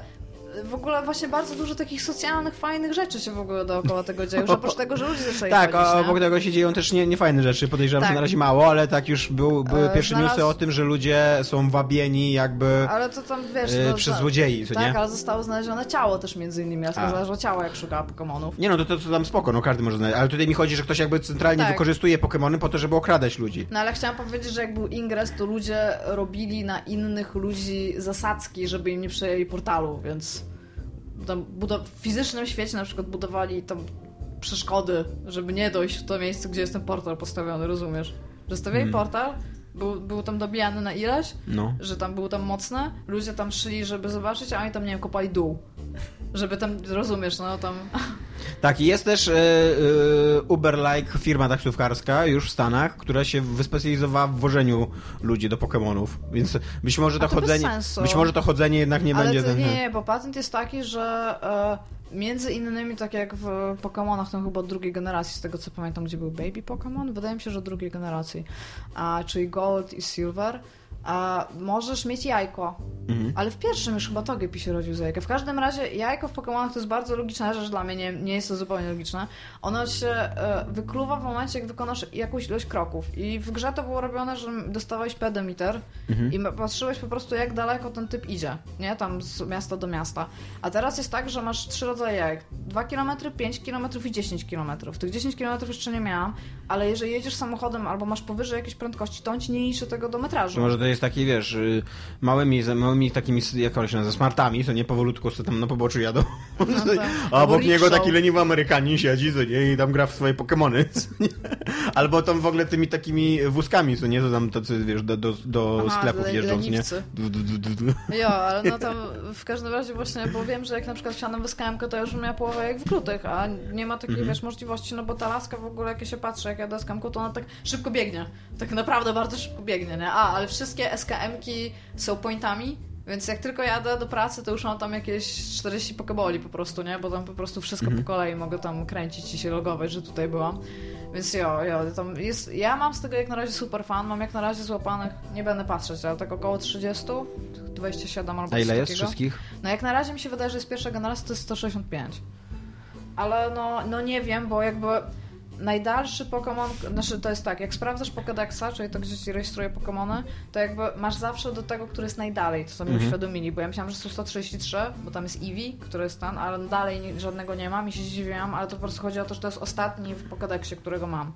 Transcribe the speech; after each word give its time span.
w 0.63 0.73
ogóle 0.73 1.01
właśnie 1.03 1.27
bardzo 1.27 1.55
dużo 1.55 1.75
takich 1.75 2.01
socjalnych, 2.01 2.55
fajnych 2.55 2.93
rzeczy 2.93 3.19
się 3.19 3.31
w 3.31 3.39
ogóle 3.39 3.65
dookoła 3.65 4.03
tego 4.03 4.27
dzieje, 4.27 4.41
już 4.41 4.51
oprócz 4.51 4.75
tego, 4.75 4.97
że 4.97 5.07
ludzie 5.07 5.23
zaczęli 5.33 5.51
Tak, 5.51 5.71
chodzić, 5.73 5.93
nie? 5.93 5.99
obok 6.01 6.19
tego 6.19 6.41
się 6.41 6.51
dzieją 6.51 6.73
też 6.73 6.91
nie, 6.91 7.07
niefajne 7.07 7.43
rzeczy. 7.43 7.67
Podejrzewam, 7.67 8.01
Tak. 8.01 8.09
że 8.09 8.15
na 8.15 8.21
razie 8.21 8.37
mało, 8.37 8.67
ale 8.67 8.87
tak 8.87 9.09
już 9.09 9.31
był, 9.31 9.63
były 9.63 9.89
E, 9.89 9.93
pierwsze 9.93 10.15
znalazł- 10.15 10.23
newsy 10.23 10.45
o 10.45 10.53
tym, 10.53 10.71
że 10.71 10.83
ludzie 10.83 11.25
są 11.43 11.69
wabieni 11.69 12.31
jakby 12.33 12.87
Ale 12.89 13.09
to 13.09 13.21
tam, 13.21 13.41
wiesz... 13.55 13.73
e, 13.73 13.89
no, 13.89 13.93
przez 13.95 14.17
złodziei, 14.17 14.67
co 14.67 14.73
Tak, 14.73 14.83
nie? 14.93 14.99
ale 14.99 15.09
zostało 15.09 15.43
znalezione 15.43 15.85
ciało 15.85 16.17
też 16.19 16.35
między 16.35 16.63
innymi, 16.63 16.85
a 16.85 16.89
A. 16.89 16.93
znalazło 16.93 17.37
ciało, 17.37 17.63
jak 17.63 17.75
szukała 17.75 18.03
Pokemonów. 18.03 18.57
Nie 18.59 18.69
no, 18.69 18.77
to, 18.77 18.85
to, 18.85 18.97
to 18.97 19.09
tam 19.09 19.25
spoko, 19.25 19.51
no 19.53 19.61
każdy 19.61 19.83
może 19.83 19.97
znaleźć. 19.97 20.19
Ale 20.19 20.29
tutaj 20.29 20.47
mi 20.47 20.53
chodzi, 20.53 20.75
że 20.75 20.83
ktoś 20.83 20.99
jakby 20.99 21.19
centralnie 21.19 21.63
Tak. 21.63 21.71
wykorzystuje 21.73 22.17
Pokemony 22.17 22.57
po 22.57 22.69
to, 22.69 22.77
żeby 22.77 22.95
okradać 22.95 23.39
ludzi. 23.39 23.67
No 23.71 23.79
ale 23.79 23.93
chciałam 23.93 24.15
powiedzieć, 24.17 24.53
że 24.53 24.61
jak 24.61 24.73
był 24.73 24.87
ingres, 24.87 25.33
to 25.37 25.45
ludzie 25.45 25.77
robili 26.05 26.63
na 26.63 26.79
innych 26.79 27.35
ludzi 27.35 27.93
zasadzki, 27.97 28.67
żeby 28.67 28.91
im 28.91 29.01
nie 29.01 29.09
przejęli 29.09 29.45
portalu, 29.45 30.01
więc 30.03 30.46
tam 31.25 31.45
w 31.85 32.01
fizycznym 32.01 32.45
świecie 32.45 32.77
na 32.77 32.83
przykład 32.85 33.07
budowali 33.07 33.63
tam 33.63 33.77
przeszkody, 34.39 35.05
żeby 35.25 35.53
nie 35.53 35.71
dojść 35.71 35.97
w 35.97 36.05
to 36.05 36.19
miejsce, 36.19 36.49
gdzie 36.49 36.61
jest 36.61 36.73
ten 36.73 36.81
portal 36.81 37.17
postawiony, 37.17 37.67
rozumiesz? 37.67 38.13
Że 38.49 38.57
stawiali 38.57 38.83
Hmm. 38.91 38.93
portal, 38.93 39.33
był, 39.75 40.01
był 40.01 40.23
tam 40.23 40.37
dobijany 40.37 40.81
na 40.81 40.93
ileś, 40.93 41.33
No. 41.47 41.73
że 41.79 41.97
tam 41.97 42.15
był 42.15 42.29
tam 42.29 42.41
mocny, 42.41 42.79
ludzie 43.07 43.33
tam 43.33 43.51
szli, 43.51 43.85
żeby 43.85 44.09
zobaczyć, 44.09 44.53
a 44.53 44.61
oni 44.61 44.71
tam, 44.71 44.83
nie 44.83 44.91
wiem, 44.91 44.99
kopali 44.99 45.29
dół. 45.29 45.57
Żeby 46.33 46.57
tam, 46.57 46.77
rozumiesz, 46.87 47.39
no 47.39 47.57
tam... 47.57 47.75
Tak, 48.61 48.81
i 48.81 48.85
jest 48.85 49.05
też 49.05 49.27
e, 49.27 49.33
e, 49.33 50.41
Uber-like 50.41 51.17
firma 51.19 51.49
taksówkarska 51.49 52.25
już 52.25 52.47
w 52.47 52.51
Stanach, 52.51 52.97
która 52.97 53.23
się 53.23 53.41
wyspecjalizowała 53.41 54.27
w 54.27 54.39
wożeniu 54.39 54.87
ludzi 55.21 55.49
do 55.49 55.57
Pokemonów. 55.57 56.19
Więc 56.31 56.57
być 56.83 56.97
może 56.97 57.19
to, 57.19 57.27
to 57.27 57.35
chodzenie. 57.35 57.69
Być 58.01 58.15
może 58.15 58.33
to 58.33 58.41
chodzenie 58.41 58.79
jednak 58.79 59.03
nie 59.03 59.15
Ale 59.15 59.23
będzie. 59.23 59.41
to, 59.41 59.47
ten- 59.47 59.57
nie, 59.57 59.75
nie, 59.75 59.89
bo 59.89 60.01
patent 60.01 60.35
jest 60.35 60.51
taki, 60.51 60.83
że 60.83 61.35
e, 62.11 62.15
między 62.17 62.51
innymi, 62.53 62.95
tak 62.95 63.13
jak 63.13 63.35
w 63.35 63.45
Pokémonach, 63.81 64.31
to 64.31 64.41
chyba 64.41 64.59
od 64.59 64.67
drugiej 64.67 64.91
generacji, 64.91 65.37
z 65.37 65.41
tego 65.41 65.57
co 65.57 65.71
pamiętam, 65.71 66.03
gdzie 66.03 66.17
był 66.17 66.31
Baby 66.31 66.61
Pokémon, 66.61 67.13
wydaje 67.13 67.35
mi 67.35 67.41
się, 67.41 67.51
że 67.51 67.61
drugiej 67.61 67.91
generacji, 67.91 68.43
a, 68.95 69.23
czyli 69.25 69.49
Gold 69.49 69.93
i 69.93 70.01
Silver, 70.01 70.59
a 71.07 71.47
możesz 71.59 72.05
mieć 72.05 72.25
jajko. 72.25 72.75
Mhm. 73.09 73.33
Ale 73.35 73.51
w 73.51 73.57
pierwszym 73.57 73.93
już 73.93 74.07
chyba 74.07 74.21
Togepi 74.21 74.59
się 74.59 74.73
rodził 74.73 74.93
z 74.93 74.99
jajka. 74.99 75.21
W 75.21 75.27
każdym 75.27 75.59
razie 75.59 75.87
jajko 75.87 76.27
w 76.27 76.33
Pokémonach 76.33 76.69
to 76.69 76.79
jest 76.79 76.87
bardzo 76.87 77.15
logiczna 77.15 77.53
rzecz 77.53 77.69
dla 77.69 77.83
mnie, 77.83 77.95
nie, 77.95 78.13
nie 78.13 78.33
jest 78.33 78.47
to 78.47 78.55
zupełnie 78.55 78.89
logiczne. 78.89 79.27
Ono 79.61 79.87
się 79.87 80.07
e, 80.07 80.65
wykluwa 80.69 81.15
w 81.15 81.23
momencie, 81.23 81.59
jak 81.59 81.67
wykonasz 81.67 82.05
jakąś 82.13 82.47
ilość 82.47 82.65
kroków. 82.65 83.17
I 83.17 83.39
w 83.39 83.51
grze 83.51 83.73
to 83.73 83.83
było 83.83 84.01
robione, 84.01 84.37
że 84.37 84.47
dostawałeś 84.67 85.15
pedometer 85.15 85.81
Mhm. 86.09 86.33
i 86.33 86.39
patrzyłeś 86.57 86.97
po 86.99 87.07
prostu, 87.07 87.35
jak 87.35 87.53
daleko 87.53 87.89
ten 87.89 88.07
typ 88.07 88.29
idzie, 88.29 88.57
nie? 88.79 88.95
Tam 88.95 89.21
z 89.21 89.41
miasta 89.41 89.77
do 89.77 89.87
miasta. 89.87 90.25
A 90.61 90.69
teraz 90.69 90.97
jest 90.97 91.11
tak, 91.11 91.29
że 91.29 91.41
masz 91.41 91.67
trzy 91.67 91.85
rodzaje 91.85 92.17
jajek. 92.17 92.43
2 92.51 92.83
km, 92.83 93.11
5 93.37 93.59
km 93.59 93.87
i 94.05 94.11
10 94.11 94.45
km. 94.45 94.71
Tych 94.99 95.09
10 95.11 95.35
km 95.35 95.59
jeszcze 95.67 95.91
nie 95.91 95.99
miałam, 95.99 96.33
ale 96.67 96.89
jeżeli 96.89 97.11
jedziesz 97.11 97.35
samochodem 97.35 97.87
albo 97.87 98.05
masz 98.05 98.21
powyżej 98.21 98.57
jakiejś 98.57 98.75
prędkości, 98.75 99.23
to 99.23 99.31
on 99.31 99.39
ci 99.39 99.51
nie 99.51 99.59
liczy 99.59 99.87
tego 99.87 100.09
do 100.09 100.17
metrażu. 100.17 100.55
To 100.55 100.61
może 100.61 100.77
to 100.77 100.85
jest 100.85 100.96
takie, 100.99 101.25
wiesz, 101.25 101.53
y, 101.53 101.83
małymi, 102.21 102.63
małymi 102.75 103.11
takimi, 103.11 103.41
jak 103.55 103.77
one 103.77 103.87
się 103.87 103.97
nazywa, 103.97 104.15
smartami, 104.15 104.63
co 104.65 104.73
nie 104.73 104.85
powolutku 104.85 105.31
sobie 105.31 105.45
tam 105.49 105.59
na 105.59 105.67
poboczu 105.67 105.99
jadą. 105.99 106.23
No 106.59 106.65
tak. 106.95 107.09
A 107.31 107.43
obok 107.43 107.63
niego 107.63 107.89
taki 107.89 108.11
leniwy 108.11 108.39
Amerykanin 108.39 108.97
siedzi, 108.97 109.33
co 109.33 109.43
nie, 109.43 109.73
i 109.73 109.77
tam 109.77 109.91
gra 109.91 110.07
w 110.07 110.13
swoje 110.15 110.33
Pokemony. 110.33 110.85
co 110.93 111.07
nie? 111.19 111.27
Albo 111.95 112.21
tam 112.21 112.39
w 112.41 112.45
ogóle 112.45 112.65
tymi 112.65 112.87
takimi 112.87 113.39
wózkami, 113.47 113.97
co 113.97 114.07
nie, 114.07 114.21
to 114.21 114.31
tam 114.31 114.49
tacy, 114.49 114.85
wiesz, 114.85 115.03
do, 115.03 115.17
do, 115.17 115.33
do 115.45 115.83
Aha, 115.87 115.99
sklepów 115.99 116.25
le- 116.25 116.33
jeżdżą, 116.33 116.63
co 116.63 116.69
nie. 116.69 116.81
Du, 117.13 117.29
du, 117.29 117.69
du. 117.69 117.85
Jo, 118.17 118.27
ale 118.27 118.63
no 118.63 118.79
tam 118.87 118.95
w 119.33 119.45
każdym 119.45 119.71
razie 119.73 119.93
właśnie, 119.93 120.27
bo 120.27 120.45
wiem, 120.45 120.65
że 120.65 120.73
jak 120.75 120.87
na 120.87 120.93
przykład 120.93 121.15
wsiadam 121.15 121.43
w 121.43 121.47
SKM, 121.49 121.77
to 121.89 121.97
już 122.01 122.13
miała 122.13 122.33
połowę 122.33 122.67
jak 122.67 122.79
w 122.79 122.83
glutych, 122.89 123.25
a 123.25 123.47
nie 123.73 123.85
ma 123.85 123.97
takiej, 123.97 124.15
Mhm. 124.15 124.27
wiesz, 124.29 124.43
możliwości, 124.43 124.95
no 124.95 125.03
bo 125.03 125.13
ta 125.15 125.29
laska 125.29 125.57
w 125.57 125.65
ogóle, 125.65 125.87
jak 125.89 126.01
ja 126.01 126.07
się 126.07 126.17
patrzę, 126.17 126.49
jak 126.49 126.59
jadę 126.59 126.79
SKM, 126.79 126.99
to 127.01 127.19
ona 127.19 127.29
tak 127.29 127.43
szybko 127.63 127.91
biegnie. 127.91 128.25
Tak 128.59 128.71
naprawdę 128.71 129.13
bardzo 129.13 129.37
szybko 129.37 129.61
biegnie, 129.61 129.97
nie? 129.97 130.11
A, 130.11 130.33
ale 130.35 130.47
wszystkie 130.47 130.86
SKM-ki 130.91 131.73
są 131.95 132.15
pointami, 132.15 132.77
więc 133.07 133.27
jak 133.27 133.39
tylko 133.39 133.63
jadę 133.63 133.99
do 133.99 134.07
pracy, 134.07 134.43
to 134.43 134.51
już 134.51 134.63
mam 134.63 134.77
tam 134.77 134.93
jakieś 134.93 135.57
40 135.57 135.93
pokeboli 135.93 136.39
po 136.39 136.49
prostu, 136.49 136.83
nie? 136.83 136.99
Bo 136.99 137.11
tam 137.11 137.23
po 137.25 137.33
prostu 137.33 137.61
wszystko 137.61 137.87
Mhm. 137.87 138.03
po 138.03 138.07
kolei 138.13 138.35
mogę 138.35 138.59
tam 138.59 138.85
kręcić 138.85 139.33
i 139.33 139.37
się 139.37 139.49
logować, 139.49 139.91
że 139.91 140.01
tutaj 140.01 140.27
byłam. 140.27 140.59
Więc 141.13 141.33
jo, 141.33 141.63
jo, 141.63 141.79
tam 141.95 142.15
jest, 142.19 142.53
ja 142.53 142.75
mam 142.75 142.93
z 142.93 143.01
tego 143.01 143.15
jak 143.15 143.27
na 143.27 143.35
razie 143.35 143.51
super 143.53 143.85
fan, 143.85 144.07
mam 144.07 144.21
jak 144.21 144.33
na 144.33 144.41
razie 144.41 144.63
złapanych, 144.63 145.13
nie 145.33 145.43
będę 145.43 145.65
patrzeć, 145.65 146.05
ale 146.05 146.17
tak 146.17 146.31
około 146.31 146.57
30, 146.57 147.05
27 147.75 148.39
albo 148.39 148.55
A 148.55 148.59
ile 148.59 148.77
jest 148.77 148.91
takiego. 148.91 149.05
wszystkich? 149.05 149.39
No 149.63 149.69
jak 149.69 149.81
na 149.81 149.93
razie 149.93 150.13
mi 150.13 150.19
się 150.19 150.29
wydaje, 150.29 150.49
że 150.49 150.57
jest 150.57 150.69
pierwsza 150.69 150.91
generacja 150.91 151.27
to 151.27 151.33
jest 151.33 151.43
165. 151.43 152.21
Ale 153.15 153.51
no, 153.55 153.87
no 153.87 154.01
nie 154.01 154.21
wiem, 154.21 154.47
bo 154.47 154.61
jakby 154.61 154.87
najdalszy 155.59 156.25
Pokémon, 156.25 156.67
znaczy 156.93 157.19
to 157.19 157.29
jest 157.29 157.45
tak, 157.45 157.59
jak 157.59 157.73
sprawdzasz 157.73 158.11
Pokédexa, 158.11 158.73
czyli 158.73 158.89
to 158.89 158.99
gdzie 158.99 159.17
ci 159.17 159.31
rejestruje 159.31 159.69
Pokémony, 159.69 160.23
to 160.51 160.59
jakby 160.59 160.81
masz 160.97 161.15
zawsze 161.15 161.53
do 161.53 161.63
tego, 161.63 161.87
który 161.87 162.05
jest 162.05 162.17
najdalej, 162.17 162.65
to 162.65 162.71
co 162.71 162.85
mi 162.85 162.91
Mhm. 162.91 163.07
uświadomili, 163.07 163.51
bo 163.51 163.61
ja 163.61 163.67
myślałam, 163.67 163.89
że 163.91 163.97
są 163.97 164.09
133, 164.09 164.77
bo 165.03 165.11
tam 165.11 165.23
jest 165.23 165.35
Eevee, 165.43 165.73
który 165.79 166.03
jest 166.03 166.19
ten, 166.19 166.37
ale 166.37 166.59
dalej 166.67 167.19
żadnego 167.19 167.55
nie 167.55 167.69
mam 167.69 167.89
i 167.89 167.91
się 167.91 168.03
zdziwiłam, 168.03 168.55
ale 168.55 168.67
to 168.67 168.75
po 168.75 168.81
prostu 168.81 169.01
chodzi 169.01 169.19
o 169.19 169.25
to, 169.25 169.33
że 169.33 169.41
to 169.41 169.47
jest 169.47 169.57
ostatni 169.57 170.15
w 170.15 170.29
Pokédexie, 170.29 170.75
którego 170.75 171.07
mam. 171.07 171.31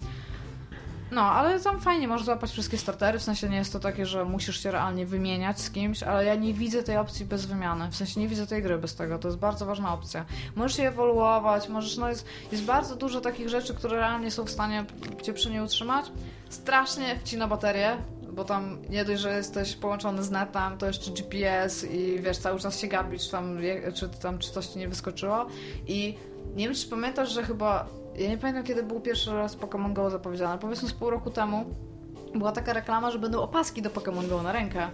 No, 1.12 1.22
ale 1.22 1.60
tam 1.60 1.80
fajnie, 1.80 2.08
możesz 2.08 2.26
złapać 2.26 2.52
wszystkie 2.52 2.78
startery, 2.78 3.20
w 3.20 3.24
sensie 3.24 3.50
nie 3.50 3.58
jest 3.58 3.74
to 3.74 3.80
takie, 3.80 4.06
że 4.06 4.26
musisz 4.26 4.64
się 4.64 4.72
realnie 4.72 5.06
wymieniać 5.06 5.60
z 5.60 5.72
kimś, 5.72 6.04
ale 6.04 6.26
ja 6.26 6.36
nie 6.36 6.54
widzę 6.54 6.84
tej 6.84 6.98
opcji 6.98 7.26
bez 7.26 7.46
wymiany, 7.46 7.92
w 7.92 7.96
sensie 7.96 8.20
nie 8.20 8.28
widzę 8.28 8.48
tej 8.48 8.64
gry 8.64 8.78
bez 8.78 8.96
tego, 8.96 9.20
to 9.20 9.28
jest 9.28 9.38
bardzo 9.38 9.66
ważna 9.66 9.94
opcja. 9.94 10.26
Możesz 10.56 10.78
je 10.78 10.88
ewoluować, 10.88 11.70
możesz, 11.70 11.98
no 11.98 12.10
jest, 12.10 12.26
jest 12.52 12.64
bardzo 12.64 12.96
dużo 12.96 13.22
takich 13.22 13.50
rzeczy, 13.50 13.74
które 13.74 13.96
realnie 13.96 14.32
są 14.32 14.46
w 14.46 14.50
stanie 14.50 14.86
cię 15.24 15.34
przy 15.34 15.50
niej 15.50 15.62
utrzymać. 15.62 16.06
Strasznie 16.50 17.20
wcina 17.20 17.48
baterię, 17.48 17.98
bo 18.34 18.44
tam 18.44 18.78
nie 18.90 19.06
dość, 19.06 19.22
że 19.22 19.38
jesteś 19.38 19.76
połączony 19.76 20.24
z 20.24 20.32
netem, 20.32 20.78
to 20.78 20.88
jeszcze 20.88 21.12
GPS 21.12 21.84
i 21.84 22.20
wiesz, 22.20 22.38
cały 22.38 22.60
czas 22.60 22.80
się 22.80 22.88
gapi, 22.88 23.20
czy 23.20 23.32
tam, 23.32 23.58
czy 23.96 24.10
tam 24.10 24.40
czy 24.40 24.52
coś 24.52 24.68
ci 24.68 24.80
nie 24.80 24.88
wyskoczyło 24.88 25.46
i 25.88 26.18
nie 26.56 26.66
wiem, 26.66 26.76
czy 26.76 26.88
pamiętasz, 26.88 27.32
że 27.32 27.44
chyba 27.44 28.01
ja 28.16 28.30
nie 28.30 28.38
pamiętam, 28.38 28.64
kiedy 28.64 28.84
był 28.84 29.00
pierwszy 29.00 29.34
raz 29.34 29.58
Pokémon 29.58 29.94
Go 29.94 30.10
zapowiedziany. 30.10 30.58
Powiedzmy 30.58 30.90
z 30.90 30.94
pół 30.94 31.10
roku 31.10 31.32
temu 31.32 31.66
była 32.36 32.52
taka 32.52 32.74
reklama, 32.74 33.12
że 33.12 33.20
będą 33.20 33.42
opaski 33.42 33.82
do 33.82 33.90
Pokémon 33.90 34.30
Go 34.30 34.44
na 34.44 34.52
rękę. 34.52 34.90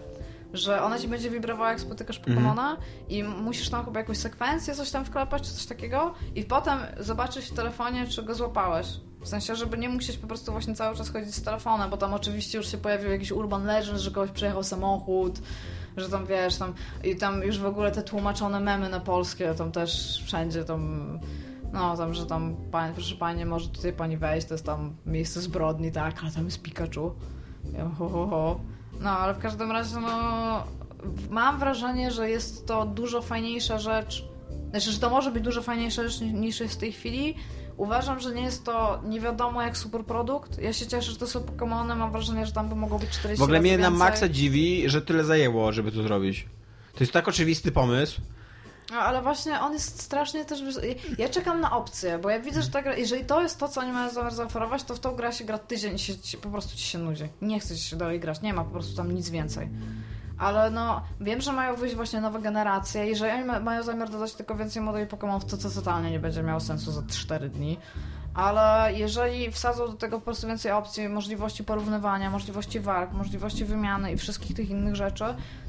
Że 0.53 0.83
ona 0.83 0.99
ci 0.99 1.07
będzie 1.07 1.29
wibrowała, 1.29 1.69
jak 1.69 1.79
spotykasz 1.79 2.21
Pokémona 2.21 2.75
i 3.09 3.23
musisz 3.23 3.69
tam 3.69 3.85
chyba 3.85 3.99
jakąś 3.99 4.17
sekwencję 4.17 4.75
coś 4.75 4.91
tam 4.91 5.05
wklepać, 5.05 5.43
czy 5.43 5.53
coś 5.53 5.65
takiego 5.65 6.13
i 6.35 6.43
potem 6.43 6.79
zobaczyć 6.99 7.45
w 7.45 7.53
telefonie, 7.53 8.07
czy 8.07 8.23
go 8.23 8.35
złapałeś. 8.35 8.87
W 9.21 9.27
sensie, 9.27 9.55
żeby 9.55 9.77
nie 9.77 9.89
musieć 9.89 10.17
po 10.17 10.27
prostu 10.27 10.51
właśnie 10.51 10.75
cały 10.75 10.95
czas 10.95 11.09
chodzić 11.09 11.35
z 11.35 11.43
telefonem, 11.43 11.89
bo 11.89 11.97
tam 11.97 12.13
oczywiście 12.13 12.57
już 12.57 12.67
się 12.71 12.77
pojawił 12.77 13.11
jakiś 13.11 13.31
urban 13.31 13.65
legend, 13.65 13.99
że 13.99 14.11
kogoś 14.11 14.31
przejechał 14.31 14.63
samochód, 14.63 15.39
że 15.97 16.09
tam 16.09 16.25
wiesz, 16.25 16.55
tam 16.57 16.73
i 17.03 17.15
tam 17.15 17.43
już 17.43 17.59
w 17.59 17.65
ogóle 17.65 17.91
te 17.91 18.03
tłumaczone 18.03 18.59
memy 18.59 18.89
na 18.89 18.99
polskie, 18.99 19.53
tam 19.53 19.71
też 19.71 20.21
wszędzie 20.25 20.63
tam 20.63 21.19
no, 21.73 21.97
tam, 21.97 22.13
że 22.13 22.25
tam, 22.25 22.55
pani, 22.71 22.93
proszę 22.93 23.15
pani, 23.15 23.45
może 23.45 23.69
tutaj 23.69 23.93
pani 23.93 24.17
wejść, 24.17 24.47
to 24.47 24.53
jest 24.53 24.65
tam 24.65 24.95
miejsce 25.05 25.41
zbrodni, 25.41 25.91
tak, 25.91 26.15
ale 26.23 26.31
tam 26.31 26.45
jest 26.45 26.61
Pikachu. 26.61 27.11
Ja, 27.73 27.89
ho, 27.89 28.09
ho, 28.09 28.27
ho. 28.27 28.59
No, 29.01 29.09
ale 29.09 29.33
w 29.33 29.39
każdym 29.39 29.71
razie, 29.71 29.95
no, 29.99 30.63
mam 31.29 31.59
wrażenie, 31.59 32.11
że 32.11 32.29
jest 32.29 32.67
to 32.67 32.85
dużo 32.85 33.21
fajniejsza 33.21 33.79
rzecz, 33.79 34.25
znaczy, 34.69 34.91
że 34.91 34.99
to 34.99 35.09
może 35.09 35.31
być 35.31 35.43
dużo 35.43 35.61
fajniejsza 35.61 36.03
rzecz 36.03 36.21
ni- 36.21 36.33
niż 36.33 36.59
jest 36.59 36.73
w 36.73 36.77
tej 36.77 36.91
chwili. 36.91 37.35
Uważam, 37.77 38.19
że 38.19 38.33
nie 38.33 38.41
jest 38.41 38.63
to 38.63 39.01
nie 39.05 39.19
wiadomo 39.21 39.61
jak 39.61 39.77
super 39.77 40.05
produkt. 40.05 40.59
Ja 40.61 40.73
się 40.73 40.87
cieszę, 40.87 41.11
że 41.11 41.17
to 41.17 41.27
są 41.27 41.39
Pokémony, 41.39 41.95
mam 41.95 42.11
wrażenie, 42.11 42.45
że 42.45 42.51
tam 42.51 42.69
by 42.69 42.75
mogło 42.75 42.99
być 42.99 43.09
40 43.09 43.39
W 43.39 43.43
ogóle 43.43 43.59
mnie 43.59 43.77
na 43.77 43.89
maksa 43.89 44.29
dziwi, 44.29 44.89
że 44.89 45.01
tyle 45.01 45.23
zajęło, 45.23 45.71
żeby 45.73 45.91
to 45.91 46.03
zrobić. 46.03 46.45
To 46.93 46.99
jest 46.99 47.13
tak 47.13 47.27
oczywisty 47.27 47.71
pomysł. 47.71 48.21
No, 48.91 48.97
ale 48.97 49.21
właśnie 49.21 49.59
on 49.59 49.73
jest 49.73 50.01
strasznie 50.01 50.45
też... 50.45 50.61
Ja 51.17 51.29
czekam 51.29 51.61
na 51.61 51.71
opcję, 51.77 52.19
bo 52.19 52.29
ja 52.29 52.39
widzę, 52.39 52.61
że 52.61 52.69
ta 52.69 52.81
gra... 52.81 52.95
Jeżeli 52.95 53.25
to 53.25 53.41
jest 53.41 53.59
to, 53.59 53.67
co 53.67 53.81
oni 53.81 53.91
mają 53.91 54.09
zamiar 54.09 54.33
zaoferować, 54.33 54.83
to 54.83 54.95
w 54.95 54.99
tą 54.99 55.15
grę 55.15 55.33
się 55.33 55.45
gra 55.45 55.57
tydzień 55.57 55.95
i 55.95 55.99
się, 55.99 56.13
po 56.41 56.49
prostu 56.49 56.77
ci 56.77 56.83
się 56.83 56.97
nudzi. 56.97 57.29
Nie 57.41 57.59
chce 57.59 57.77
się 57.77 57.95
dalej 57.95 58.19
grać, 58.19 58.41
nie 58.41 58.53
ma 58.53 58.63
po 58.63 58.71
prostu 58.71 58.97
tam 58.97 59.11
nic 59.11 59.29
więcej. 59.29 59.69
Ale 60.37 60.71
no, 60.71 61.01
wiem, 61.21 61.41
że 61.41 61.53
mają 61.53 61.75
wyjść 61.75 61.95
właśnie 61.95 62.21
nowe 62.21 62.41
generacje. 62.41 63.05
Jeżeli 63.05 63.31
oni 63.31 63.43
ma, 63.43 63.59
mają 63.59 63.83
zamiar 63.83 64.09
dodać 64.09 64.33
tylko 64.33 64.55
więcej 64.55 64.81
modeli 64.81 65.07
Pokémon, 65.07 65.45
to 65.45 65.57
to 65.57 65.69
totalnie 65.69 66.11
nie 66.11 66.19
będzie 66.19 66.43
miało 66.43 66.59
sensu 66.59 66.91
za 66.91 67.03
4 67.07 67.49
dni. 67.49 67.77
Ale 68.37 68.93
jeżeli 68.93 69.51
wsadzą 69.51 69.87
do 69.87 69.93
tego 69.93 70.17
po 70.19 70.25
prostu 70.25 70.47
więcej 70.47 70.71
opcji, 70.71 71.09
możliwości 71.09 71.63
porównywania, 71.63 72.29
możliwości 72.29 72.79
walk, 72.79 73.11
możliwości 73.11 73.65
wymiany 73.65 74.11
i 74.11 74.17
wszystkich 74.17 74.55
tych 74.55 74.69
innych 74.69 74.95
rzeczy, 74.95 75.25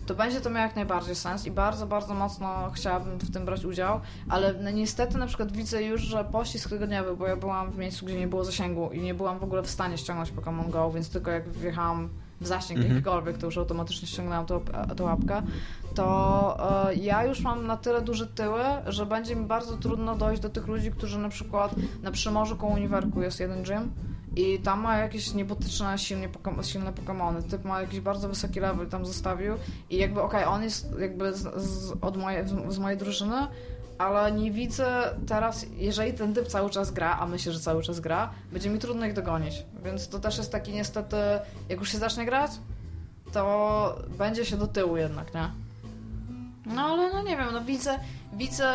to 0.06 0.14
będzie 0.14 0.40
to 0.40 0.50
miało 0.50 0.62
jak 0.62 0.76
najbardziej 0.76 1.14
sens 1.14 1.46
i 1.46 1.50
bardzo, 1.50 1.86
bardzo 1.86 2.14
mocno 2.14 2.70
chciałabym 2.74 3.18
w 3.18 3.32
tym 3.32 3.44
brać 3.44 3.64
udział, 3.64 4.00
ale 4.28 4.54
no 4.54 4.70
niestety 4.70 5.18
na 5.18 5.26
przykład 5.26 5.52
widzę 5.52 5.82
już, 5.82 6.00
że 6.00 6.24
pościsk 6.24 6.68
tygodniowy, 6.68 7.16
bo 7.16 7.26
ja 7.26 7.36
byłam 7.36 7.70
w 7.70 7.78
miejscu, 7.78 8.06
gdzie 8.06 8.18
nie 8.18 8.28
było 8.28 8.44
zasięgu 8.44 8.90
i 8.92 9.00
nie 9.00 9.14
byłam 9.14 9.38
w 9.38 9.44
ogóle 9.44 9.62
w 9.62 9.70
stanie 9.70 9.98
ściągnąć 9.98 10.32
Pokémon 10.32 10.70
Go, 10.70 10.90
więc 10.90 11.10
tylko 11.10 11.30
jak 11.30 11.48
wjechałam 11.48 12.08
w 12.40 12.46
zasięg 12.46 12.78
Mhm. 12.80 12.94
jakikolwiek, 12.96 13.38
to 13.38 13.46
już 13.46 13.58
automatycznie 13.58 14.08
ściągnęłam 14.08 14.46
tą, 14.46 14.60
tą 14.96 15.04
łapkę, 15.04 15.42
to 15.94 16.88
e, 16.90 16.94
ja 16.94 17.24
już 17.24 17.40
mam 17.40 17.66
na 17.66 17.76
tyle 17.76 18.02
duże 18.02 18.26
tyły, 18.26 18.60
że 18.86 19.06
będzie 19.06 19.36
mi 19.36 19.46
bardzo 19.46 19.76
trudno 19.76 20.16
dojść 20.16 20.42
do 20.42 20.48
tych 20.48 20.66
ludzi, 20.66 20.90
którzy 20.90 21.18
na 21.18 21.28
przykład 21.28 21.74
na 22.02 22.10
Przymorzu 22.10 22.56
koło 22.56 22.72
Uniwerku 22.72 23.22
jest 23.22 23.40
jeden 23.40 23.62
gym 23.62 23.92
i 24.36 24.58
tam 24.58 24.80
ma 24.80 24.96
jakieś 24.98 25.34
niebotyczne 25.34 25.98
silnie 25.98 26.28
poko- 26.28 26.62
silne 26.62 26.92
Pokemony. 26.92 27.42
Typ 27.42 27.64
ma 27.64 27.80
jakiś 27.80 28.00
bardzo 28.00 28.28
wysoki 28.28 28.60
level 28.60 28.88
tam 28.88 29.06
zostawił 29.06 29.54
i 29.90 29.96
jakby 29.96 30.22
okej, 30.22 30.44
on 30.44 30.62
jest 30.62 30.94
jakby 31.00 31.34
z, 31.34 31.54
z, 31.62 31.92
od 32.00 32.16
moje, 32.16 32.48
z, 32.48 32.74
z 32.74 32.78
mojej 32.78 32.98
drużyny, 32.98 33.46
ale 33.98 34.32
nie 34.32 34.50
widzę 34.50 35.14
teraz, 35.26 35.66
jeżeli 35.76 36.12
ten 36.12 36.34
typ 36.34 36.46
cały 36.48 36.70
czas 36.70 36.90
gra, 36.90 37.16
a 37.20 37.26
myślę, 37.26 37.52
że 37.52 37.60
cały 37.60 37.82
czas 37.82 38.00
gra, 38.00 38.30
będzie 38.52 38.70
mi 38.70 38.78
trudno 38.78 39.06
ich 39.06 39.12
dogonić. 39.12 39.54
Więc 39.84 40.08
to 40.08 40.18
też 40.18 40.38
jest 40.38 40.52
taki 40.52 40.72
niestety, 40.72 41.16
jak 41.68 41.78
już 41.78 41.92
się 41.92 41.98
zacznie 41.98 42.24
grać, 42.24 42.50
to 43.32 43.98
będzie 44.18 44.44
się 44.44 44.56
do 44.56 44.66
tyłu 44.66 44.96
jednak, 44.96 45.34
nie? 45.34 45.50
No 46.66 46.82
ale 46.82 47.12
no 47.12 47.22
nie 47.22 47.36
wiem, 47.36 47.48
no 47.52 47.64
widzę, 47.64 47.98
widzę, 48.32 48.74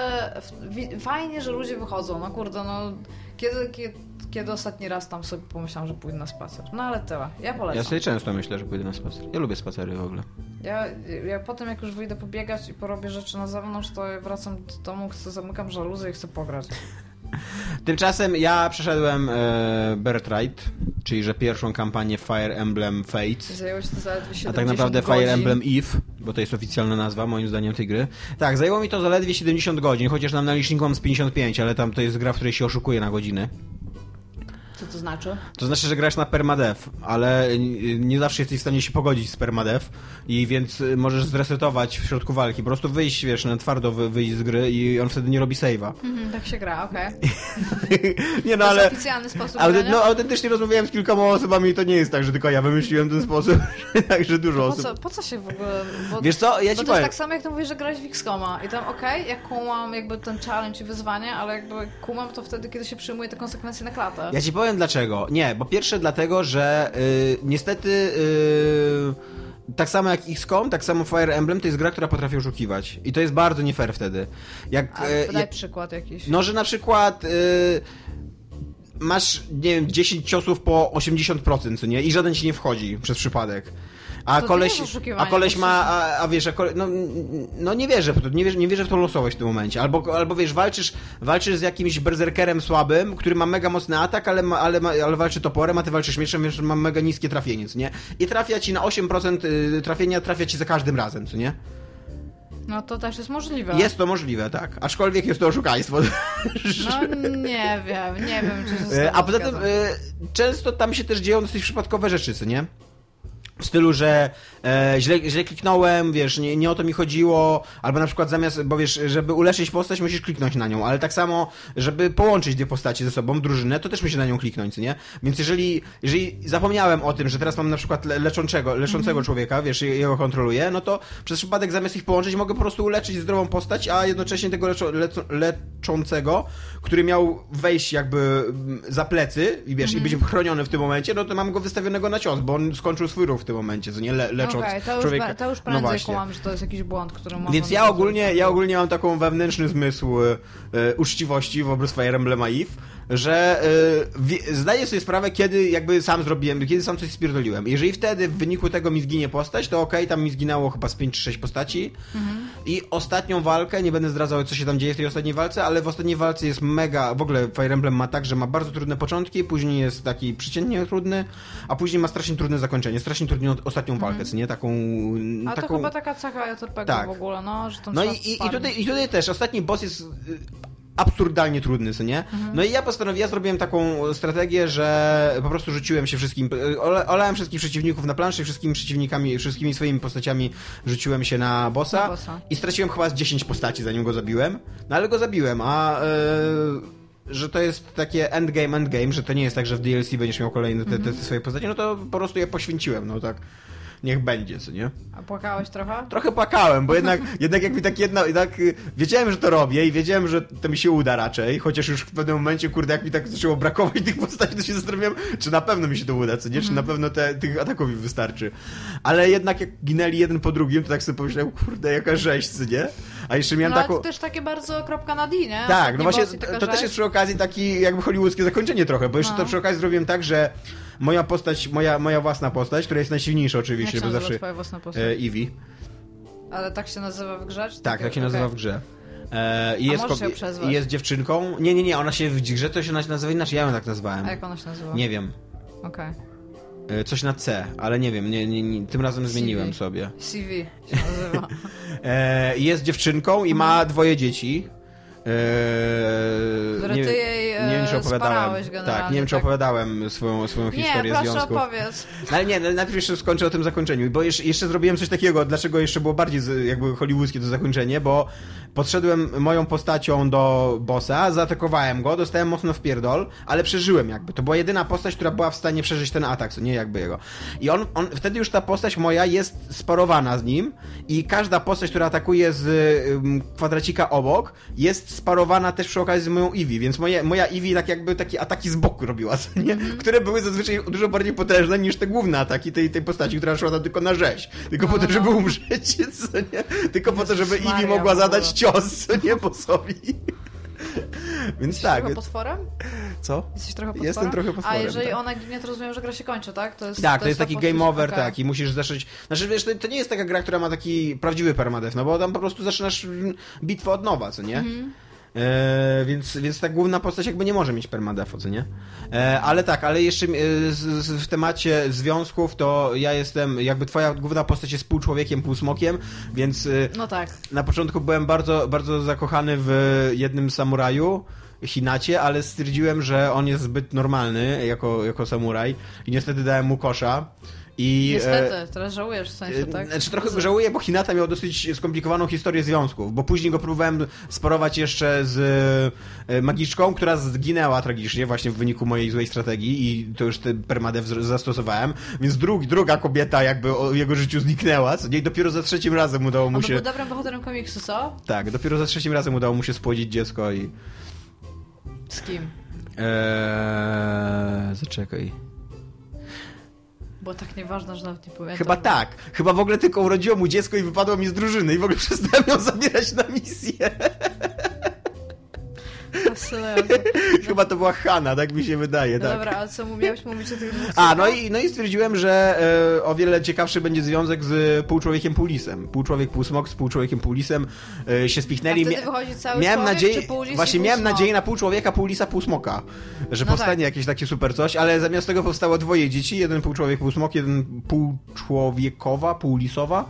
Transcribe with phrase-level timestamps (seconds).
[0.69, 2.91] wi, fajnie, że ludzie wychodzą, no kurde, no
[3.38, 3.99] kiedy, kiedy,
[4.34, 6.65] kiedy ostatni raz tam sobie pomyślałam, że pójdę na spacer?
[6.73, 7.77] No ale tyle, ja polecam.
[7.77, 9.23] Ja sobie często myślę, że pójdę na spacer.
[9.34, 10.23] Ja lubię spacery w ogóle.
[10.63, 10.86] Ja,
[11.25, 15.09] ja potem jak już wyjdę pobiegać i porobię rzeczy na zewnątrz, to wracam do domu,
[15.09, 16.67] chcę, zamykam żaluzę i chcę pograć.
[17.86, 20.71] Tymczasem ja przeszedłem e, Birthright,
[21.03, 23.57] czyli że pierwszą kampanię Fire Emblem Fates.
[23.57, 25.15] Zajęło się to zaledwie 70 A tak naprawdę godzin.
[25.15, 28.07] Fire Emblem Eve, bo to jest oficjalna nazwa moim zdaniem tej gry.
[28.38, 31.75] Tak, zajęło mi to zaledwie 70 godzin, chociaż nam na liczniku mam z 55, ale
[31.75, 33.49] tam to jest gra, w której się oszukuje na godziny.
[34.86, 35.38] Co to znaczy?
[35.57, 37.47] To znaczy, że grasz na permadev, ale
[37.99, 39.86] nie zawsze jesteś w stanie się pogodzić z permadev
[40.27, 42.63] i więc y, możesz zresetować w środku walki.
[42.63, 45.55] Po prostu wyjść, wiesz, na twardo wy- wyjść z gry i on wtedy nie robi
[45.55, 45.93] save'a.
[46.03, 47.11] Mhm, tak się gra, okej.
[48.45, 48.81] Nie no, To ale...
[48.84, 49.91] jest oficjalny sposób grania?
[49.91, 53.09] no, autentycznie rozmawiałem z kilkoma osobami i to nie jest tak, że tylko ja wymyśliłem
[53.09, 53.57] ten sposób,
[54.09, 54.81] także dużo Po osób.
[54.84, 55.86] co, po co się w ogóle...
[56.11, 57.01] Bo, Wiesz co, ja ci to powiem.
[57.01, 59.93] jest tak samo, jak ty mówisz, że grałeś w XCOMa i tam okej, jak kumam
[59.93, 63.86] jakby ten challenge i wyzwanie, ale jakby kumam to wtedy, kiedy się przyjmuje te konsekwencje
[63.86, 64.29] na klatę.
[64.34, 65.28] Ja ci powiem dlaczego.
[65.32, 71.36] Nie, bo pierwsze dlatego, że y, niestety y, tak samo jak XCOM, tak samo Fire
[71.36, 72.99] Emblem to jest gra, która potrafi oszukiwać.
[73.03, 74.28] I to jest bardzo nie fair wtedy.
[74.71, 76.28] Jak, A e, daj jak, przykład jakiś.
[76.28, 77.24] no, że na przykład...
[77.24, 77.82] y,
[78.99, 82.01] Masz, nie wiem, 10 ciosów po 80%, co nie?
[82.01, 83.74] I żaden ci nie wchodzi przez przypadek.
[84.26, 84.82] A To koleś,
[85.17, 86.88] a koleś ma, a, a wiesz, a kole, no,
[87.57, 89.82] no nie wierzę, w to, nie wierzę, nie wierzę w tą losowość w tym momencie.
[89.82, 94.43] Albo, albo wiesz, walczysz, walczysz z jakimś berserkerem słabym, który ma mega mocny atak, ale,
[94.43, 97.67] ma, ale, ma, ale walczy toporem, a ty walczysz mieczem, wiesz, ma mega niskie trafienie,
[97.67, 97.91] co nie?
[98.19, 101.53] I trafia ci na 8% y, trafienia, trafia ci za każdym razem, co nie?
[102.67, 103.74] No to też jest możliwe.
[103.78, 104.78] Jest to możliwe, tak.
[104.82, 105.97] Aczkolwiek jest to oszukaństwo.
[106.89, 109.59] No nie wiem, nie wiem, czy się tobą A poza tym e,
[110.34, 112.65] często tam się też dzieją dosyć przypadkowe rzeczy, co nie?
[113.64, 114.30] W stylu, że
[114.66, 118.64] e, źle, źle kliknąłem, wiesz, nie, nie o to mi chodziło, albo na przykład zamiast,
[118.64, 122.66] bo wiesz, żeby uleczyć postać, musisz kliknąć na nią, ale tak samo, żeby połączyć dwie
[122.66, 124.95] postacie ze sobą, drużynę, to też musi na nią kliknąć, nie?
[125.24, 129.61] Więc jeżeli, jeżeli zapomniałem o tym, że teraz mam na przykład le, leczącego, leczącego człowieka,
[129.61, 133.47] wiesz, jego kontroluję, no to przez przypadek zamiast ich połączyć mogę po prostu uleczyć zdrową
[133.47, 136.45] postać, a jednocześnie tego leczo, leco, leczącego,
[136.84, 141.13] który miał wejść jakby mm, za plecy i wiesz, i być chroniony w tym momencie,
[141.13, 143.93] no to mam go wystawionego na cios, bo on skończył swój ruch w tym momencie,
[143.93, 145.27] co nie le, lecząc Okej, to, już, człowieka.
[145.27, 146.13] ba- to już no prędzej właśnie.
[146.13, 149.17] kłam, że to jest jakiś błąd, który mogą Więc ja ogólnie, ja ogólnie mam taką
[149.17, 152.71] wewnętrzny zmysł e, uczciwości wobec Fire Emblem Eve,
[153.10, 153.62] że
[154.20, 157.68] wie, zdaję sobie sprawę, kiedy jakby sam zrobiłem, kiedy sam coś spierdoliłem.
[157.68, 160.95] Jeżeli wtedy w wyniku tego mi zginie postać, to okej, tam mi zginęło chyba z
[160.95, 161.91] 5 czy 6 postaci.
[162.66, 165.82] I ostatnią walkę, nie będę zdradzał, co się tam dzieje w tej ostatniej walce, ale
[165.82, 168.97] w ostatniej walce jest mega, w ogóle Fire Emblem ma tak, że ma bardzo trudne
[168.97, 171.26] początki, później jest taki przeciętnie trudny,
[171.68, 174.47] a później ma strasznie trudne zakończenie, strasznie trudną ostatnią walkę, co nie?
[174.47, 174.70] Taką...
[175.47, 175.68] A taką...
[175.68, 177.08] to chyba taka cecha JRPG Tak.
[177.08, 179.82] w ogóle, no, że tam No i, i, i, tutaj, i tutaj też ostatni boss
[179.82, 180.06] jest y,
[180.98, 182.24] absurdalnie trudny, co nie?
[182.54, 186.82] No i ja postanowiłem, ja zrobiłem taką strategię, że po prostu rzuciłem się wszystkim, y,
[186.82, 190.52] ole, olałem wszystkich przeciwników na planszy, wszystkimi przeciwnikami, wszystkimi swoimi postaciami
[190.86, 192.41] rzuciłem się na bossa, Na bossa.
[192.50, 194.60] i straciłem chyba z 10 postaci, zanim go zabiłem.
[194.89, 196.02] No ale go zabiłem, a...
[196.02, 200.16] y, że to jest takie endgame, endgame, że to nie jest tak, że w DLC
[200.16, 203.20] będziesz miał kolejne te, te, te swoje postacie, no to po prostu je poświęciłem, no
[203.20, 203.38] tak.
[204.04, 204.89] Niech będzie, co nie?
[205.18, 206.06] A płakałeś trochę?
[206.10, 209.86] Trochę płakałem, bo jednak, jednak jak mi tak jedna, jednak y, wiedziałem, że to robię
[209.86, 213.04] i wiedziałem, że to mi się uda raczej, chociaż już w pewnym momencie, kurde, jak
[213.04, 216.16] mi tak zaczęło brakować tych postaci, to się zastanawiałem, czy na pewno mi się to
[216.16, 216.62] uda, co nie?
[216.62, 218.51] Czy na pewno te, tych ataków mi wystarczy.
[219.04, 222.64] Ale jednak jak ginęli jeden po drugim, to tak sobie pomyślałem, kurde, jaka rzeź, co
[222.66, 222.88] nie?
[223.30, 223.93] A jeszcze miałem No taką...
[223.93, 225.64] to też takie bardzo kropka na D, nie?
[225.68, 229.18] Tak, no właśnie to, to też jest przy okazji taki jakby hollywoodzkie zakończenie trochę, bo
[229.18, 229.39] jeszcze No.
[229.39, 230.49] to przy okazji zrobiłem tak, że
[231.00, 234.54] moja postać, moja, moja własna postać, która jest najsilniejsza Jak oczywiście, się bo zawsze twoja
[234.54, 235.04] własna postać?
[235.04, 235.52] e, Eevee.
[236.52, 237.70] Ale tak się nazywa w grze?
[237.72, 238.24] czy Tak, tak się okej.
[238.24, 238.82] nazywa w grze.
[239.32, 241.60] E, i A jest, ko- jest dziewczynką.
[241.60, 244.26] Nie, nie, nie, ona się w grze to się nazywa inaczej, ja ją tak nazwałem.
[244.26, 244.94] A jak ona się nazywa?
[244.94, 245.32] Nie wiem.
[245.84, 246.14] Okej.
[246.89, 249.34] E, coś na C, ale nie wiem, nie, nie, nie, tym razem CV.
[249.34, 250.12] zmieniłem sobie.
[250.18, 251.48] CV się nazywa.
[252.04, 254.68] E, jest dziewczynką i ma dwoje dzieci.
[255.26, 258.63] E, Które ty jej, e, nie wiem, czy opowiadałem.
[258.86, 259.43] Tak, nie wiem, czy tak?
[259.43, 261.57] opowiadałem swoją, swoją nie, historię proszę związków.
[261.57, 262.07] opowiedz.
[262.32, 265.09] No ale nie, no, najpierw jeszcze skończę o tym zakończeniu, bo jeszcze, jeszcze zrobiłem coś
[265.09, 268.28] takiego, dlaczego jeszcze było bardziej jakby hollywoodzkie to zakończenie, bo
[268.74, 274.34] podszedłem moją postacią do bossa, zaatakowałem go, dostałem mocno w pierdol, ale przeżyłem jakby.
[274.34, 277.19] To była jedyna postać, która była w stanie przeżyć ten atak, co nie jakby jego.
[277.61, 280.74] I on, on wtedy już ta postać moja jest sparowana z nim
[281.07, 282.65] i każda postać, która atakuje z
[283.55, 287.88] kwadracika obok, jest sparowana też przy okazji z moją Eevee, więc moje, moja Eevee tak
[287.88, 289.78] jakby takie ataki z boku robiła, nie?
[289.97, 293.72] które były zazwyczaj dużo bardziej potężne niż te główne ataki tej, tej postaci, która szła
[293.72, 294.49] tam tylko na rzeź.
[294.70, 296.64] Tylko po to, żeby umrzeć, co nie?
[296.89, 299.36] Tylko po to, żeby Eevee mogła zadać cios, co nie?
[299.36, 299.95] Bossowi.
[301.61, 302.57] Więc tak, Trochę więc, potworem?
[303.21, 303.43] co?
[303.53, 304.07] Jesteś trochę potworem?
[304.07, 305.15] Jestem trochę potworem, A jeżeli tak.
[305.15, 306.75] ona ginie, to rozumiem, że gra się kończy, tak?
[306.75, 308.23] To jest, Tak, to jest ta taki game over, okej.
[308.23, 309.07] tak, i musisz zacząć...
[309.27, 312.19] Znaczy, wiesz, to, to nie jest taka gra, która ma taki prawdziwy permadeath, no bo
[312.19, 313.07] tam po prostu zaczynasz
[313.63, 314.57] bitwę od nowa, co nie?
[314.57, 314.93] Mhm.
[315.36, 318.65] E, więc, więc ta główna postać jakby nie może mieć permadeathu, co nie?
[319.13, 320.29] E, ale tak, ale jeszcze e,
[320.71, 325.41] z, z, w temacie związków, to ja jestem, jakby twoja główna postać jest pół człowiekiem,
[325.41, 325.97] pół smokiem,
[326.34, 327.29] więc e, No tak.
[327.51, 331.25] na początku byłem bardzo, bardzo zakochany w jednym samuraju,
[331.65, 335.75] Hinacie, ale stwierdziłem, że on jest zbyt normalny jako, jako samuraj
[336.07, 337.25] i niestety dałem mu kosza.
[337.78, 339.88] I, e, Niestety, teraz żałujesz w sensie, tak?
[339.88, 344.78] Znaczy trochę żałuję, bo Hinata miał dosyć skomplikowaną historię związków, bo później go próbowałem sparować
[344.78, 345.39] jeszcze z
[346.28, 350.63] e, magiczką, która zginęła tragicznie właśnie w wyniku mojej złej strategii i to już ten
[350.63, 355.51] permadev zastosowałem, więc drugi, druga kobieta jakby o jego życiu zniknęła, co nie, i dopiero
[355.51, 356.74] za trzecim razem udało mu On się...
[356.74, 358.17] był dobrym bohaterem komiksu, co?
[358.26, 360.69] Tak, dopiero za trzecim razem udało mu się spłodzić dziecko i...
[362.09, 362.47] Z kim?
[362.97, 365.53] Eee, zaczekaj.
[367.24, 368.57] Było tak nieważne, że nawet nie pamiętam.
[368.57, 369.09] Chyba tak.
[369.34, 371.99] Chyba w ogóle tylko urodziło mu dziecko i wypadło mi z drużyny i w ogóle
[372.05, 373.91] przestałem ją zabierać na misję.
[376.30, 376.99] Fascynujące.
[377.47, 379.38] Chyba to była Hanna, tak mi się wydaje, No tak.
[379.38, 382.59] dobra, a co miałeś mówić o tych dwóch A, no i, no i stwierdziłem, że
[382.99, 385.88] e, o wiele ciekawszy będzie związek z półczłowiekiem, półlisem.
[385.88, 387.68] Półczłowiek, półsmok z półczłowiekiem, półlisem
[388.24, 388.86] e, się A spichnęli.
[388.86, 391.11] wtedy Mia- wychodzi cały Miałem człowiek, nadzieję, czy pół lis właśnie pół miałem smok?
[391.11, 392.82] nadzieję na pół człowieka, pół lisa, pół smoka,
[393.32, 393.80] że No powstanie tak.
[393.95, 397.36] jakieś takie super coś, ale zamiast tego powstało dwoje dzieci, jeden pół człowiek, pół smok,
[397.36, 400.05] jeden pół człowiekowa, pół lisowa,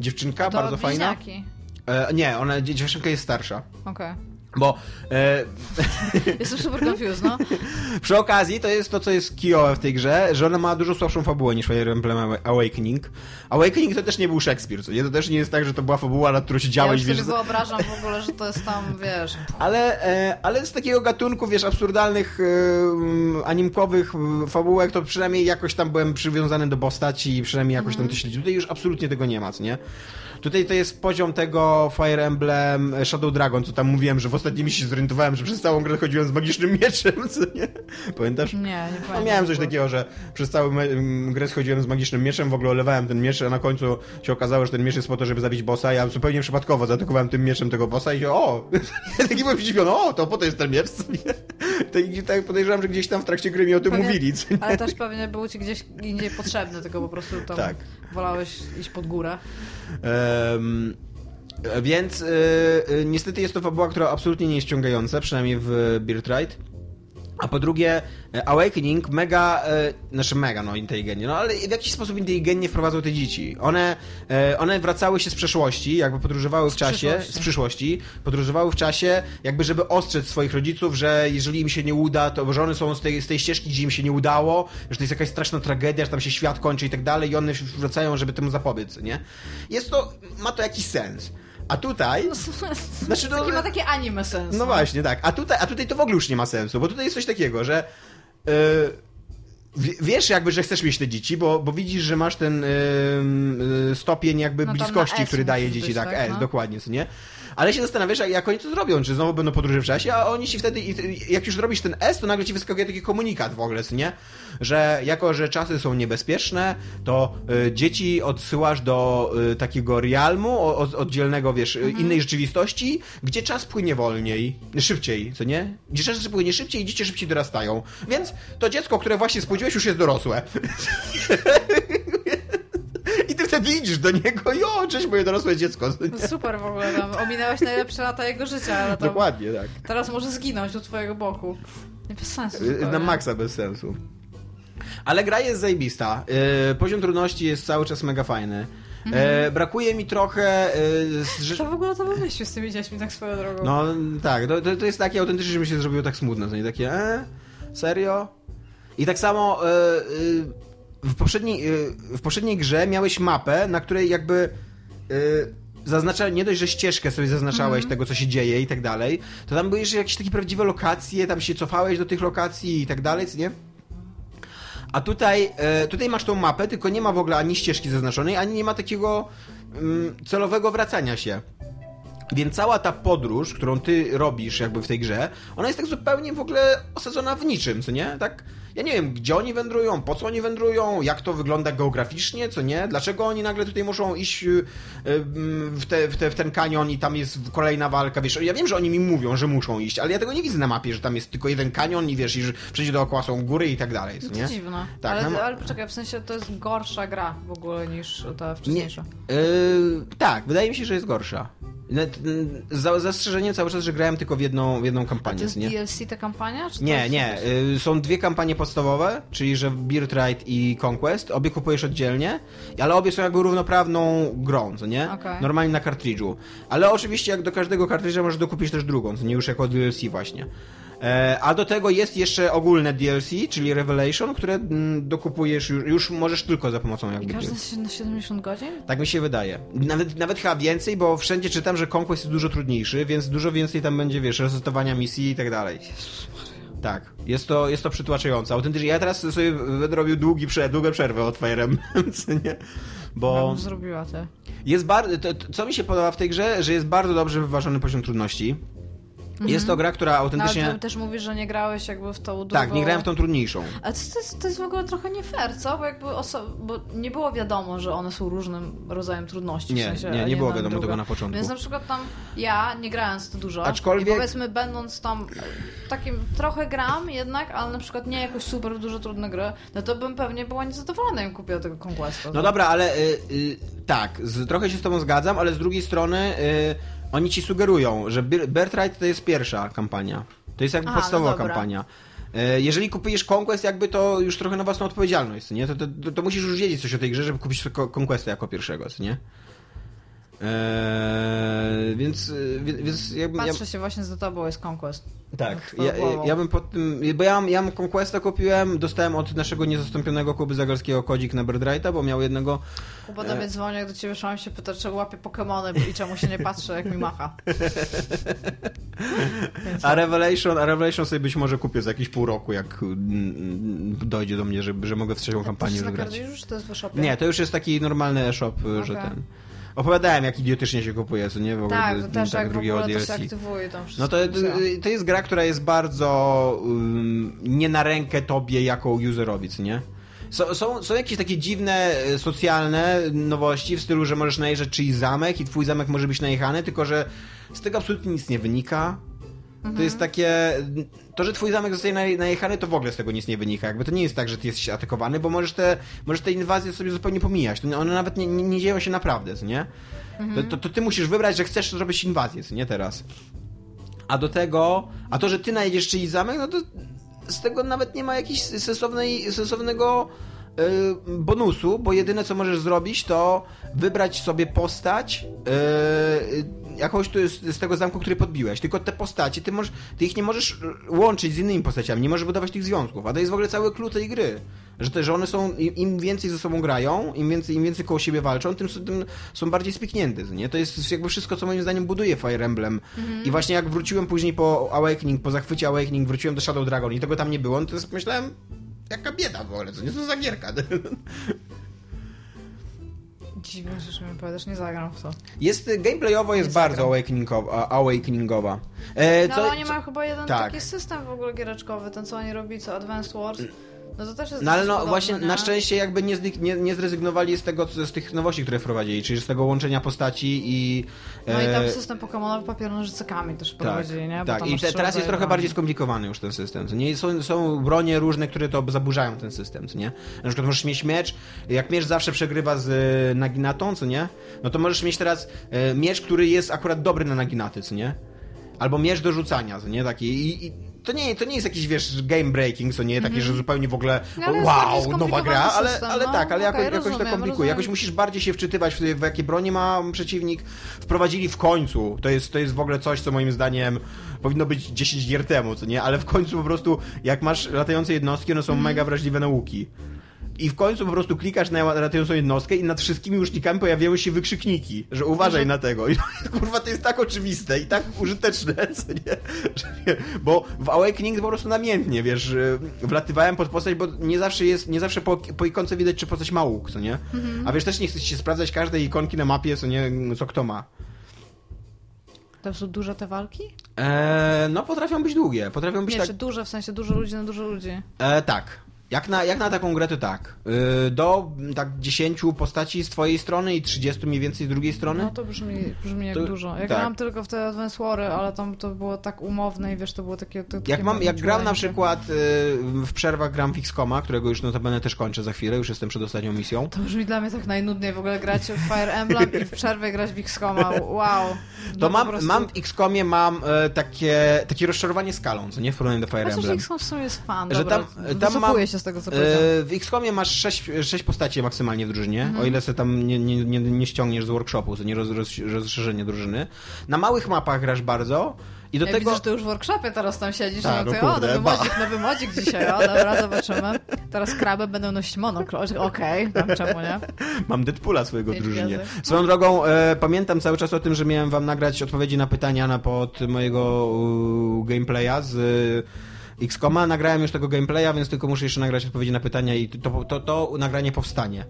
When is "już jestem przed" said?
505.56-506.02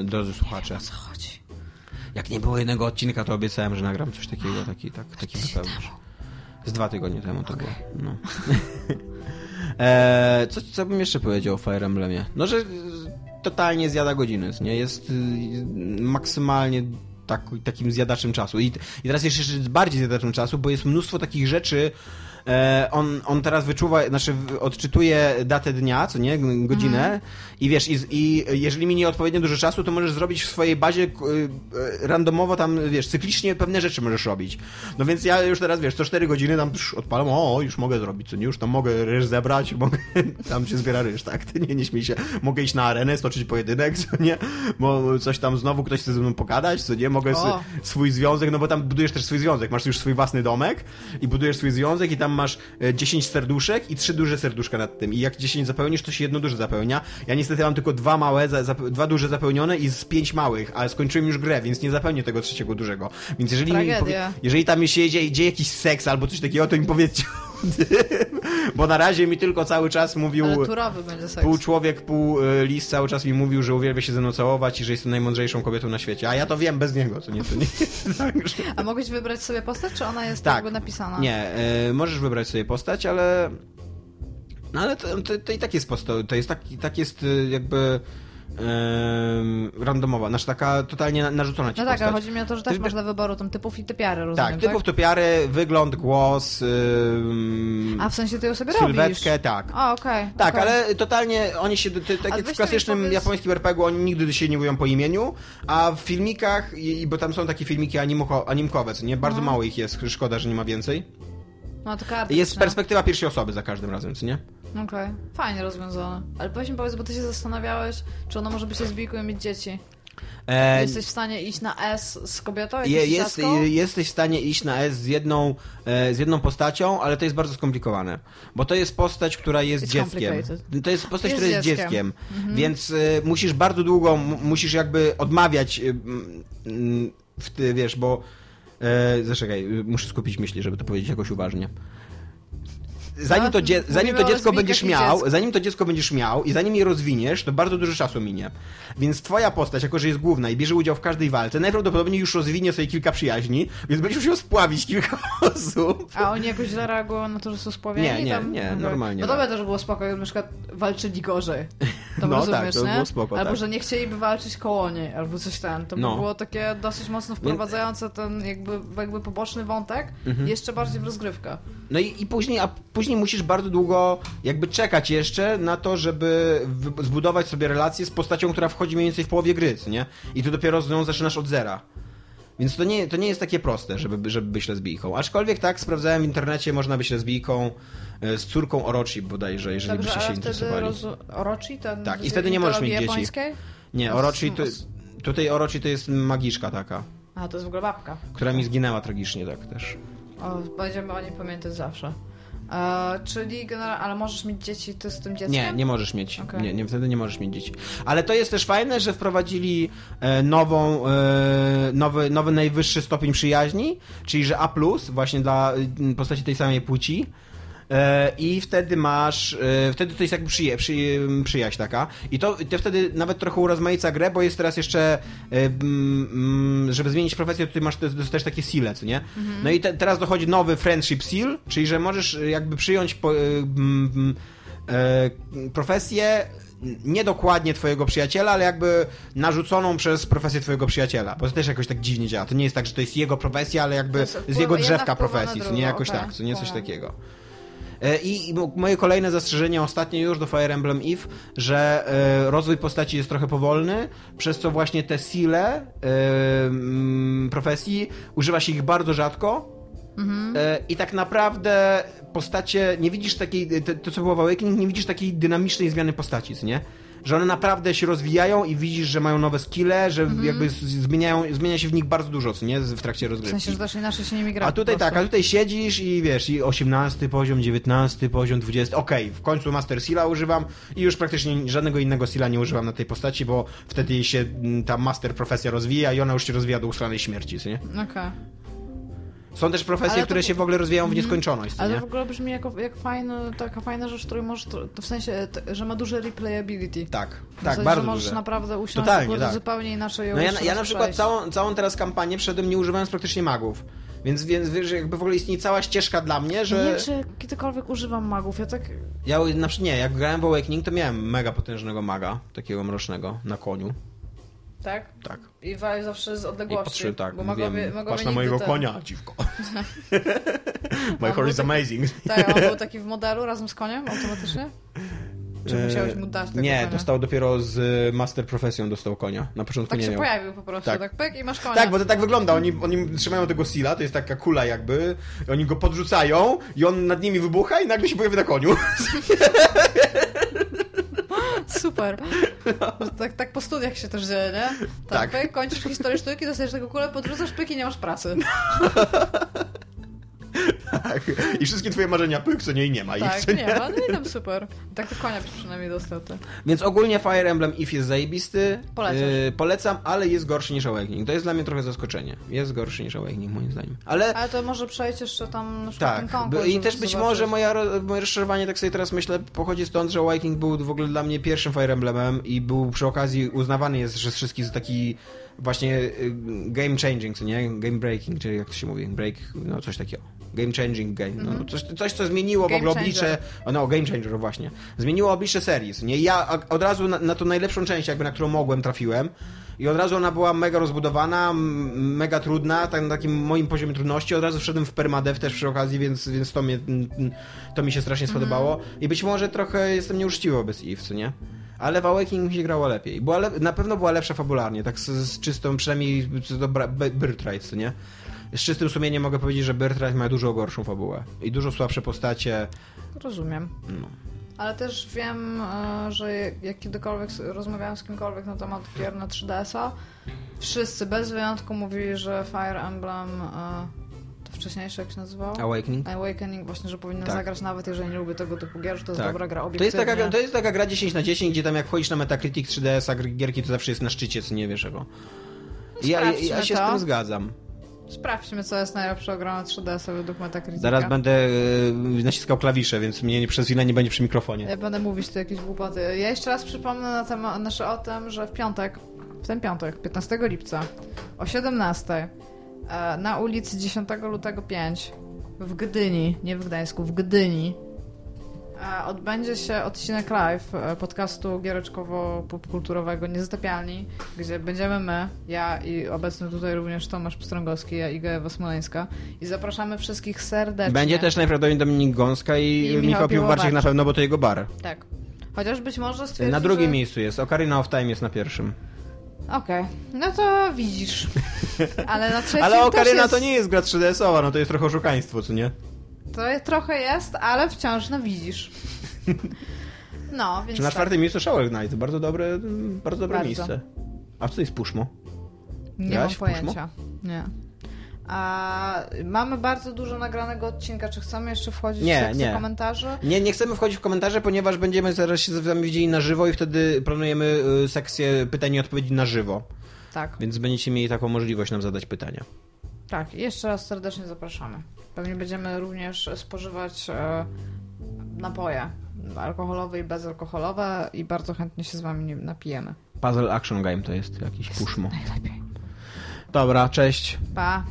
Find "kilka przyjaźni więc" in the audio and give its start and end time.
152.86-154.02